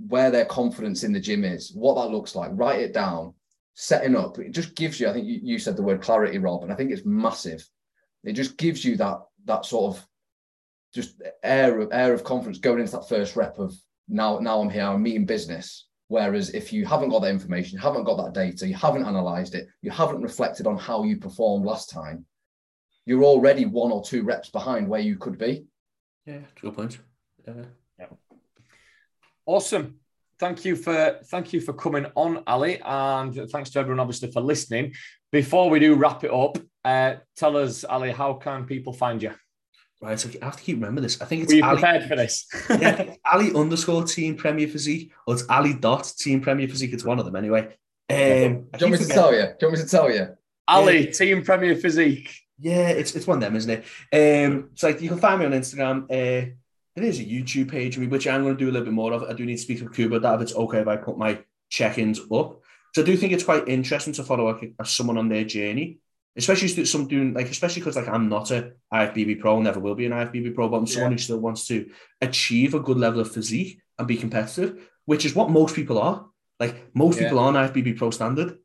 where 0.07 0.29
their 0.29 0.45
confidence 0.45 1.03
in 1.03 1.11
the 1.11 1.19
gym 1.19 1.43
is, 1.43 1.71
what 1.73 1.95
that 1.95 2.11
looks 2.11 2.35
like, 2.35 2.51
write 2.53 2.81
it 2.81 2.93
down, 2.93 3.33
setting 3.73 4.15
up. 4.15 4.37
It 4.37 4.51
just 4.51 4.75
gives 4.75 4.99
you, 4.99 5.09
I 5.09 5.13
think 5.13 5.25
you, 5.25 5.39
you 5.41 5.59
said 5.59 5.75
the 5.75 5.83
word 5.83 6.01
clarity, 6.01 6.37
Rob, 6.37 6.63
and 6.63 6.71
I 6.71 6.75
think 6.75 6.91
it's 6.91 7.05
massive. 7.05 7.67
It 8.23 8.33
just 8.33 8.57
gives 8.57 8.85
you 8.85 8.97
that 8.97 9.19
that 9.45 9.65
sort 9.65 9.95
of 9.95 10.05
just 10.97 11.21
air 11.43 11.79
of 11.79 11.89
air 11.91 12.13
of 12.13 12.23
confidence 12.23 12.57
going 12.57 12.79
into 12.79 12.93
that 12.93 13.07
first 13.07 13.35
rep 13.35 13.59
of 13.59 13.73
now 14.09 14.39
now 14.39 14.59
I'm 14.59 14.69
here, 14.69 14.83
I'm 14.83 15.03
meeting 15.03 15.25
business. 15.25 15.87
Whereas 16.09 16.51
if 16.51 16.71
you 16.71 16.85
haven't 16.85 17.09
got 17.09 17.21
that 17.23 17.29
information, 17.29 17.77
you 17.77 17.81
haven't 17.81 18.05
got 18.05 18.17
that 18.17 18.33
data, 18.33 18.65
you 18.67 18.75
haven't 18.75 19.05
analyzed 19.05 19.55
it, 19.55 19.67
you 19.81 19.91
haven't 19.91 20.21
reflected 20.21 20.65
on 20.65 20.77
how 20.77 21.03
you 21.03 21.17
performed 21.17 21.65
last 21.65 21.89
time, 21.89 22.25
you're 23.05 23.25
already 23.25 23.65
one 23.65 23.91
or 23.91 24.01
two 24.03 24.23
reps 24.23 24.49
behind 24.49 24.87
where 24.87 25.01
you 25.01 25.17
could 25.17 25.37
be. 25.37 25.65
Yeah, 26.25 26.39
good 26.61 26.75
point 26.75 26.97
yeah. 27.99 28.05
Awesome. 29.45 29.99
Thank 30.39 30.65
you 30.65 30.75
for 30.75 31.19
thank 31.25 31.53
you 31.53 31.61
for 31.61 31.73
coming 31.73 32.05
on, 32.15 32.43
Ali, 32.45 32.79
and 32.83 33.49
thanks 33.49 33.69
to 33.71 33.79
everyone 33.79 33.99
obviously 33.99 34.31
for 34.31 34.41
listening. 34.41 34.93
Before 35.31 35.69
we 35.69 35.79
do 35.79 35.95
wrap 35.95 36.23
it 36.23 36.31
up, 36.31 36.57
uh, 36.85 37.15
tell 37.35 37.57
us, 37.57 37.83
Ali, 37.83 38.11
how 38.11 38.33
can 38.33 38.65
people 38.65 38.93
find 38.93 39.21
you? 39.21 39.33
Right, 39.99 40.19
so 40.19 40.29
I 40.41 40.45
have 40.45 40.57
to 40.57 40.63
keep 40.63 40.75
remember 40.75 41.01
this. 41.01 41.19
I 41.21 41.25
think 41.25 41.43
it's 41.43 41.51
Were 41.51 41.57
you 41.57 41.63
Ali, 41.63 41.79
prepared 41.79 42.07
for 42.07 42.15
this? 42.15 42.45
yeah, 42.69 43.15
Ali 43.33 43.53
underscore 43.53 44.03
Team 44.03 44.35
Premier 44.35 44.67
Physique, 44.67 45.11
or 45.25 45.33
it's 45.33 45.43
Ali 45.49 45.73
dot 45.73 46.11
Team 46.19 46.39
Premier 46.39 46.67
Physique. 46.67 46.93
It's 46.93 47.03
one 47.03 47.17
of 47.17 47.25
them 47.25 47.35
anyway. 47.35 47.75
Um, 48.09 48.67
do 48.77 48.85
you 48.85 48.91
want 48.91 48.91
me 48.91 48.97
to 48.99 49.07
tell 49.07 49.33
you? 49.33 49.41
Do 49.41 49.55
you 49.61 49.67
want 49.67 49.79
me 49.79 49.83
to 49.83 49.89
tell 49.89 50.11
you? 50.11 50.27
Ali, 50.67 51.05
yeah. 51.05 51.11
Team 51.11 51.43
Premier 51.43 51.75
Physique. 51.75 52.29
Yeah, 52.59 52.89
it's 52.89 53.15
it's 53.15 53.25
one 53.25 53.37
of 53.37 53.41
them, 53.41 53.55
isn't 53.55 53.71
it? 54.11 54.45
Um, 54.47 54.69
it's 54.71 54.83
like 54.83 55.01
you 55.01 55.09
can 55.09 55.19
find 55.19 55.39
me 55.39 55.45
on 55.45 55.51
Instagram. 55.53 56.03
Uh, 56.03 56.51
it 56.95 57.03
is 57.03 57.19
a 57.19 57.23
YouTube 57.23 57.69
page, 57.69 57.97
which 57.97 58.27
I'm 58.27 58.43
going 58.43 58.57
to 58.57 58.63
do 58.63 58.69
a 58.69 58.73
little 58.73 58.85
bit 58.85 58.93
more 58.93 59.13
of. 59.13 59.23
I 59.23 59.33
do 59.33 59.45
need 59.45 59.57
to 59.57 59.61
speak 59.61 59.79
to 59.79 59.89
Cuba 59.89 60.19
that 60.19 60.35
if 60.35 60.41
it's 60.41 60.55
okay 60.55 60.79
if 60.79 60.87
I 60.87 60.97
put 60.97 61.17
my 61.17 61.39
check-ins 61.69 62.19
up. 62.31 62.61
So 62.95 63.03
I 63.03 63.05
do 63.05 63.15
think 63.15 63.33
it's 63.33 63.43
quite 63.43 63.67
interesting 63.67 64.13
to 64.13 64.23
follow 64.23 64.51
like, 64.51 64.73
someone 64.85 65.17
on 65.17 65.29
their 65.29 65.43
journey, 65.43 65.99
especially 66.37 66.85
some 66.85 67.07
doing 67.07 67.33
like, 67.33 67.49
especially 67.49 67.81
because 67.81 67.95
like 67.95 68.07
I'm 68.07 68.29
not 68.29 68.51
a 68.51 68.73
IFBB 68.93 69.39
pro, 69.39 69.59
never 69.61 69.79
will 69.79 69.95
be 69.95 70.05
an 70.05 70.11
IFBB 70.11 70.53
pro, 70.53 70.69
but 70.69 70.77
I'm 70.77 70.87
someone 70.87 71.11
who 71.11 71.17
still 71.17 71.39
wants 71.39 71.67
to 71.67 71.89
achieve 72.21 72.75
a 72.75 72.79
good 72.79 72.97
level 72.97 73.19
of 73.19 73.31
physique 73.31 73.81
and 73.97 74.07
be 74.07 74.17
competitive, 74.17 74.87
which 75.05 75.25
is 75.25 75.35
what 75.35 75.49
most 75.49 75.75
people 75.75 75.97
are. 75.97 76.27
Like 76.59 76.95
most 76.95 77.17
yeah. 77.17 77.25
people 77.25 77.39
are 77.39 77.47
on 77.47 77.55
IFBB 77.55 77.97
pro 77.97 78.11
standard. 78.11 78.59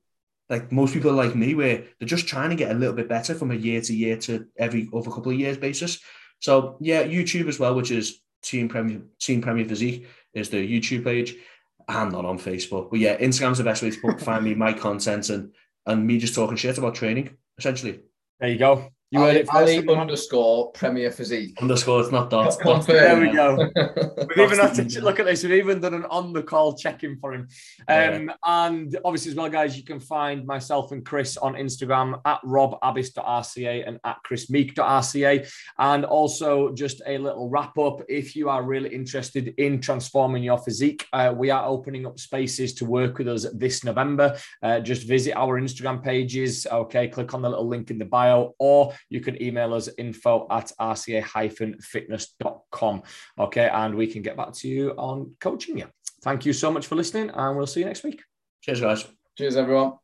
Like 0.51 0.71
most 0.71 0.93
people 0.93 1.13
like 1.13 1.35
me, 1.35 1.55
where 1.55 1.85
they're 1.99 2.09
just 2.09 2.27
trying 2.27 2.51
to 2.51 2.57
get 2.57 2.71
a 2.71 2.79
little 2.79 2.95
bit 2.95 3.09
better 3.09 3.35
from 3.35 3.51
a 3.51 3.55
year 3.55 3.81
to 3.81 3.95
year 3.95 4.19
to 4.19 4.47
every 4.59 4.89
over 4.93 5.09
a 5.09 5.13
couple 5.13 5.33
of 5.33 5.39
years 5.39 5.57
basis. 5.57 5.99
So 6.41 6.77
yeah, 6.81 7.05
YouTube 7.05 7.49
as 7.49 7.59
well, 7.59 7.75
which 7.75 7.91
is 7.91 8.21
Team 8.43 8.69
Premier 8.69 9.01
Team 9.19 9.41
Premier 9.41 9.65
Physique 9.65 10.07
is 10.35 10.51
the 10.51 10.57
YouTube 10.57 11.05
page. 11.05 11.37
I'm 11.89 12.11
not 12.11 12.27
on 12.27 12.39
Facebook, 12.39 12.91
but 12.91 13.01
yeah, 13.01 13.17
Instagram's 13.17 13.59
the 13.59 13.65
best 13.65 13.83
way 13.83 13.91
to 13.91 14.19
find 14.19 14.45
me, 14.45 14.55
my 14.67 14.75
content, 14.75 15.31
and 15.31 15.53
and 15.87 16.07
me 16.07 16.19
just 16.19 16.35
talking 16.35 16.57
shit 16.57 16.77
about 16.77 16.95
training. 16.95 17.37
Essentially, 17.59 18.01
there 18.41 18.51
you 18.51 18.59
go. 18.59 18.91
You 19.13 19.21
Ali, 19.21 19.33
heard 19.33 19.41
it 19.43 19.49
Ali 19.55 19.89
underscore 19.95 20.73
Premier 20.73 21.11
Physique. 21.11 21.61
Underscore, 21.61 22.01
it's 22.01 22.11
not 22.11 22.31
dot. 22.31 22.59
There 22.87 23.21
we 23.21 23.31
go. 23.31 23.57
We've 23.77 24.39
even 24.39 24.59
had 24.59 24.89
to 24.89 25.05
look 25.05 25.21
at 25.21 25.27
this. 25.27 25.43
We've 25.43 25.53
even 25.53 25.83
done 25.83 25.93
an 25.93 26.07
on 26.07 26.33
the 26.33 26.43
call 26.43 26.75
check 26.79 27.05
in 27.05 27.19
for 27.19 27.35
him. 27.35 27.43
Um, 27.89 28.29
yeah. 28.29 28.35
And 28.43 28.99
obviously, 29.05 29.33
as 29.33 29.37
well, 29.37 29.51
guys, 29.51 29.77
you 29.77 29.85
can 29.85 30.01
find 30.01 30.47
myself 30.47 30.93
and 30.93 31.05
Chris 31.05 31.37
on 31.37 31.57
Instagram 31.57 32.23
at 32.25 32.41
robabbis.rca 32.41 33.87
and 33.87 34.01
at 34.03 34.17
chrismeek.rca. 34.27 35.53
And 35.79 36.07
also, 36.07 36.73
just 36.73 37.03
a 37.07 37.19
little 37.19 37.51
wrap 37.51 37.77
up 37.77 38.01
if 38.09 38.35
you 38.35 38.49
are 38.49 38.63
really 38.63 38.95
interested 38.95 39.53
in 39.59 39.83
transforming 39.83 40.43
your 40.43 40.57
physique, 40.57 41.07
uh, 41.13 41.35
we 41.37 41.51
are 41.51 41.67
opening 41.67 42.07
up 42.07 42.19
spaces 42.19 42.73
to 42.77 42.87
work 42.87 43.19
with 43.19 43.29
us 43.29 43.47
this 43.53 43.85
November. 43.85 44.39
Uh, 44.63 44.81
just 44.81 45.07
visit 45.07 45.35
our 45.37 45.61
Instagram 45.61 46.03
pages. 46.03 46.67
Okay, 46.73 47.09
click 47.09 47.35
on 47.35 47.43
the 47.43 47.51
little 47.51 47.69
link 47.69 47.91
in 47.91 47.99
the 47.99 48.07
bio 48.07 48.55
or 48.59 48.95
you 49.09 49.21
can 49.21 49.43
email 49.43 49.75
us 49.75 49.89
info 49.99 50.47
at 50.51 50.71
rca-fitness.com. 50.81 53.03
Okay. 53.39 53.69
And 53.73 53.95
we 53.95 54.07
can 54.07 54.23
get 54.23 54.37
back 54.37 54.53
to 54.55 54.69
you 54.69 54.91
on 54.93 55.35
coaching 55.41 55.79
you. 55.79 55.87
Thank 56.23 56.47
you 56.47 56.53
so 56.53 56.71
much 56.71 56.87
for 56.87 56.95
listening, 56.95 57.31
and 57.31 57.57
we'll 57.57 57.67
see 57.67 57.81
you 57.81 57.87
next 57.87 58.05
week. 58.05 58.23
Cheers, 58.63 58.81
guys. 58.81 59.05
Cheers, 59.37 59.57
everyone. 59.57 60.02